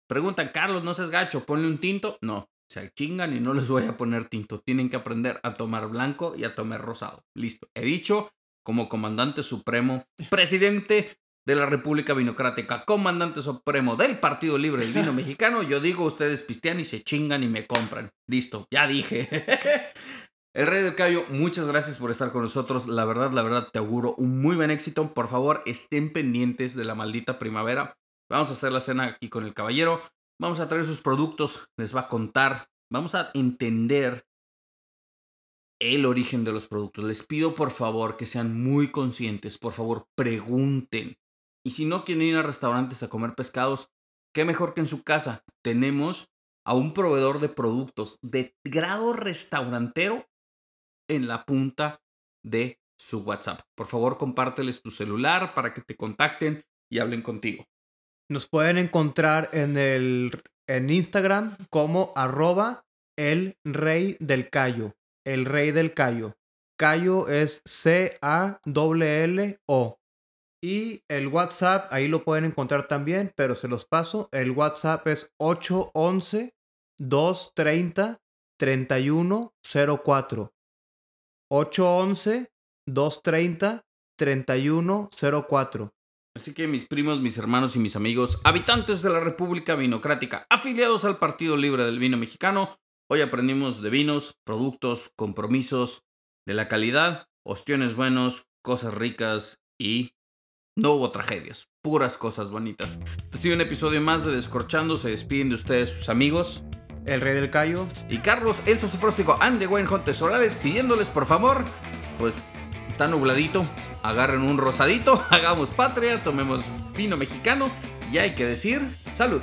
Preguntan, 0.09 0.51
Carlos, 0.53 0.85
no 0.85 0.95
seas 0.95 1.11
gacho, 1.11 1.45
ponle 1.45 1.69
un 1.69 1.79
tinto. 1.79 2.19
No, 2.23 2.49
se 2.71 2.91
chingan 2.93 3.37
y 3.37 3.41
no 3.41 3.55
les 3.55 3.69
voy 3.69 3.85
a 3.85 3.97
poner 3.97 4.29
tinto. 4.29 4.61
Tienen 4.61 4.89
que 4.91 4.97
aprender 4.97 5.41
a 5.43 5.55
tomar 5.55 5.89
blanco 5.89 6.35
y 6.37 6.45
a 6.45 6.55
tomar 6.55 6.81
rosado. 6.81 7.25
Listo. 7.35 7.69
He 7.75 7.83
dicho, 7.83 8.31
como 8.63 8.89
comandante 8.89 9.43
supremo, 9.43 10.05
presidente 10.31 11.19
de 11.47 11.57
la 11.57 11.67
República 11.67 12.13
Vinocrática, 12.13 12.85
comandante 12.85 13.41
supremo 13.41 13.97
del 13.97 14.19
Partido 14.19 14.59
Libre 14.59 14.85
del 14.85 14.93
Vino 14.93 15.13
Mexicano, 15.15 15.63
yo 15.63 15.81
digo, 15.81 16.05
ustedes 16.05 16.43
pistean 16.43 16.81
y 16.81 16.85
se 16.85 17.03
chingan 17.03 17.43
y 17.43 17.49
me 17.49 17.67
compran. 17.67 18.11
Listo, 18.27 18.67
ya 18.71 18.87
dije. 18.87 19.29
El 20.55 20.67
Rey 20.67 20.83
del 20.83 20.95
Cayo, 20.95 21.25
muchas 21.29 21.67
gracias 21.67 21.99
por 21.99 22.11
estar 22.11 22.33
con 22.33 22.43
nosotros. 22.43 22.89
La 22.89 23.05
verdad, 23.05 23.31
la 23.33 23.43
verdad, 23.43 23.69
te 23.73 23.79
auguro 23.79 24.15
un 24.17 24.43
muy 24.43 24.57
buen 24.57 24.71
éxito. 24.71 25.15
Por 25.15 25.29
favor, 25.29 25.63
estén 25.67 26.13
pendientes 26.13 26.75
de 26.75 26.85
la 26.85 26.95
maldita 26.95 27.39
primavera. 27.39 27.97
Vamos 28.31 28.51
a 28.51 28.53
hacer 28.53 28.73
la 28.73 28.81
cena 28.81 29.05
aquí 29.05 29.29
con 29.29 29.45
el 29.45 29.55
caballero. 29.55 30.03
Vamos 30.41 30.61
a 30.61 30.69
traer 30.69 30.85
sus 30.85 31.01
productos, 31.01 31.69
les 31.79 31.95
va 31.97 32.03
a 32.03 32.09
contar. 32.09 32.69
Vamos 32.93 33.15
a 33.15 33.31
entender 33.35 34.27
el 35.81 36.07
origen 36.07 36.45
de 36.45 36.53
los 36.53 36.67
productos. 36.67 37.05
Les 37.05 37.27
pido 37.27 37.55
por 37.55 37.71
favor 37.71 38.17
que 38.17 38.27
sean 38.27 38.61
muy 38.63 38.91
conscientes, 38.91 39.59
por 39.59 39.73
favor 39.73 40.07
pregunten. 40.17 41.17
Y 41.65 41.73
si 41.73 41.87
no 41.87 42.05
quieren 42.05 42.25
ir 42.25 42.37
a 42.37 42.43
restaurantes 42.43 43.03
a 43.03 43.09
comer 43.09 43.35
pescados, 43.35 43.91
qué 44.35 44.45
mejor 44.45 44.75
que 44.75 44.81
en 44.81 44.87
su 44.87 45.05
casa. 45.05 45.45
Tenemos 45.63 46.29
a 46.67 46.75
un 46.75 46.93
proveedor 46.93 47.41
de 47.41 47.49
productos 47.49 48.19
de 48.23 48.55
grado 48.65 49.13
restaurantero 49.13 50.27
en 51.09 51.27
la 51.29 51.45
punta 51.45 52.03
de 52.45 52.79
su 52.99 53.21
WhatsApp. 53.21 53.63
Por 53.75 53.87
favor, 53.87 54.19
compárteles 54.19 54.83
tu 54.83 54.91
celular 54.91 55.55
para 55.55 55.73
que 55.73 55.81
te 55.81 55.97
contacten 55.97 56.65
y 56.91 56.99
hablen 56.99 57.23
contigo. 57.23 57.65
Nos 58.31 58.49
pueden 58.49 58.79
encontrar 58.79 59.51
en 59.53 59.77
el 59.77 60.43
en 60.69 60.91
Instagram 60.91 61.57
como 61.71 62.13
arroba 62.15 62.85
el 63.17 63.57
rey 63.65 64.17
del 64.21 64.51
callo. 64.51 64.95
El 65.25 65.47
rey 65.47 65.73
del 65.73 65.95
callo. 65.95 66.37
Callo 66.79 67.29
es 67.29 67.63
C-A-L-L-O. 67.65 68.61
Y 70.61 71.05
el 71.09 71.29
WhatsApp, 71.29 71.93
ahí 71.93 72.09
lo 72.09 72.25
pueden 72.25 72.45
encontrar 72.45 72.89
también, 72.89 73.33
pero 73.37 73.55
se 73.55 73.69
los 73.69 73.87
paso. 73.87 74.29
El 74.33 74.51
WhatsApp 74.51 75.07
es 75.07 75.33
811 75.39 76.53
230 76.99 78.21
3104. 86.39 86.39
811 86.39 86.39
230 86.39 86.39
3104. 86.39 86.39
Así 86.39 86.55
que 86.55 86.69
mis 86.69 86.87
primos, 86.87 87.21
mis 87.21 87.37
hermanos 87.37 87.75
y 87.75 87.81
mis 87.81 87.97
amigos, 87.97 88.41
habitantes 88.45 89.03
de 89.03 89.11
la 89.11 89.19
República 89.19 89.75
Vinocrática, 89.75 90.47
afiliados 90.49 91.05
al 91.05 91.19
Partido 91.19 91.57
Libre 91.57 91.85
del 91.85 91.99
Vino 91.99 92.17
Mexicano, 92.17 92.79
hoy 93.11 93.23
aprendimos 93.23 93.83
de 93.83 93.91
vinos, 93.91 94.37
productos, 94.45 95.11
compromisos, 95.17 96.05
de 96.47 96.55
la 96.55 96.69
calidad, 96.69 97.27
ostiones 97.45 97.97
buenos, 97.97 98.47
cosas 98.63 98.95
ricas 98.95 99.61
y 99.81 100.13
no 100.77 100.93
hubo 100.93 101.11
tragedias, 101.11 101.67
puras 101.83 102.17
cosas 102.17 102.51
bonitas. 102.51 103.01
Este 103.25 103.37
ha 103.37 103.41
sido 103.41 103.55
un 103.57 103.61
episodio 103.61 104.01
más 104.01 104.25
de 104.25 104.31
Descorchando, 104.31 104.97
se 104.97 105.11
despiden 105.11 105.49
de 105.49 105.57
ustedes 105.57 105.91
sus 105.91 106.09
amigos. 106.09 106.63
El 107.05 107.21
Rey 107.21 107.35
del 107.35 107.51
Cayo. 107.51 107.89
Y 108.09 108.19
Carlos, 108.19 108.63
el 108.67 108.79
Sosofróstico 108.79 109.37
and 109.41 109.59
the 109.59 109.67
Wayne 109.67 109.89
Solares 110.15 110.55
pidiéndoles 110.55 111.09
por 111.09 111.27
favor, 111.27 111.65
pues 112.17 112.35
está 112.89 113.09
nubladito, 113.09 113.67
agarren 114.09 114.43
un 114.43 114.57
rosadito, 114.57 115.23
hagamos 115.31 115.71
patria, 115.71 116.23
tomemos 116.25 116.63
vino 116.97 117.17
mexicano 117.17 117.71
y 118.11 118.19
hay 118.19 118.35
que 118.35 118.47
decir 118.47 118.81
salud. 119.15 119.43